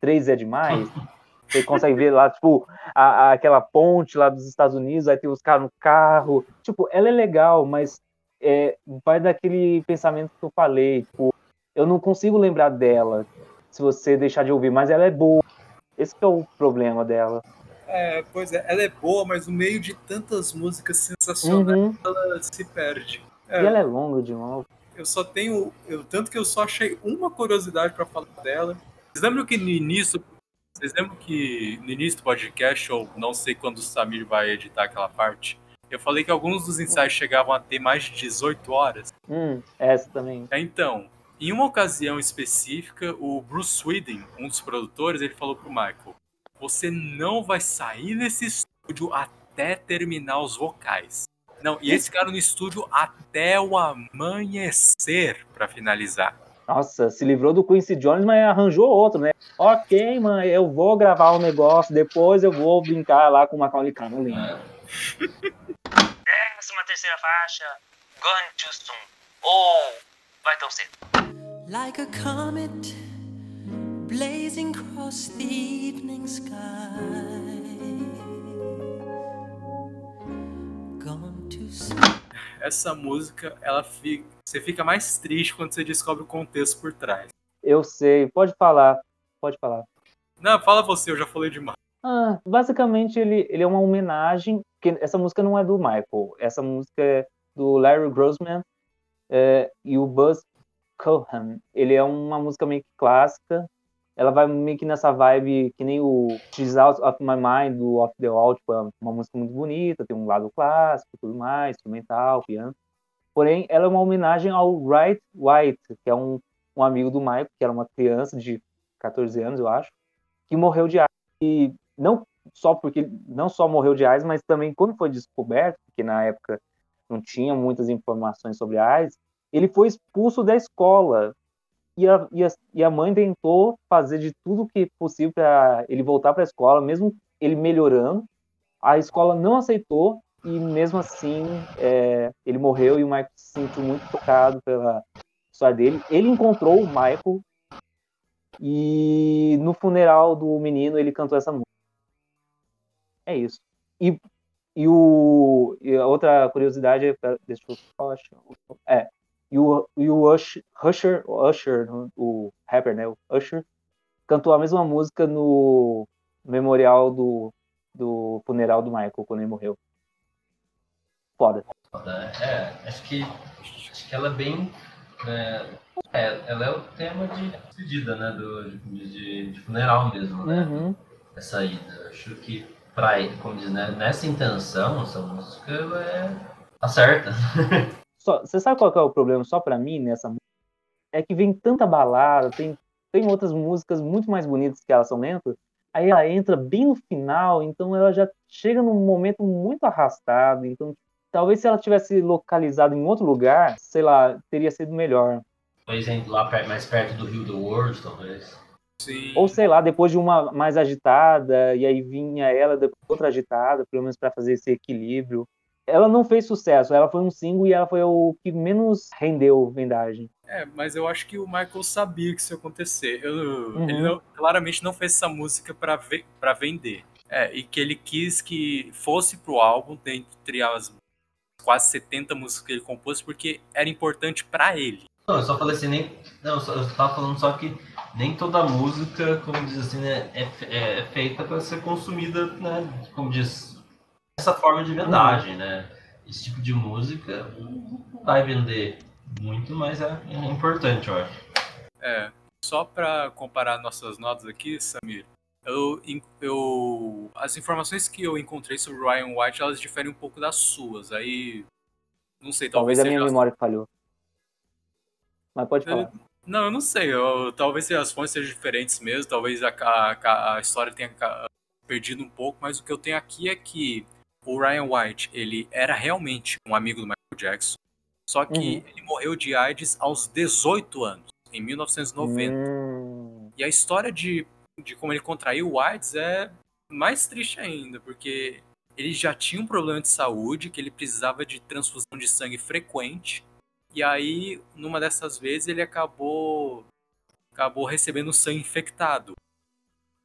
[0.01, 0.89] 3 é demais.
[1.49, 5.29] Você consegue ver lá, tipo, a, a- aquela ponte lá dos Estados Unidos, aí tem
[5.29, 6.45] os caras no carro.
[6.63, 7.95] Tipo, ela é legal, mas
[8.41, 11.03] é, vai daquele pensamento que eu falei.
[11.03, 11.33] Tipo,
[11.75, 13.25] eu não consigo lembrar dela
[13.69, 15.43] se você deixar de ouvir, mas ela é boa.
[15.97, 17.41] Esse é o problema dela.
[17.87, 21.95] É, pois é, ela é boa, mas no meio de tantas músicas sensacionais, Uhum.
[22.03, 23.23] ela se perde.
[23.47, 24.65] E ela é longa de novo.
[24.97, 25.71] Eu só tenho.
[25.87, 28.75] Eu, tanto que eu só achei uma curiosidade pra falar dela.
[29.13, 30.21] Vocês lembram que no início.
[30.77, 34.83] Vocês lembram que no início do podcast, ou não sei quando o Samir vai editar
[34.83, 35.57] aquela parte,
[35.89, 39.13] eu falei que alguns dos ensaios chegavam a ter mais de 18 horas?
[39.29, 40.45] Hum, essa também.
[40.51, 45.69] É, Então, em uma ocasião específica, o Bruce Sweden, um dos produtores, ele falou pro
[45.69, 46.15] Michael:
[46.59, 51.23] Você não vai sair desse estúdio até terminar os vocais.
[51.63, 56.37] Não, e esse cara no estúdio até o amanhecer pra finalizar.
[56.67, 59.31] Nossa, se livrou do Quincy Jones, mas arranjou outro, né?
[59.57, 63.93] Ok, mãe, eu vou gravar o negócio, depois eu vou brincar lá com o Macaulay
[63.93, 64.33] Culkin.
[64.33, 64.57] É.
[66.55, 67.65] Décima terceira faixa.
[68.21, 68.95] Gone too soon.
[69.43, 69.93] Ou
[70.43, 70.89] vai tão cedo.
[71.67, 72.93] like a comet
[74.07, 76.53] blazing across the evening sky.
[80.99, 81.97] Gone too soon.
[82.61, 84.34] Essa música, ela fica.
[84.47, 87.29] Você fica mais triste quando você descobre o contexto por trás.
[87.63, 89.01] Eu sei, pode falar,
[89.41, 89.83] pode falar.
[90.39, 91.75] Não, fala você, eu já falei demais.
[92.03, 96.61] Ah, basicamente ele, ele é uma homenagem, porque essa música não é do Michael, essa
[96.61, 98.61] música é do Larry Grossman
[99.31, 100.43] é, e o Buzz
[100.99, 101.57] Cohen.
[101.73, 103.65] Ele é uma música meio que clássica,
[104.15, 107.95] ela vai meio que nessa vibe que nem o She's Out of My Mind do
[107.95, 111.33] Off the Wall, tipo, é uma música muito bonita, tem um lado clássico e tudo
[111.33, 112.75] mais, instrumental, piano.
[113.35, 116.39] Porém, ela é uma homenagem ao Wright White, que é um,
[116.73, 118.61] um amigo do Michael, que era uma criança de
[118.97, 119.91] 14 anos, eu acho,
[120.49, 121.09] que morreu de AIDS.
[121.41, 126.01] E não só porque não só morreu de AIDS, mas também quando foi descoberto, porque
[126.01, 126.61] na época
[127.09, 129.17] não tinha muitas informações sobre AIDS,
[129.51, 131.33] ele foi expulso da escola.
[131.97, 136.03] E a, e a, e a mãe tentou fazer de tudo que possível para ele
[136.03, 138.23] voltar para a escola, mesmo ele melhorando.
[138.81, 143.83] A escola não aceitou e mesmo assim é, ele morreu e o Michael se sentiu
[143.83, 145.03] muito tocado pela
[145.53, 146.03] história dele.
[146.09, 147.41] Ele encontrou o Michael
[148.59, 151.65] e no funeral do menino ele cantou essa música.
[153.25, 153.59] É isso.
[153.99, 154.17] E
[154.75, 157.15] E, o, e a outra curiosidade, é-
[157.47, 158.17] deixa eu falar,
[158.89, 159.09] é,
[159.51, 163.65] e o, e o Usher, Usher, Usher, o rapper, né, o Usher,
[164.27, 166.07] cantou a mesma música no
[166.45, 167.53] memorial do,
[167.95, 169.77] do funeral do Michael, quando ele morreu.
[171.37, 171.63] Foda.
[172.41, 174.71] É, acho que, acho que ela é bem.
[175.25, 175.69] né,
[176.13, 178.31] é, ela é o tema de despedida, né?
[178.31, 180.61] Do, de, de- de funeral mesmo, né?
[180.63, 180.95] Uhum.
[181.35, 182.07] Essa ida.
[182.09, 186.35] Acho que, pra, como diz, né, nessa intenção, essa música ela é.
[186.81, 187.31] acerta.
[188.19, 190.41] Só, você sabe qual que é o problema só pra mim nessa música?
[191.13, 192.75] É que vem tanta balada, tem,
[193.11, 195.55] tem outras músicas muito mais bonitas que elas são lentas,
[195.93, 200.95] aí ela entra bem no final, então ela já chega num momento muito arrastado, então
[201.35, 205.41] talvez se ela tivesse localizado em outro lugar, sei lá, teria sido melhor.
[205.85, 208.57] Talvez em- lá mais perto do Rio do World, talvez.
[209.01, 209.33] Sim.
[209.35, 213.83] Ou sei lá, depois de uma mais agitada, e aí vinha ela depois outra agitada,
[213.91, 215.45] pelo menos pra fazer esse equilíbrio.
[215.85, 219.69] Ela não fez sucesso, ela foi um single e ela foi o que menos rendeu
[219.71, 220.29] vendagem.
[220.47, 223.19] É, mas eu acho que o Michael sabia que isso ia acontecer.
[223.21, 223.89] Eu- Uhum.
[223.89, 227.03] Ele não- claramente não fez essa música ve- pra vender.
[227.29, 230.95] É, e que ele quis que fosse pro álbum, dentre as
[231.65, 235.03] quase 70 músicas que ele compôs, porque era importante pra ele.
[235.27, 236.15] Não, eu só falei assim, nem.
[236.43, 237.75] Não, eu tava falando só que
[238.13, 242.87] nem toda música, como diz assim, né, é, fe- é feita para ser consumida, né?
[243.15, 243.75] Como diz,
[244.39, 245.89] dessa forma de vendagem, né?
[246.27, 247.51] Esse tipo de música
[248.23, 248.99] vai vender
[249.41, 251.33] muito, mas é, é importante, eu acho.
[251.99, 252.31] É,
[252.63, 255.25] só pra comparar nossas notas aqui, Samir,
[255.65, 256.01] eu,
[256.41, 260.55] eu- as informações que eu encontrei sobre o Ryan White, elas diferem um pouco das
[260.55, 261.11] suas.
[261.11, 261.65] Aí,
[262.41, 263.87] não sei, Talvez talvez, a minha seja- memória falhou.
[265.53, 266.11] Mas pode falar.
[266.45, 267.11] Não, eu não sei.
[267.13, 269.29] eu- talvez as fontes sejam diferentes mesmo.
[269.29, 271.11] Talvez a, a- a história tenha
[271.87, 272.57] perdido um pouco.
[272.61, 274.05] Mas o que eu tenho aqui é que
[274.45, 277.75] o Ryan White ele era realmente um amigo do Michael Jackson.
[278.29, 278.83] Só que Uhum.
[278.87, 282.55] ele morreu de AIDS aos 18 anos, em 1990.
[282.55, 284.45] Hum, E a história de,
[284.83, 286.51] de como ele contraiu o AIDS é
[286.91, 288.61] mais triste ainda, porque
[288.97, 293.43] ele já tinha um problema de saúde, que ele precisava de transfusão de sangue frequente.
[293.93, 296.85] E aí, numa dessas vezes, ele acabou
[297.53, 299.33] acabou recebendo sangue infectado.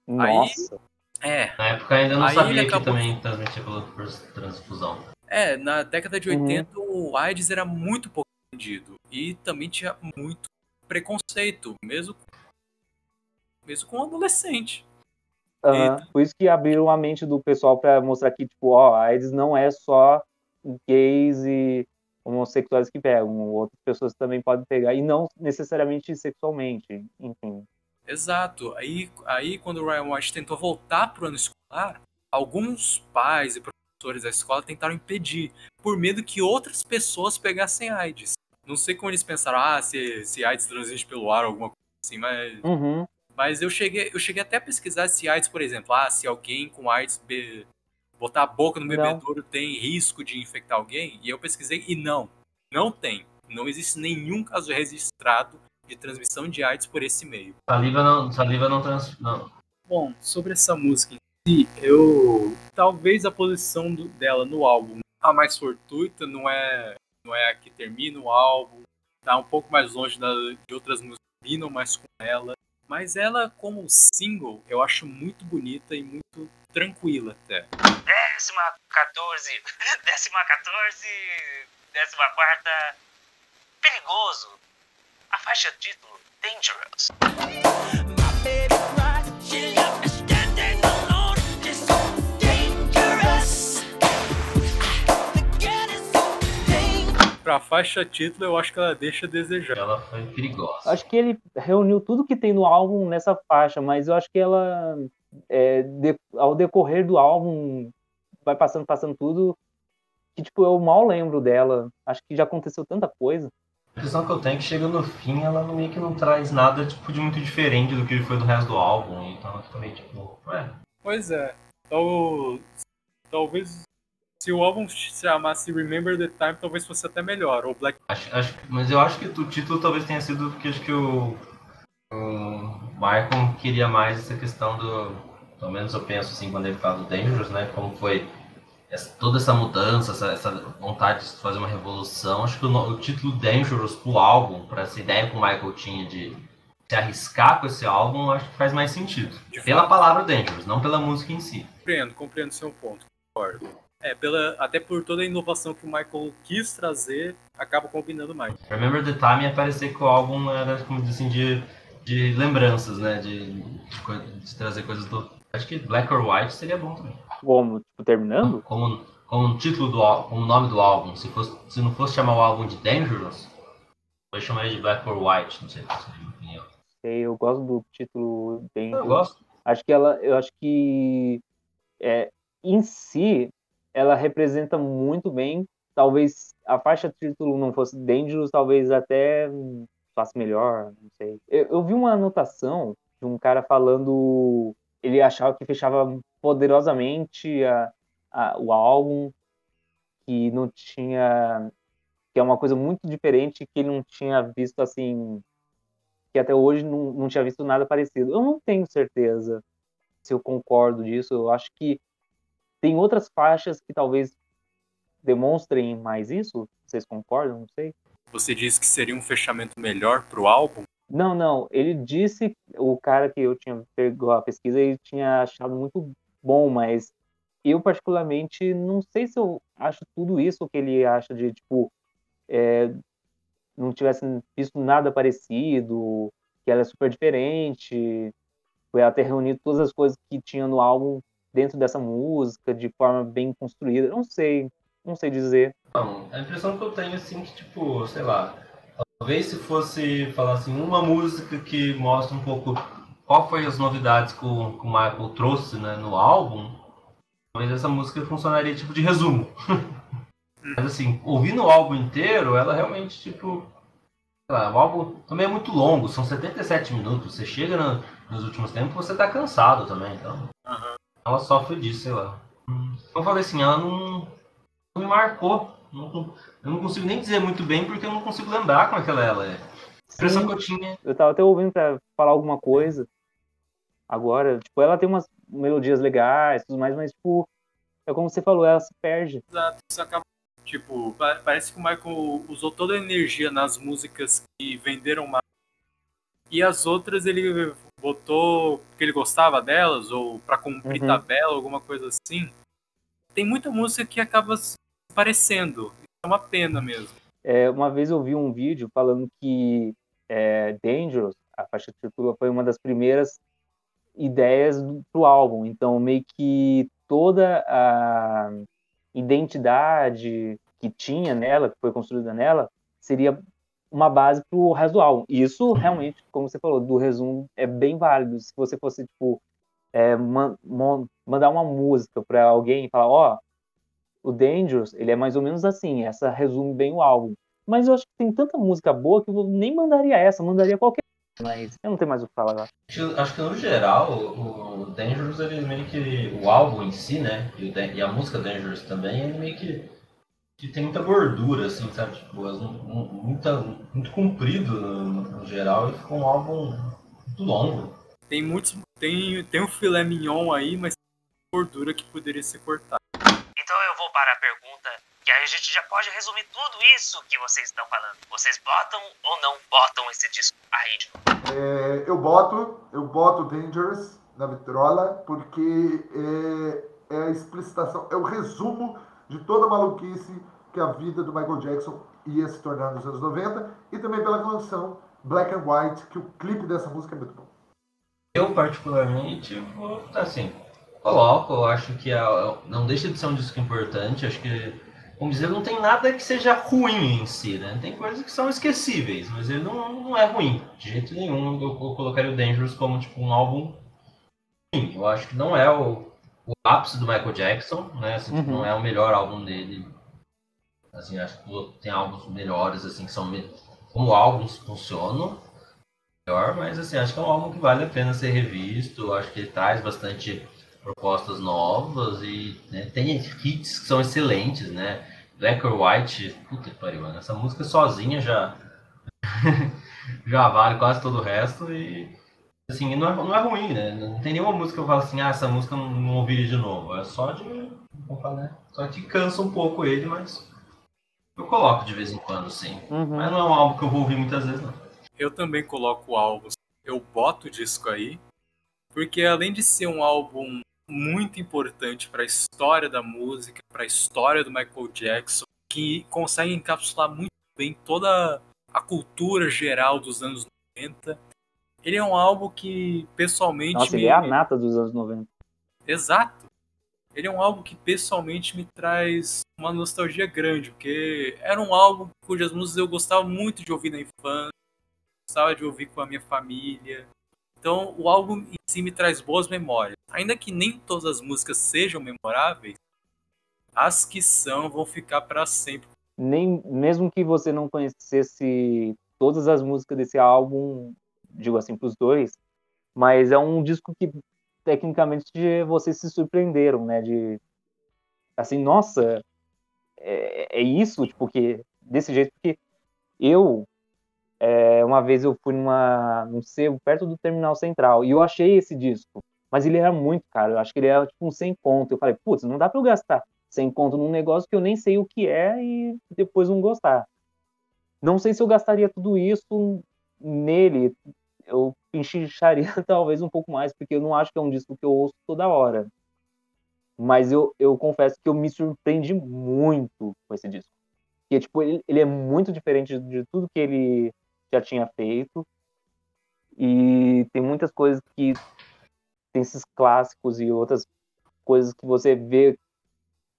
[0.08, 0.80] nossa.
[1.20, 3.84] É, Na época ainda não Aí sabia ele que acabou- também transmitia por
[4.34, 5.04] transfusão.
[5.28, 6.42] é, na década de Uhum.
[6.42, 10.48] 80 o AIDS era muito pouco entendido e também tinha muito
[10.88, 12.14] preconceito, mesmo
[13.70, 14.84] mesmo com adolescente.
[15.64, 15.96] Aham.
[16.12, 19.30] Por isso que abriram a mente do pessoal pra mostrar que, tipo, ó, a AIDS
[19.30, 20.22] não é só
[20.88, 21.86] gays e
[22.24, 27.64] homossexuais que pegam, outras pessoas também podem pegar, e não necessariamente sexualmente, enfim.
[28.06, 28.74] Exato.
[28.76, 32.00] Aí, aí quando o Ryan White tentou voltar pro ano escolar,
[32.32, 35.52] alguns pais e professores da escola tentaram impedir,
[35.82, 38.32] por medo que outras pessoas pegassem AIDS.
[38.66, 42.18] Não sei como eles pensaram, ah, se, se AIDS transmite pelo ar, alguma coisa assim,
[42.18, 43.06] mas, Uhum.
[43.40, 46.68] Mas eu, cheguei, eu cheguei até a pesquisar se AIDS, por exemplo, ah, se alguém
[46.68, 47.66] com AIDS be-
[48.18, 52.28] botar a boca no bebedouro tem risco de infectar alguém, e eu pesquisei e não,
[52.70, 53.24] não tem.
[53.48, 55.58] Não existe nenhum caso registrado
[55.88, 57.54] de transmissão de AIDS por esse meio.
[57.66, 59.18] Saliva não, saliva não trans.
[59.18, 59.50] Não.
[59.88, 61.18] Bom, sobre essa música em
[61.48, 62.54] si, eu.
[62.74, 66.94] Talvez a posição do- dela no álbum a mais fortuita, não é,
[67.24, 68.82] não é a que termina o álbum,
[69.24, 70.28] tá um pouco mais longe da-
[70.68, 72.52] de outras músicas que combinam mais com ela.
[72.90, 77.64] Mas ela, como single, eu acho muito bonita e muito tranquila até.
[78.04, 79.62] Décima 14.
[80.04, 81.06] Décima 14.
[81.92, 82.96] Décima quarta.
[83.80, 84.58] Perigoso.
[85.30, 87.12] A faixa título Dangerous.
[97.50, 99.76] Pra faixa título, eu acho que ela deixa a desejar.
[99.76, 100.88] Ela foi perigosa.
[100.88, 104.38] Acho que ele reuniu tudo que tem no álbum nessa faixa, mas eu acho que
[104.38, 104.96] ela,
[105.48, 107.90] é, de- ao decorrer do álbum,
[108.44, 109.58] vai passando, passando tudo,
[110.36, 111.88] que, tipo, eu mal lembro dela.
[112.06, 113.48] Acho que já aconteceu tanta coisa.
[113.96, 116.52] A impressão que eu tenho é que chega no fim, ela meio que não traz
[116.52, 119.28] nada tipo, de muito diferente do que foi do resto do álbum.
[119.32, 120.70] Então eu fico meio tipo, ué,
[121.02, 121.52] Pois é.
[121.88, 122.60] Então,
[123.28, 123.82] talvez
[124.42, 127.66] se o álbum se chamasse Remember the Time, talvez fosse até melhor.
[127.66, 130.80] Ou Black Acho, acho, mas eu acho que o título talvez tenha sido porque acho
[130.80, 131.36] que o,
[132.12, 132.16] o
[132.94, 135.30] Michael queria mais essa questão do.
[135.58, 137.70] Pelo menos eu penso assim quando ele fala do Dangerous, né?
[137.74, 138.26] Como foi
[138.90, 140.50] essa- toda essa mudança, essa, essa
[140.80, 142.44] vontade de fazer uma revolução.
[142.44, 146.06] Acho que o, o título Dangerous pro álbum, para essa ideia que o Michael tinha
[146.06, 146.34] de
[146.88, 149.38] se arriscar com esse álbum, acho que faz mais sentido.
[149.64, 151.64] Pela palavra Dangerous, não pela música em si.
[151.78, 153.04] Compreendo, compreendo seu ponto.
[153.36, 153.68] Concordo.
[154.02, 158.54] É, pela, até por toda a inovação que o Michael quis trazer, acaba combinando mais.
[158.70, 161.62] Remember the Time ia parecer que o álbum era, como assim, de,
[162.02, 163.18] de lembranças, né?
[163.18, 165.30] De, de, de trazer coisas do.
[165.52, 167.14] Acho que Black or White seria bom também.
[167.42, 168.62] Como, tipo, terminando?
[168.62, 171.14] Como, como o título do álbum, como o nome do álbum.
[171.14, 173.50] Se, fosse, se não fosse chamar o álbum de Dangerous,
[174.32, 176.64] eu chamaria de Black or White, não sei se é a minha opinião.
[177.02, 178.92] Sei, eu gosto do título bem.
[178.92, 179.44] Eu gosto.
[179.62, 181.40] Acho que ela, eu acho que
[182.00, 182.30] é,
[182.64, 183.52] em si
[183.94, 185.66] ela representa muito bem.
[185.94, 189.48] Talvez a faixa título não fosse Dangerous, talvez até
[190.14, 191.38] faça melhor, não sei.
[191.48, 197.92] Eu, eu vi uma anotação de um cara falando, ele achava que fechava poderosamente a,
[198.32, 199.30] a- o álbum,
[200.26, 201.70] que não tinha,
[202.34, 205.42] que é uma coisa muito diferente que ele não tinha visto assim
[206.32, 208.32] que até hoje não, não tinha visto nada parecido.
[208.32, 209.62] Eu não tenho certeza
[210.24, 211.34] se eu concordo disso.
[211.34, 212.00] Eu acho que
[212.80, 214.36] tem outras faixas que talvez
[215.22, 216.68] demonstrem mais isso.
[216.86, 217.60] Vocês concordam?
[217.60, 217.94] Não sei.
[218.32, 220.84] Você disse que seria um fechamento melhor pro álbum.
[221.08, 221.66] Não, não.
[221.70, 226.12] Ele disse, o cara que eu tinha pegou a pesquisa, ele tinha achado muito
[226.42, 227.12] bom, mas
[227.64, 231.92] eu particularmente não sei se eu acho tudo isso que ele acha de tipo
[232.48, 232.94] é,
[233.76, 234.24] não tivesse
[234.56, 236.32] visto nada parecido,
[236.64, 238.32] que ela é super diferente,
[238.90, 241.20] foi ter reunido todas as coisas que tinha no álbum
[241.52, 244.08] dentro dessa música de forma bem construída.
[244.08, 244.68] Não sei,
[245.04, 245.74] não sei dizer.
[245.94, 248.54] Não, a impressão que eu tenho, assim, que, tipo, sei lá,
[249.18, 252.74] talvez se fosse falar assim, uma música que mostra um pouco
[253.26, 256.70] qual foi as novidades que o, que o Michael trouxe né, no álbum,
[257.52, 259.46] talvez essa música funcionaria tipo de resumo.
[260.76, 263.66] Mas assim, ouvindo o álbum inteiro, ela realmente, tipo,
[264.50, 268.00] sei lá, o álbum também é muito longo, são 77 minutos, você chega na-
[268.30, 270.48] nos últimos tempos, você tá cansado também, então.
[271.30, 272.40] Ela sofre disso, sei lá.
[273.14, 274.20] Eu falei assim, ela não,
[274.94, 275.70] não me marcou.
[275.92, 276.34] Não-
[276.64, 279.10] eu não consigo nem dizer muito bem porque eu não consigo lembrar como é que
[279.10, 279.54] ela ela é.
[279.54, 280.48] A impressão Sim.
[280.48, 280.98] que eu tinha.
[281.04, 283.06] Eu tava até ouvindo pra falar alguma coisa
[284.08, 284.58] agora.
[284.58, 287.48] Tipo, ela tem umas melodias legais, tudo mais, mas tipo,
[288.06, 289.40] é como você falou, ela se perde.
[289.48, 290.24] Exato, isso acaba.
[290.64, 295.42] Tipo, pa- parece que o Michael usou toda a energia nas músicas que venderam mais.
[296.50, 301.06] E as outras ele botou porque ele gostava delas, ou pra cumprir Uhum.
[301.06, 302.50] tabela, alguma coisa assim.
[303.34, 304.74] Tem muita música que acaba se
[305.14, 305.92] parecendo.
[306.24, 307.14] É uma pena mesmo.
[307.44, 309.94] É, uma vez eu vi um vídeo falando que
[310.28, 313.38] é, Dangerous, a faixa título, foi uma das primeiras
[314.16, 315.64] ideias do, pro álbum.
[315.64, 318.50] Então, meio que toda a
[319.14, 322.68] identidade que tinha nela, que foi construída nela,
[323.00, 323.40] seria
[323.90, 325.24] uma base pro resto do álbum.
[325.28, 328.38] E isso realmente, como você falou, do resumo é bem válido.
[328.40, 329.40] Se você fosse, tipo,
[329.92, 333.38] é, man- mon- mandar uma música para alguém e falar, ó,
[334.22, 337.34] o Dangerous, ele é mais ou menos assim, essa resume bem o álbum.
[337.66, 341.00] Mas eu acho que tem tanta música boa que eu nem mandaria essa, mandaria qualquer
[341.42, 342.68] mas eu não tenho mais o que falar agora.
[342.90, 346.28] Acho, acho que no geral, o, o Dangerous, ele meio que.
[346.42, 347.50] O álbum em si, né?
[347.58, 349.99] E, o e a música Dangerous também, ele meio que.
[350.60, 352.16] Que tem muita gordura, assim, sabe?
[352.16, 353.56] Tipo, as- um- muita,
[353.94, 356.66] muito comprido no, no geral e ficou um álbum
[357.26, 357.98] muito longo.
[358.28, 358.76] Tem muitos.
[358.98, 363.00] Tem, tem um filé mignon aí, mas tem gordura que poderia ser cortada.
[363.16, 364.90] Então eu vou para a pergunta,
[365.24, 368.16] que aí a gente já pode resumir tudo isso que vocês estão falando.
[368.30, 371.58] Vocês botam ou não botam esse disco aí de novo?
[371.58, 376.04] É, eu boto, eu boto Dangerous na vitrola porque
[377.10, 378.98] é, é a explicitação, é o resumo
[379.30, 380.42] de toda a maluquice
[380.72, 384.42] que a vida do Michael Jackson ia se tornar nos anos 90 e também pela
[384.42, 387.46] canção Black and White, que o clipe dessa música é muito bom.
[388.36, 390.52] Eu, particularmente, vou, assim,
[391.02, 394.80] coloco, eu acho que é- não deixa de ser um disco importante, acho que,
[395.18, 397.78] vamos dizer, não tem nada que seja ruim em si, né?
[397.80, 401.60] Tem coisas que são esquecíveis, mas ele não, não é ruim, de jeito nenhum.
[401.60, 403.74] Eu, eu colocaria o Dangerous como, tipo, um álbum
[404.74, 404.92] ruim.
[404.94, 406.09] Eu acho que não é o,
[406.50, 408.16] o ápice do Michael Jackson, né?
[408.16, 408.58] Assim, tipo, Uhum.
[408.58, 409.86] não é o melhor álbum dele.
[410.92, 413.30] Assim, acho que tem álbuns melhores, assim, que são,
[413.92, 415.40] como álbuns funcionam
[416.26, 419.12] melhor, mas assim, acho que é um álbum que vale a pena ser revisto.
[419.14, 420.46] Acho que ele traz bastante
[420.82, 425.06] propostas novas e né, tem hits que são excelentes, né?
[425.38, 427.18] Black or White, puta que pariu, mano.
[427.18, 428.56] Essa música sozinha já
[430.26, 432.08] já vale quase todo o resto e
[432.70, 433.94] assim, não é, não é ruim, né?
[433.94, 436.46] Não tem nenhuma música que eu falo assim, ah, essa música eu não, não ouviria
[436.46, 436.96] de novo.
[436.96, 437.44] É só de.
[438.06, 438.56] Como falar, né?
[438.72, 440.48] Só que cansa um pouco ele, mas
[441.36, 442.80] eu coloco de vez em quando, sim.
[442.90, 443.16] Uhum.
[443.16, 444.72] Mas não é um álbum que eu vou ouvir muitas vezes, não.
[445.18, 446.54] Eu também coloco álbuns.
[446.84, 448.18] Eu boto o disco aí.
[448.92, 450.60] Porque além de ser um álbum
[450.90, 456.52] muito importante para a história da música, para a história do Michael Jackson, que consegue
[456.52, 458.42] encapsular muito bem toda
[458.72, 461.18] a cultura geral dos anos 90.
[461.84, 464.02] Ele é um álbum que pessoalmente Nossa, me...
[464.02, 465.26] ele é a nata dos anos 90.
[465.86, 466.46] Exato.
[467.14, 472.08] Ele é um álbum que pessoalmente me traz uma nostalgia grande, porque era um álbum
[472.24, 474.52] cujas músicas eu gostava muito de ouvir na infância,
[475.28, 477.06] gostava de ouvir com a minha família.
[477.58, 479.96] Então, o álbum em si me traz boas memórias.
[480.12, 482.76] Ainda que nem todas as músicas sejam memoráveis,
[483.74, 485.88] as que são vão ficar para sempre.
[486.16, 490.94] Nem, mesmo que você não conhecesse todas as músicas desse álbum,
[491.40, 492.38] digo assim, pros dois,
[492.94, 494.10] mas é um disco que
[494.64, 495.30] tecnicamente
[495.66, 497.02] vocês se surpreenderam, né?
[497.02, 497.40] De
[498.36, 499.22] assim, nossa,
[499.98, 502.58] é, é isso, tipo, que desse jeito, porque
[503.18, 503.66] eu
[504.40, 508.56] é, uma vez eu fui numa, num sebo perto do Terminal Central e eu achei
[508.56, 511.56] esse disco, mas ele era muito caro, eu acho que ele era tipo um 100
[511.62, 511.92] conto.
[511.92, 514.76] Eu falei, putz, não dá pra eu gastar 100 conto num negócio que eu nem
[514.76, 517.06] sei o que é e depois não gostar.
[518.00, 519.82] Não sei se eu gastaria tudo isso
[520.18, 520.94] nele,
[521.50, 524.84] eu pincharia talvez um pouco mais, porque eu não acho que é um disco que
[524.84, 525.86] eu ouço toda hora.
[526.96, 530.70] Mas eu, eu confesso que eu me surpreendi muito com esse disco.
[531.22, 534.12] Porque, tipo, ele, ele é muito diferente de, de tudo que ele
[534.52, 535.46] já tinha feito.
[536.56, 538.34] E tem muitas coisas que
[539.32, 540.86] tem esses clássicos e outras
[541.44, 542.58] coisas que você vê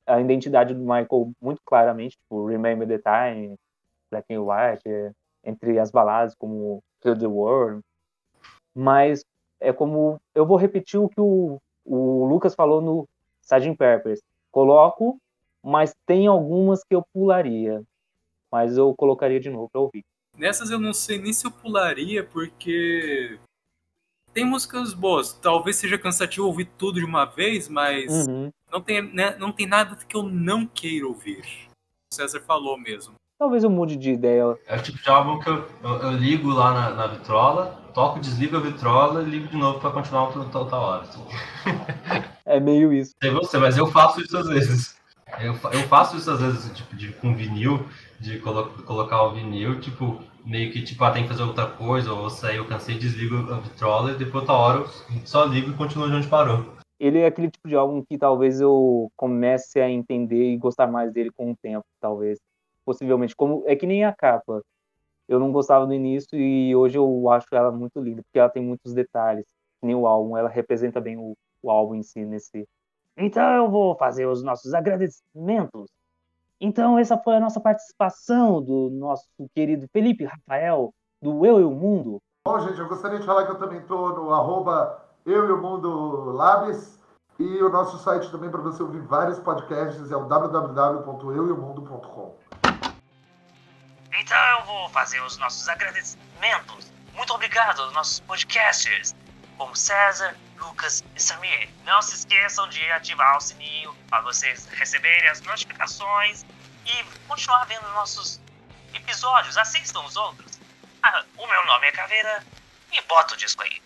[0.08, 3.56] a identidade do Michael muito claramente, tipo Remember the Time,
[4.10, 5.12] Black and White, é,
[5.44, 7.84] entre as baladas como Kill the World.
[8.76, 9.24] Mas
[9.60, 13.08] é como eu vou repetir o que o, o Lucas falou no
[13.44, 13.76] Sgt.
[13.76, 14.22] Peppers.
[14.52, 15.18] Coloco,
[15.64, 17.84] mas tem algumas que eu pularia.
[18.52, 20.04] Mas eu colocaria de novo para ouvir.
[20.38, 23.38] Nessas eu não sei nem se eu pularia, porque
[24.34, 25.34] tem músicas boas.
[25.34, 28.52] Talvez seja cansativo ouvir tudo de uma vez, mas Uhum.
[28.72, 31.44] não, tem, né, não tem nada que eu não queira ouvir.
[32.12, 33.16] O César falou mesmo.
[33.42, 34.56] Talvez eu mude de ideia.
[34.68, 38.20] É o tipo de álbum que eu, eu, eu ligo lá na, na vitrola, toco,
[38.20, 41.02] desligo a vitrola e ligo de novo pra continuar outra, outra hora.
[41.02, 41.24] assim.
[42.46, 43.14] É meio isso.
[43.20, 44.96] Sei você, mas eu faço isso às vezes.
[45.40, 47.84] Eu, eu faço isso às vezes, tipo, de, com vinil,
[48.20, 52.14] de colo colocar o vinil, tipo, meio que, tipo, ah, tem que fazer outra coisa,
[52.14, 54.88] ou sair, eu cansei, desligo a vitrola e depois outra hora eu
[55.26, 56.64] só ligo e continuo de onde parou.
[57.00, 61.12] Ele é aquele tipo de álbum que talvez eu comece a entender e gostar mais
[61.12, 62.38] dele com o tempo, talvez.
[62.86, 63.36] Possivelmente.
[63.36, 64.62] Como, é que nem a capa.
[65.28, 68.62] Eu não gostava no início e hoje eu acho ela muito linda, porque ela tem
[68.62, 69.46] muitos detalhes.
[69.82, 72.68] Nem o álbum, ela representa bem o, o álbum em si nesse.
[73.16, 75.90] Então eu vou fazer os nossos agradecimentos.
[76.60, 79.26] Então essa foi a nossa participação do nosso
[79.56, 82.20] querido Felipe Rafael, do Eu e o Mundo.
[82.46, 85.62] Bom, gente, eu gostaria de falar que eu também estou no arroba Eu e o
[85.62, 87.00] Mundo Labs
[87.40, 92.36] e o nosso site também para você ouvir vários podcasts é o www.eueomundo.com.
[94.22, 96.92] Então eu vou fazer os nossos agradecimentos.
[97.14, 99.16] Muito obrigado aos nossos podcasters,
[99.58, 101.70] como César, Lucas e Samir.
[101.86, 106.46] Não se esqueçam de ativar o sininho para vocês receberem as notificações
[106.86, 108.40] e continuar vendo nossos
[108.94, 109.58] episódios.
[109.58, 110.60] Assistam os outros.
[111.02, 112.46] Ah, o meu nome é Caveira
[112.92, 113.82] e bota o disco aí.